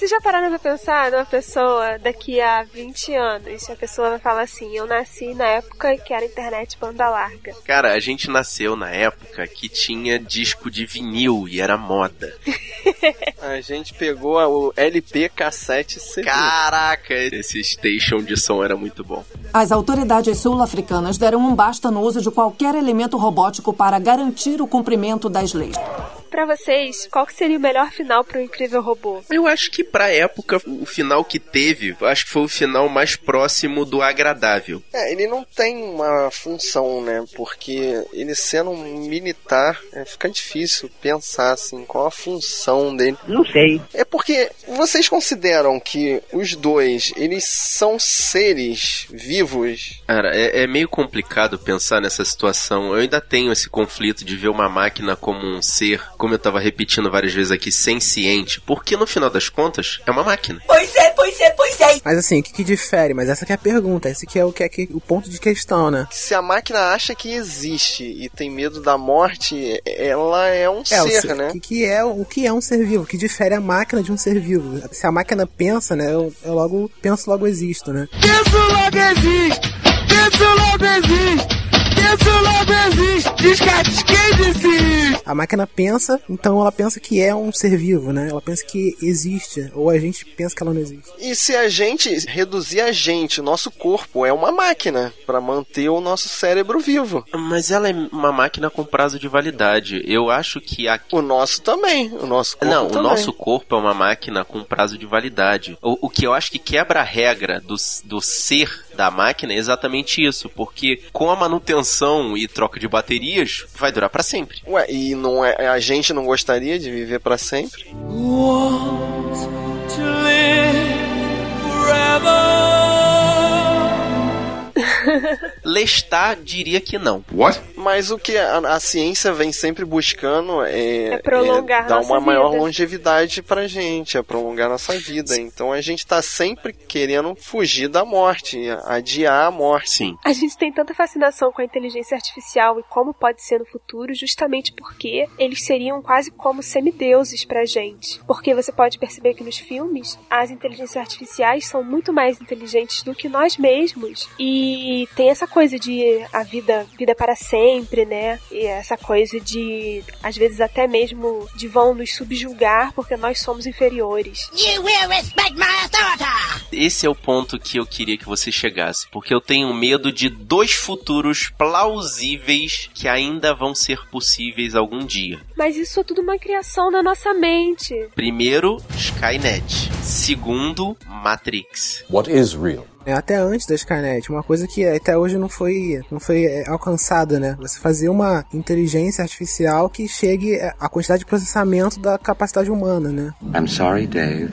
Vocês 0.00 0.12
já 0.12 0.20
pararam 0.22 0.48
pra 0.48 0.58
pensar 0.58 1.10
numa 1.10 1.26
pessoa 1.26 1.98
daqui 1.98 2.40
a 2.40 2.62
20 2.62 3.14
anos? 3.16 3.68
A 3.68 3.76
pessoa 3.76 4.08
vai 4.08 4.18
falar 4.18 4.40
assim: 4.44 4.74
Eu 4.74 4.86
nasci 4.86 5.34
na 5.34 5.44
época 5.44 5.94
que 5.98 6.14
era 6.14 6.24
internet 6.24 6.78
banda 6.80 7.06
larga. 7.10 7.52
Cara, 7.66 7.92
a 7.92 8.00
gente 8.00 8.30
nasceu 8.30 8.74
na 8.74 8.88
época 8.88 9.46
que 9.46 9.68
tinha 9.68 10.18
disco 10.18 10.70
de 10.70 10.86
vinil 10.86 11.46
e 11.46 11.60
era 11.60 11.76
moda. 11.76 12.34
A 13.42 13.60
gente 13.60 13.92
pegou 13.92 14.38
o 14.38 14.72
LP 14.74 15.28
cassete 15.28 16.00
CD. 16.00 16.26
Caraca, 16.26 17.12
esse 17.14 17.62
station 17.62 18.22
de 18.22 18.38
som 18.38 18.64
era 18.64 18.76
muito 18.76 19.04
bom. 19.04 19.22
As 19.52 19.70
autoridades 19.70 20.38
sul-africanas 20.38 21.18
deram 21.18 21.40
um 21.40 21.54
basta 21.54 21.90
no 21.90 22.00
uso 22.00 22.22
de 22.22 22.30
qualquer 22.30 22.74
elemento 22.74 23.18
robótico 23.18 23.72
para 23.72 23.98
garantir 23.98 24.62
o 24.62 24.66
cumprimento 24.66 25.28
das 25.28 25.52
leis. 25.52 25.76
Pra 26.30 26.46
vocês, 26.46 27.08
qual 27.10 27.26
que 27.26 27.34
seria 27.34 27.58
o 27.58 27.60
melhor 27.60 27.90
final 27.90 28.22
pro 28.22 28.40
Incrível 28.40 28.80
Robô? 28.80 29.22
Eu 29.28 29.46
acho 29.46 29.70
que 29.70 29.82
pra 29.82 30.10
época, 30.10 30.60
o 30.64 30.86
final 30.86 31.24
que 31.24 31.38
teve, 31.38 31.96
eu 32.00 32.06
acho 32.06 32.24
que 32.24 32.30
foi 32.30 32.42
o 32.42 32.48
final 32.48 32.88
mais 32.88 33.16
próximo 33.16 33.84
do 33.84 34.00
agradável. 34.00 34.82
É, 34.92 35.12
ele 35.12 35.26
não 35.26 35.44
tem 35.44 35.82
uma 35.82 36.30
função, 36.30 37.02
né? 37.02 37.24
Porque 37.34 38.04
ele 38.12 38.34
sendo 38.34 38.70
um 38.70 39.08
militar, 39.08 39.80
é, 39.92 40.04
fica 40.04 40.28
difícil 40.28 40.90
pensar 41.00 41.52
assim, 41.52 41.84
qual 41.84 42.06
a 42.06 42.10
função 42.10 42.94
dele. 42.94 43.16
Não 43.26 43.44
sei. 43.44 43.80
É 43.92 44.04
porque 44.04 44.50
vocês 44.68 45.08
consideram 45.08 45.80
que 45.80 46.22
os 46.32 46.54
dois, 46.54 47.12
eles 47.16 47.44
são 47.44 47.98
seres 47.98 49.06
vivos? 49.10 50.02
Cara, 50.06 50.30
é, 50.34 50.62
é 50.62 50.66
meio 50.66 50.88
complicado 50.88 51.58
pensar 51.58 52.00
nessa 52.00 52.24
situação. 52.24 52.94
Eu 52.94 53.00
ainda 53.00 53.20
tenho 53.20 53.52
esse 53.52 53.68
conflito 53.68 54.24
de 54.24 54.36
ver 54.36 54.48
uma 54.48 54.68
máquina 54.68 55.16
como 55.16 55.44
um 55.44 55.60
ser, 55.60 56.00
como 56.20 56.34
eu 56.34 56.38
tava 56.38 56.60
repetindo 56.60 57.10
várias 57.10 57.32
vezes 57.32 57.50
aqui, 57.50 57.72
senciente, 57.72 58.60
porque 58.60 58.94
no 58.96 59.06
final 59.06 59.30
das 59.30 59.48
contas 59.48 60.00
é 60.06 60.10
uma 60.10 60.22
máquina. 60.22 60.60
Pois 60.66 60.94
é, 60.94 61.10
pois 61.10 61.40
é, 61.40 61.50
pois 61.50 61.80
é. 61.80 62.00
Mas 62.04 62.18
assim, 62.18 62.40
o 62.40 62.42
que, 62.42 62.52
que 62.52 62.62
difere? 62.62 63.14
Mas 63.14 63.30
essa 63.30 63.46
que 63.46 63.52
é 63.52 63.54
a 63.54 63.58
pergunta, 63.58 64.08
esse 64.10 64.26
que 64.26 64.38
é 64.38 64.44
o, 64.44 64.52
que 64.52 64.62
é 64.62 64.68
que- 64.68 64.88
o 64.92 65.00
ponto 65.00 65.30
de 65.30 65.40
questão, 65.40 65.90
né? 65.90 66.06
Se 66.10 66.34
a 66.34 66.42
máquina 66.42 66.92
acha 66.92 67.14
que 67.14 67.32
existe 67.32 68.04
e 68.04 68.28
tem 68.28 68.50
medo 68.50 68.82
da 68.82 68.98
morte, 68.98 69.80
ela 69.86 70.46
é 70.48 70.68
um 70.68 70.82
É, 70.90 71.02
o 71.02 71.08
ser, 71.08 71.20
ser- 71.22 71.34
né? 71.34 71.48
que, 71.52 71.60
que 71.60 71.84
é 71.86 72.04
o 72.04 72.22
que 72.24 72.46
é 72.46 72.52
um 72.52 72.60
ser 72.60 72.84
vivo? 72.84 73.04
O 73.04 73.06
que 73.06 73.16
difere 73.16 73.54
a 73.54 73.60
máquina 73.60 74.02
de 74.02 74.12
um 74.12 74.16
ser 74.18 74.38
vivo? 74.38 74.78
Se 74.92 75.06
a 75.06 75.10
máquina 75.12 75.46
pensa, 75.46 75.96
né? 75.96 76.12
Eu, 76.12 76.32
eu 76.44 76.52
logo 76.52 76.90
penso, 77.00 77.30
logo 77.30 77.46
existo, 77.46 77.92
né? 77.92 78.06
Penso 78.20 78.58
logo 78.58 78.98
existe. 78.98 79.70
Penso 80.06 80.44
logo 80.44 80.84
existe. 80.84 81.60
Logo 82.42 82.72
existe. 82.88 83.42
Descarte 83.42 84.04
quem 84.04 84.20
isso? 84.50 85.22
A 85.24 85.34
máquina 85.34 85.66
pensa, 85.66 86.20
então 86.28 86.60
ela 86.60 86.72
pensa 86.72 86.98
que 86.98 87.20
é 87.20 87.34
um 87.34 87.52
ser 87.52 87.76
vivo, 87.76 88.12
né? 88.12 88.28
Ela 88.30 88.40
pensa 88.40 88.64
que 88.64 88.96
existe, 89.02 89.70
ou 89.74 89.90
a 89.90 89.98
gente 89.98 90.24
pensa 90.24 90.54
que 90.54 90.62
ela 90.62 90.72
não 90.74 90.80
existe. 90.80 91.10
E 91.18 91.34
se 91.34 91.54
a 91.54 91.68
gente 91.68 92.10
reduzir 92.26 92.80
a 92.80 92.90
gente, 92.90 93.40
o 93.40 93.44
nosso 93.44 93.70
corpo 93.70 94.26
é 94.26 94.32
uma 94.32 94.50
máquina 94.50 95.12
para 95.26 95.40
manter 95.40 95.88
o 95.88 96.00
nosso 96.00 96.28
cérebro 96.28 96.80
vivo. 96.80 97.24
Mas 97.32 97.70
ela 97.70 97.88
é 97.88 97.92
uma 98.12 98.32
máquina 98.32 98.70
com 98.70 98.84
prazo 98.84 99.18
de 99.18 99.28
validade. 99.28 100.02
Eu 100.06 100.30
acho 100.30 100.60
que 100.60 100.88
a... 100.88 100.98
O 101.12 101.22
nosso 101.22 101.62
também. 101.62 102.12
O 102.14 102.26
nosso 102.26 102.56
corpo 102.56 102.74
Não, 102.74 102.86
também. 102.88 102.98
o 102.98 103.02
nosso 103.02 103.32
corpo 103.32 103.74
é 103.74 103.78
uma 103.78 103.94
máquina 103.94 104.44
com 104.44 104.64
prazo 104.64 104.98
de 104.98 105.06
validade. 105.06 105.78
O, 105.82 106.06
o 106.06 106.10
que 106.10 106.26
eu 106.26 106.32
acho 106.32 106.50
que 106.50 106.58
quebra 106.58 107.00
a 107.00 107.04
regra 107.04 107.60
do, 107.60 107.76
do 108.04 108.20
ser 108.20 108.84
da 109.00 109.10
máquina 109.10 109.54
é 109.54 109.56
exatamente 109.56 110.22
isso, 110.22 110.50
porque 110.50 111.00
com 111.10 111.30
a 111.30 111.36
manutenção 111.36 112.36
e 112.36 112.46
troca 112.46 112.78
de 112.78 112.86
baterias, 112.86 113.64
vai 113.74 113.90
durar 113.90 114.10
pra 114.10 114.22
sempre. 114.22 114.60
Ué, 114.66 114.84
e 114.90 115.14
não 115.14 115.42
é, 115.42 115.68
a 115.68 115.78
gente 115.78 116.12
não 116.12 116.26
gostaria 116.26 116.78
de 116.78 116.90
viver 116.90 117.18
para 117.18 117.38
sempre? 117.38 117.86
Want 117.94 119.38
to 119.88 120.02
live 120.22 121.00
forever. 121.62 122.89
Lestat 125.64 126.42
diria 126.42 126.80
que 126.80 126.98
não. 126.98 127.24
What? 127.32 127.60
Mas 127.76 128.10
o 128.10 128.18
que 128.18 128.36
a, 128.36 128.58
a 128.58 128.80
ciência 128.80 129.32
vem 129.32 129.52
sempre 129.52 129.84
buscando 129.84 130.62
é, 130.64 131.14
É 131.14 131.18
prolongar 131.18 131.84
é 131.84 131.88
dar 131.88 132.00
uma 132.00 132.20
maior 132.20 132.50
vida. 132.50 132.62
longevidade 132.62 133.42
pra 133.42 133.66
gente, 133.66 134.16
é 134.16 134.22
prolongar 134.22 134.68
nossa 134.68 134.96
vida. 134.98 135.36
Então 135.38 135.72
a 135.72 135.80
gente 135.80 136.06
tá 136.06 136.20
sempre 136.22 136.72
querendo 136.72 137.34
fugir 137.34 137.88
da 137.88 138.04
morte, 138.04 138.58
adiar 138.84 139.46
a 139.46 139.50
morte. 139.50 139.90
Sim. 139.90 140.16
A 140.24 140.32
gente 140.32 140.56
tem 140.56 140.72
tanta 140.72 140.94
fascinação 140.94 141.52
com 141.52 141.60
a 141.60 141.64
inteligência 141.64 142.14
artificial 142.16 142.78
e 142.78 142.82
como 142.84 143.12
pode 143.14 143.42
ser 143.42 143.58
no 143.58 143.66
futuro, 143.66 144.14
justamente 144.14 144.72
porque 144.72 145.26
eles 145.38 145.64
seriam 145.64 146.02
quase 146.02 146.30
como 146.30 146.62
semideuses 146.62 147.44
pra 147.44 147.64
gente. 147.64 148.20
Porque 148.26 148.54
você 148.54 148.72
pode 148.72 148.98
perceber 148.98 149.34
que 149.34 149.44
nos 149.44 149.58
filmes, 149.58 150.18
as 150.28 150.50
inteligências 150.50 150.96
artificiais 150.96 151.66
são 151.66 151.82
muito 151.82 152.12
mais 152.12 152.40
inteligentes 152.40 153.02
do 153.02 153.14
que 153.14 153.28
nós 153.28 153.56
mesmos. 153.56 154.28
E 154.38 154.89
tem 155.14 155.30
essa 155.30 155.46
coisa 155.46 155.78
de 155.78 156.24
a 156.32 156.42
vida, 156.42 156.86
vida 156.98 157.14
para 157.14 157.34
sempre, 157.34 158.04
né? 158.04 158.38
E 158.50 158.66
essa 158.66 158.96
coisa 158.96 159.40
de, 159.40 160.02
às 160.22 160.36
vezes 160.36 160.60
até 160.60 160.86
mesmo, 160.86 161.48
de 161.56 161.68
vão 161.68 161.94
nos 161.94 162.14
subjugar 162.14 162.92
porque 162.92 163.16
nós 163.16 163.40
somos 163.40 163.66
inferiores. 163.66 164.48
You 164.52 164.82
will 164.82 165.08
respect 165.08 165.54
my 165.54 165.64
authority. 165.82 166.00
Esse 166.72 167.06
é 167.06 167.10
o 167.10 167.14
ponto 167.14 167.58
que 167.58 167.78
eu 167.78 167.86
queria 167.86 168.16
que 168.16 168.26
você 168.26 168.52
chegasse, 168.52 169.08
porque 169.10 169.34
eu 169.34 169.40
tenho 169.40 169.72
medo 169.74 170.12
de 170.12 170.28
dois 170.28 170.72
futuros 170.72 171.50
plausíveis 171.56 172.88
que 172.94 173.08
ainda 173.08 173.54
vão 173.54 173.74
ser 173.74 173.98
possíveis 174.10 174.74
algum 174.74 175.04
dia. 175.04 175.40
Mas 175.56 175.76
isso 175.76 176.00
é 176.00 176.04
tudo 176.04 176.22
uma 176.22 176.38
criação 176.38 176.90
da 176.90 177.02
nossa 177.02 177.34
mente. 177.34 177.94
Primeiro, 178.14 178.76
Skynet. 178.96 179.90
Segundo, 180.02 180.96
Matrix. 181.06 182.04
What 182.08 182.30
is 182.30 182.54
real? 182.54 182.89
É, 183.04 183.12
até 183.12 183.36
antes 183.36 183.66
da 183.66 183.74
Skynet, 183.74 184.30
uma 184.30 184.42
coisa 184.42 184.66
que 184.66 184.84
até 184.86 185.16
hoje 185.16 185.38
não 185.38 185.48
foi, 185.48 186.00
não 186.10 186.20
foi 186.20 186.44
é, 186.44 186.68
alcançada, 186.68 187.40
né? 187.40 187.56
Você 187.58 187.78
fazer 187.78 188.08
uma 188.08 188.44
inteligência 188.52 189.22
artificial 189.22 189.88
que 189.88 190.06
chegue 190.06 190.54
é, 190.54 190.74
à 190.78 190.88
quantidade 190.88 191.20
de 191.20 191.26
processamento 191.26 191.98
da 191.98 192.18
capacidade 192.18 192.70
humana, 192.70 193.10
né? 193.10 193.32
I'm 193.54 193.66
sorry, 193.66 194.06
Dave. 194.06 194.50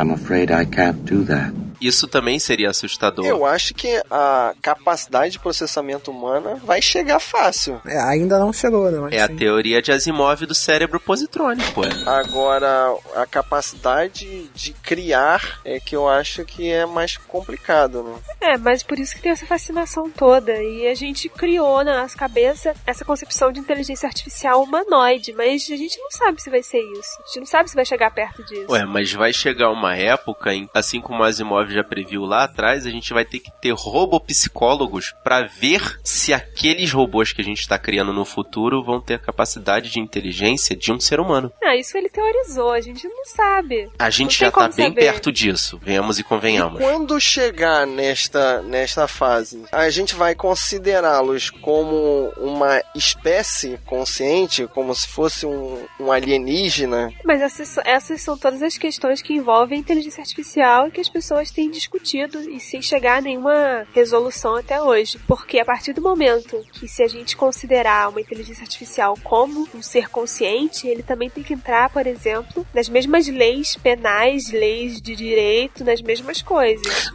I'm 0.00 0.12
afraid 0.12 0.50
I 0.52 0.66
can't 0.66 1.00
do 1.02 1.24
that. 1.24 1.63
Isso 1.86 2.06
também 2.08 2.38
seria 2.38 2.70
assustador. 2.70 3.26
Eu 3.26 3.44
acho 3.44 3.74
que 3.74 4.00
a 4.10 4.54
capacidade 4.62 5.32
de 5.32 5.38
processamento 5.38 6.10
humana 6.10 6.56
vai 6.64 6.80
chegar 6.80 7.20
fácil. 7.20 7.80
É, 7.86 7.98
ainda 8.00 8.38
não 8.38 8.52
chegou, 8.52 8.90
né? 8.90 8.98
Mas 8.98 9.12
É 9.12 9.20
a 9.22 9.26
sim. 9.26 9.36
teoria 9.36 9.82
de 9.82 9.92
Asimov 9.92 10.46
do 10.46 10.54
cérebro 10.54 10.98
positrônico. 11.00 11.84
é. 11.84 11.88
Agora, 12.08 12.94
a 13.16 13.26
capacidade 13.26 14.48
de 14.54 14.72
criar 14.74 15.60
é 15.64 15.78
que 15.80 15.94
eu 15.96 16.08
acho 16.08 16.44
que 16.44 16.70
é 16.70 16.86
mais 16.86 17.16
complicado, 17.16 18.02
né? 18.02 18.14
É, 18.40 18.56
mas 18.58 18.82
por 18.82 18.98
isso 18.98 19.14
que 19.14 19.22
tem 19.22 19.32
essa 19.32 19.46
fascinação 19.46 20.10
toda. 20.10 20.52
E 20.62 20.86
a 20.86 20.94
gente 20.94 21.28
criou 21.28 21.82
na 21.84 22.02
nossa 22.02 22.16
cabeça 22.16 22.74
essa 22.86 23.04
concepção 23.04 23.50
de 23.52 23.60
inteligência 23.60 24.06
artificial 24.06 24.62
humanoide, 24.62 25.32
mas 25.32 25.68
a 25.70 25.76
gente 25.76 25.98
não 25.98 26.10
sabe 26.10 26.40
se 26.40 26.50
vai 26.50 26.62
ser 26.62 26.80
isso. 26.80 27.18
A 27.22 27.26
gente 27.26 27.40
não 27.40 27.46
sabe 27.46 27.68
se 27.68 27.74
vai 27.76 27.84
chegar 27.84 28.10
perto 28.10 28.44
disso. 28.44 28.66
Ué, 28.70 28.84
mas 28.84 29.12
vai 29.12 29.32
chegar 29.32 29.70
uma 29.70 29.96
época, 29.96 30.52
em, 30.54 30.68
assim 30.74 31.00
como 31.00 31.22
Asimov 31.22 31.73
já 31.74 31.84
previu 31.84 32.22
lá 32.22 32.44
atrás, 32.44 32.86
a 32.86 32.90
gente 32.90 33.12
vai 33.12 33.24
ter 33.24 33.38
que 33.40 33.50
ter 33.60 33.72
robopsicólogos 33.72 35.14
pra 35.22 35.42
ver 35.42 35.98
se 36.02 36.32
aqueles 36.32 36.92
robôs 36.92 37.32
que 37.32 37.40
a 37.40 37.44
gente 37.44 37.60
está 37.60 37.78
criando 37.78 38.12
no 38.12 38.24
futuro 38.24 38.82
vão 38.82 39.00
ter 39.00 39.14
a 39.14 39.18
capacidade 39.18 39.90
de 39.90 40.00
inteligência 40.00 40.76
de 40.76 40.92
um 40.92 40.98
ser 41.00 41.20
humano. 41.20 41.52
Ah, 41.62 41.76
isso 41.76 41.96
ele 41.96 42.08
teorizou, 42.08 42.70
a 42.70 42.80
gente 42.80 43.06
não 43.06 43.24
sabe. 43.24 43.90
A 43.98 44.10
gente 44.10 44.40
Não 44.40 44.46
já 44.48 44.50
tá 44.52 44.68
bem 44.68 44.88
saber. 44.88 45.00
perto 45.00 45.32
disso, 45.32 45.78
venhamos 45.82 46.18
e 46.18 46.22
convenhamos. 46.22 46.80
Quando 46.80 47.18
chegar 47.20 47.86
nesta, 47.86 48.62
nesta 48.62 49.06
fase, 49.08 49.62
a 49.72 49.88
gente 49.90 50.14
vai 50.14 50.34
considerá-los 50.34 51.50
como 51.50 52.32
uma 52.36 52.82
espécie 52.94 53.78
consciente, 53.86 54.66
como 54.68 54.94
se 54.94 55.08
fosse 55.08 55.46
um, 55.46 55.84
um 56.00 56.10
alienígena. 56.12 57.12
Mas 57.24 57.40
essas, 57.40 57.76
essas 57.84 58.20
são 58.22 58.36
todas 58.36 58.62
as 58.62 58.76
questões 58.76 59.22
que 59.22 59.32
envolvem 59.34 59.78
a 59.78 59.80
inteligência 59.80 60.20
artificial 60.22 60.88
e 60.88 60.90
que 60.90 61.00
as 61.00 61.08
pessoas 61.08 61.50
têm 61.50 61.63
discutido 61.70 62.38
e 62.50 62.60
sem 62.60 62.80
chegar 62.80 63.18
a 63.18 63.20
nenhuma 63.20 63.86
resolução 63.92 64.56
até 64.56 64.80
hoje. 64.80 65.18
Porque 65.26 65.58
a 65.58 65.64
partir 65.64 65.92
do 65.92 66.02
momento 66.02 66.64
que 66.72 66.88
se 66.88 67.02
a 67.02 67.08
gente 67.08 67.36
considerar 67.36 68.08
uma 68.08 68.20
inteligência 68.20 68.62
artificial 68.62 69.18
como 69.22 69.68
um 69.74 69.82
ser 69.82 70.08
consciente, 70.08 70.86
ele 70.86 71.02
também 71.02 71.30
tem 71.30 71.42
que 71.42 71.54
entrar, 71.54 71.90
por 71.90 72.06
exemplo, 72.06 72.66
nas 72.74 72.88
mesmas 72.88 73.26
leis 73.28 73.76
penais, 73.76 74.50
leis 74.50 75.00
de 75.00 75.14
direito, 75.14 75.84
nas 75.84 76.00
mesmas 76.00 76.42
coisas. 76.42 77.10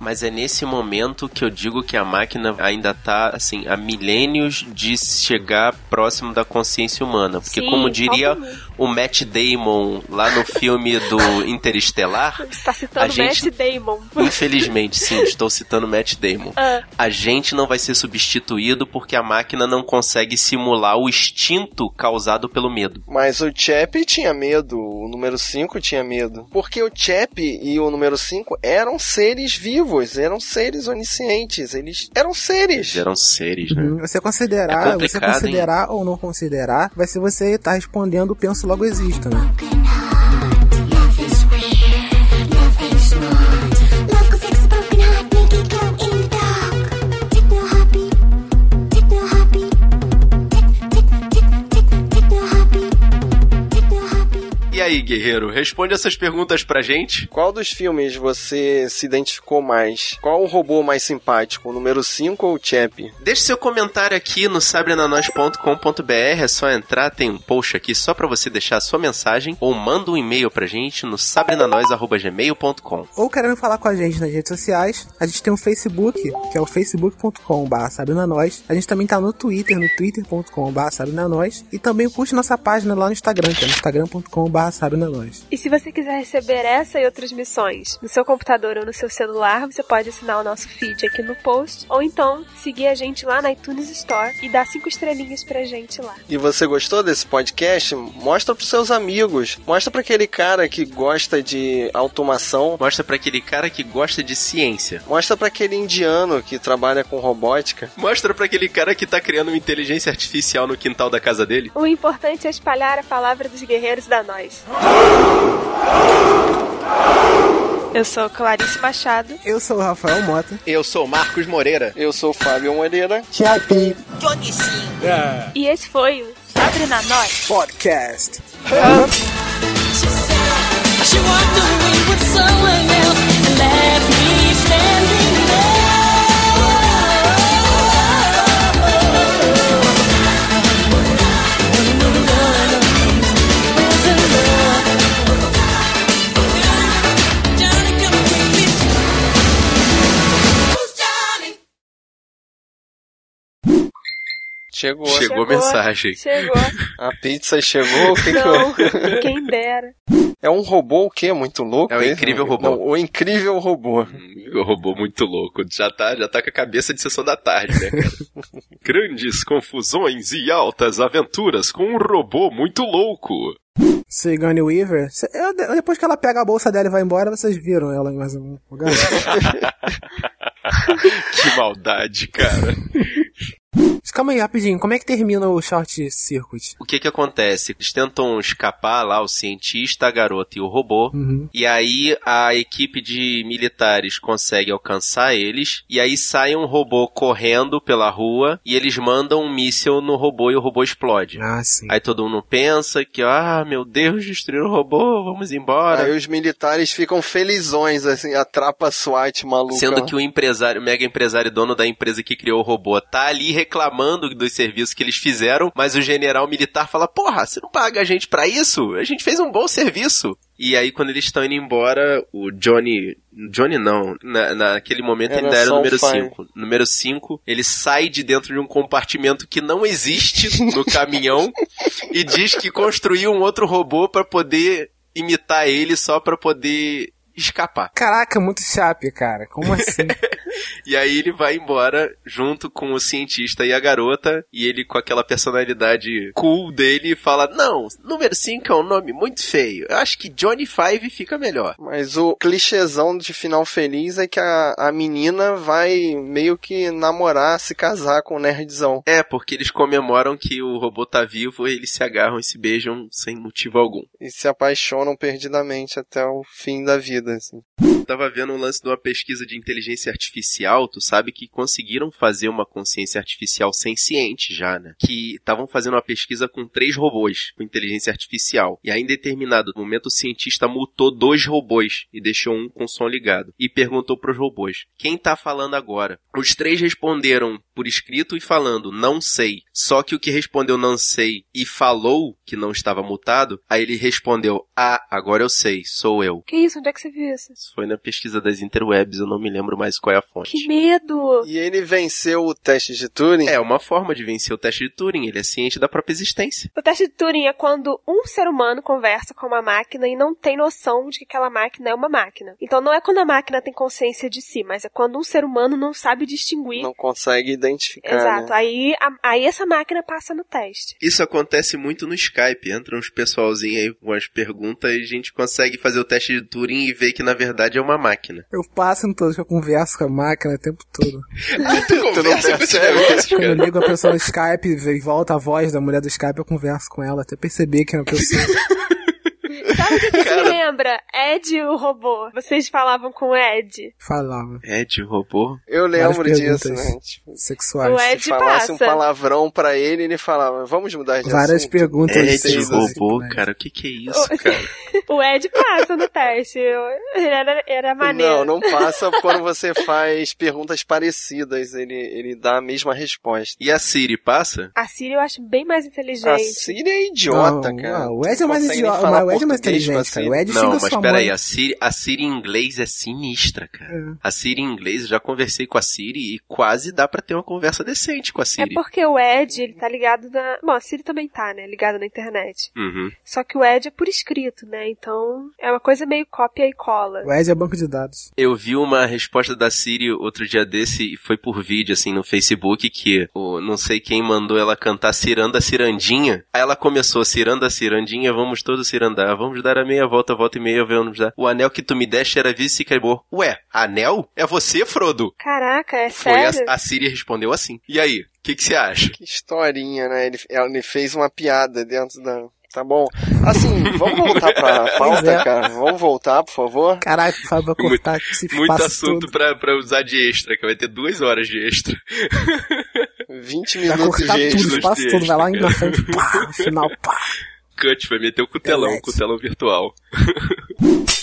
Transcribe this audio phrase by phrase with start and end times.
[0.00, 4.64] Mas é nesse momento que eu digo que a máquina ainda tá, assim, há milênios
[4.72, 7.38] de chegar próximo da consciência humana.
[7.38, 8.36] Porque, Sim, como diria.
[8.80, 13.98] O Matt Damon lá no filme do Interestelar, Você está citando A gente- Matt Damon.
[14.16, 16.52] infelizmente, sim, estou citando Matt Damon.
[16.56, 16.82] Ah.
[16.96, 22.48] A gente não vai ser substituído porque a máquina não consegue simular o instinto causado
[22.48, 23.02] pelo medo.
[23.06, 26.46] Mas o Chap tinha medo, o número 5 tinha medo.
[26.50, 32.32] Porque o Chap e o número 5 eram seres vivos, eram seres oniscientes, eles eram
[32.32, 32.70] seres.
[32.88, 33.82] Eles eram seres, né?
[33.82, 38.66] Hum, Você considerar, É você considerar ou não considerar, vai ser você estar respondendo penso
[38.70, 39.52] logo existo, né?
[54.90, 57.26] Aí, guerreiro, responde essas perguntas pra gente.
[57.28, 60.18] Qual dos filmes você se identificou mais?
[60.20, 63.12] Qual o robô mais simpático, o número 5 ou o Chap?
[63.20, 68.26] Deixe seu comentário aqui no sabrenanois.com.br, é só entrar, tem um post aqui só pra
[68.26, 73.06] você deixar a sua mensagem ou manda um e-mail pra gente no sabrenanois.gmail.com.
[73.16, 76.20] Ou querendo falar com a gente nas redes sociais, a gente tem um Facebook,
[76.50, 78.64] que é o facebook.com.br sabrinanois.
[78.68, 81.64] A gente também tá no Twitter, no twitter.com.br sabrinanois.
[81.72, 85.44] E também curte nossa página lá no Instagram, que é no instagram.com.br sabrinanois.
[85.50, 89.10] E se você quiser receber essa e outras missões no seu computador ou no seu
[89.10, 93.26] celular, você pode assinar o nosso feed aqui no post, ou então seguir a gente
[93.26, 96.14] lá na iTunes Store e dar cinco estrelinhas pra gente lá.
[96.28, 97.94] E você gostou desse podcast?
[97.94, 99.58] Mostra pros seus amigos.
[99.66, 102.76] Mostra pra aquele cara que gosta de automação.
[102.80, 105.02] Mostra pra aquele cara que gosta de ciência.
[105.06, 107.90] Mostra pra aquele indiano que trabalha com robótica.
[107.96, 111.70] Mostra pra aquele cara que tá criando uma inteligência artificial no quintal da casa dele.
[111.74, 114.62] O importante é espalhar a palavra dos guerreiros da nós.
[117.92, 119.34] Eu sou Clarice Machado.
[119.44, 120.58] Eu sou o Rafael Mota.
[120.66, 121.92] Eu sou Marcos Moreira.
[121.96, 123.22] Eu sou Fábio Moreira.
[123.32, 123.96] Chapi.
[124.20, 124.88] Johnny Sim.
[125.54, 127.46] E esse foi o Sabre na Nós.
[127.48, 128.40] Podcast.
[131.04, 133.18] She walked away with someone else
[133.48, 135.19] and left me standing
[154.80, 155.06] Chegou.
[155.06, 156.14] Chegou a mensagem.
[156.14, 156.54] Chegou.
[156.98, 158.12] A pizza chegou?
[158.12, 159.92] O que que Não, eu- quem dera.
[160.42, 161.32] É um robô o quê?
[161.34, 161.92] Muito louco?
[161.92, 162.12] É o esse?
[162.14, 162.62] incrível robô.
[162.62, 164.06] Não, o incrível robô.
[164.54, 165.62] O robô muito louco.
[165.70, 168.08] Já tá, já tá com a cabeça de sessão da tarde, né, cara?
[168.82, 173.34] Grandes confusões e altas aventuras com um robô muito louco.
[174.08, 175.08] Sigourney Weaver.
[175.34, 178.16] eu- depois que ela pega a bolsa dela e vai embora, vocês viram ela em
[178.16, 178.90] mais um lugar?
[181.32, 182.74] que maldade, cara.
[184.10, 184.78] Mas Calma aí, rapidinho.
[184.78, 186.74] Como é que termina o Short Circuit?
[186.80, 187.72] O que que acontece?
[187.72, 191.12] Eles tentam escapar lá, o cientista, a garota e o robô.
[191.14, 191.48] Uhum.
[191.54, 195.84] E aí a equipe de militares consegue alcançar eles.
[195.88, 198.60] E aí sai um robô correndo pela rua.
[198.66, 201.38] E eles mandam um míssil no robô e o robô explode.
[201.40, 201.86] Ah, sim.
[201.88, 206.02] Aí todo mundo pensa que, ah, meu Deus, destruíram o robô, vamos embora.
[206.02, 209.76] Aí os militares ficam felizões, assim, a trapa SWAT maluca.
[209.76, 213.26] Sendo que o empresário, o mega empresário dono da empresa que criou o robô, tá
[213.26, 217.60] ali reclamando reclamando dos serviços que eles fizeram, mas o general militar fala: Porra, você
[217.60, 218.94] não paga a gente pra isso?
[218.94, 220.36] A gente fez um bom serviço.
[220.58, 223.16] E aí, quando eles estão indo embora, o Johnny.
[223.50, 224.16] Johnny não.
[224.22, 226.22] Na, naquele momento Era ainda era o número Fine.
[226.28, 226.46] 5.
[226.54, 231.50] Número 5, ele sai de dentro de um compartimento que não existe no caminhão
[232.12, 237.90] e diz que construiu um outro robô pra poder imitar ele só pra poder escapar.
[237.94, 239.46] Caraca, muito chape, cara.
[239.46, 240.06] Como assim?
[240.86, 244.98] E aí ele vai embora junto com o cientista e a garota, e ele com
[244.98, 249.86] aquela personalidade cool dele fala: Não, número 5 é um nome muito feio.
[249.88, 251.74] Eu acho que Johnny Five fica melhor.
[251.78, 257.60] Mas o clichêzão de final feliz é que a, a menina vai meio que namorar,
[257.60, 259.02] se casar com o nerdzão.
[259.06, 262.58] É, porque eles comemoram que o robô tá vivo e eles se agarram e se
[262.58, 264.02] beijam sem motivo algum.
[264.20, 267.60] E se apaixonam perdidamente até o fim da vida, assim.
[268.06, 272.48] Tava vendo um lance de uma pesquisa de inteligência artificial, tu sabe que conseguiram fazer
[272.48, 274.94] uma consciência artificial senciente já, né?
[274.98, 278.80] Que estavam fazendo uma pesquisa com três robôs com inteligência artificial.
[278.82, 283.06] E aí, em determinado momento, o cientista mutou dois robôs e deixou um com som
[283.06, 283.54] ligado.
[283.58, 286.18] E perguntou pros robôs: quem tá falando agora?
[286.36, 289.62] Os três responderam por escrito e falando, não sei.
[289.72, 293.96] Só que o que respondeu não sei e falou que não estava mutado, aí ele
[293.96, 296.42] respondeu, ah, agora eu sei, sou eu.
[296.42, 296.78] Que isso?
[296.78, 297.50] Onde é que você viu isso?
[297.54, 300.50] Isso foi na pesquisa das interwebs, eu não me lembro mais qual é a fonte.
[300.50, 301.42] Que medo!
[301.46, 303.48] E ele venceu o teste de Turing?
[303.48, 306.70] É uma forma de vencer o teste de Turing, ele é ciente da própria existência.
[306.76, 310.34] O teste de Turing é quando um ser humano conversa com uma máquina e não
[310.34, 312.54] tem noção de que aquela máquina é uma máquina.
[312.60, 315.46] Então não é quando a máquina tem consciência de si, mas é quando um ser
[315.46, 316.82] humano não sabe distinguir.
[316.82, 317.69] Não consegue identificar.
[318.04, 318.48] Exato.
[318.50, 318.54] Né?
[318.56, 320.96] Aí, a- aí essa máquina passa no teste.
[321.00, 325.32] Isso acontece muito no Skype, entra uns pessoalzinho aí com as perguntas e a gente
[325.32, 328.44] consegue fazer o teste de Turing e ver que na verdade é uma máquina.
[328.52, 331.20] Eu passo em todos que eu converso com a máquina o tempo todo.
[331.86, 335.38] tu conversa com esse negócio, Quando eu ligo a pessoa no Skype e volta a
[335.38, 338.42] voz da mulher do Skype, eu converso com ela até perceber que é uma pessoa.
[339.76, 341.00] Sabe o que, que isso me lembra?
[341.14, 342.30] Ed o robô.
[342.34, 343.94] Vocês falavam com o Ed.
[343.98, 344.58] Falava.
[344.64, 345.56] Ed, o robô?
[345.66, 346.98] Eu lembro disso, né?
[347.00, 347.92] Tipo, Sexuais.
[347.92, 348.72] O Ed se falasse passa.
[348.72, 351.70] um palavrão pra ele, ele falava, vamos mudar de Várias assunto.
[351.70, 352.16] perguntas.
[352.16, 354.60] Ed, seis, robô, assim, cara, o que que é isso, cara?
[355.08, 356.58] O Ed passa no teste.
[357.14, 358.44] Era, era maneiro.
[358.44, 363.56] Não, não passa quando você faz perguntas parecidas, ele, ele dá a mesma resposta.
[363.60, 364.70] E a Siri passa?
[364.74, 366.28] A Siri eu acho bem mais inteligente.
[366.28, 367.98] A Siri é idiota, Não, cara.
[368.06, 370.00] não, o Ed é mais idiota, mas o Ed é mais inteligente, cara.
[370.00, 370.40] O Siri.
[370.42, 371.30] Ed Não, mas peraí, mãe.
[371.30, 373.92] a Siri, a Siri em inglês é sinistra, cara.
[373.92, 374.12] É.
[374.22, 377.34] A Siri em inglês, eu já conversei com a Siri e quase dá pra ter
[377.34, 378.74] uma conversa decente com a É Siri.
[378.74, 380.58] porque o Ed, ele tá ligado na.
[380.62, 381.66] Bom, a Siri também tá, né?
[381.66, 382.70] Ligado na internet.
[382.76, 383.10] Uhum.
[383.24, 384.88] Só que o Ed é por escrito, né?
[384.90, 387.22] Então é uma coisa meio cópia e cola.
[387.24, 388.30] O Ed é banco de dados.
[388.36, 392.22] Eu vi uma resposta da Siri outro dia desse e foi por vídeo, assim, no
[392.22, 396.44] Facebook, que o não sei quem mandou ela cantar Ciranda Cirandinha.
[396.52, 400.60] Aí ela começou, Ciranda Cirandinha, vamos todos cirandar, vamos dar a meia volta, volta e
[400.60, 401.32] meia, vamos dar.
[401.36, 403.24] O anel que tu me deste era vice queimou.
[403.32, 404.28] Ué, anel?
[404.36, 405.32] É você, Frodo?
[405.38, 406.70] Caraca, é Foi a, sério?
[406.70, 407.80] a Siri respondeu assim.
[407.88, 409.10] E aí, o que você acha?
[409.10, 410.26] Que historinha, né?
[410.26, 412.42] Ele, ele fez uma piada dentro da...
[412.72, 413.04] Tá bom.
[413.44, 415.42] Assim, vamos voltar pra pauta, é.
[415.42, 415.68] cara?
[415.70, 416.98] Vamos voltar, por favor?
[417.00, 419.32] Caralho, Fábio vai cortar esse Muito assunto todo.
[419.32, 421.96] pra, pra usar de extra, que vai ter duas horas de extra.
[423.28, 424.78] 20 Vai minutos cortar de tudo, o extra.
[424.78, 427.18] espaço todo, vai lá na frente, pá, no final, pá.
[427.80, 429.02] Cut, vai meter o cutelão, Internet.
[429.02, 429.94] cutelão virtual.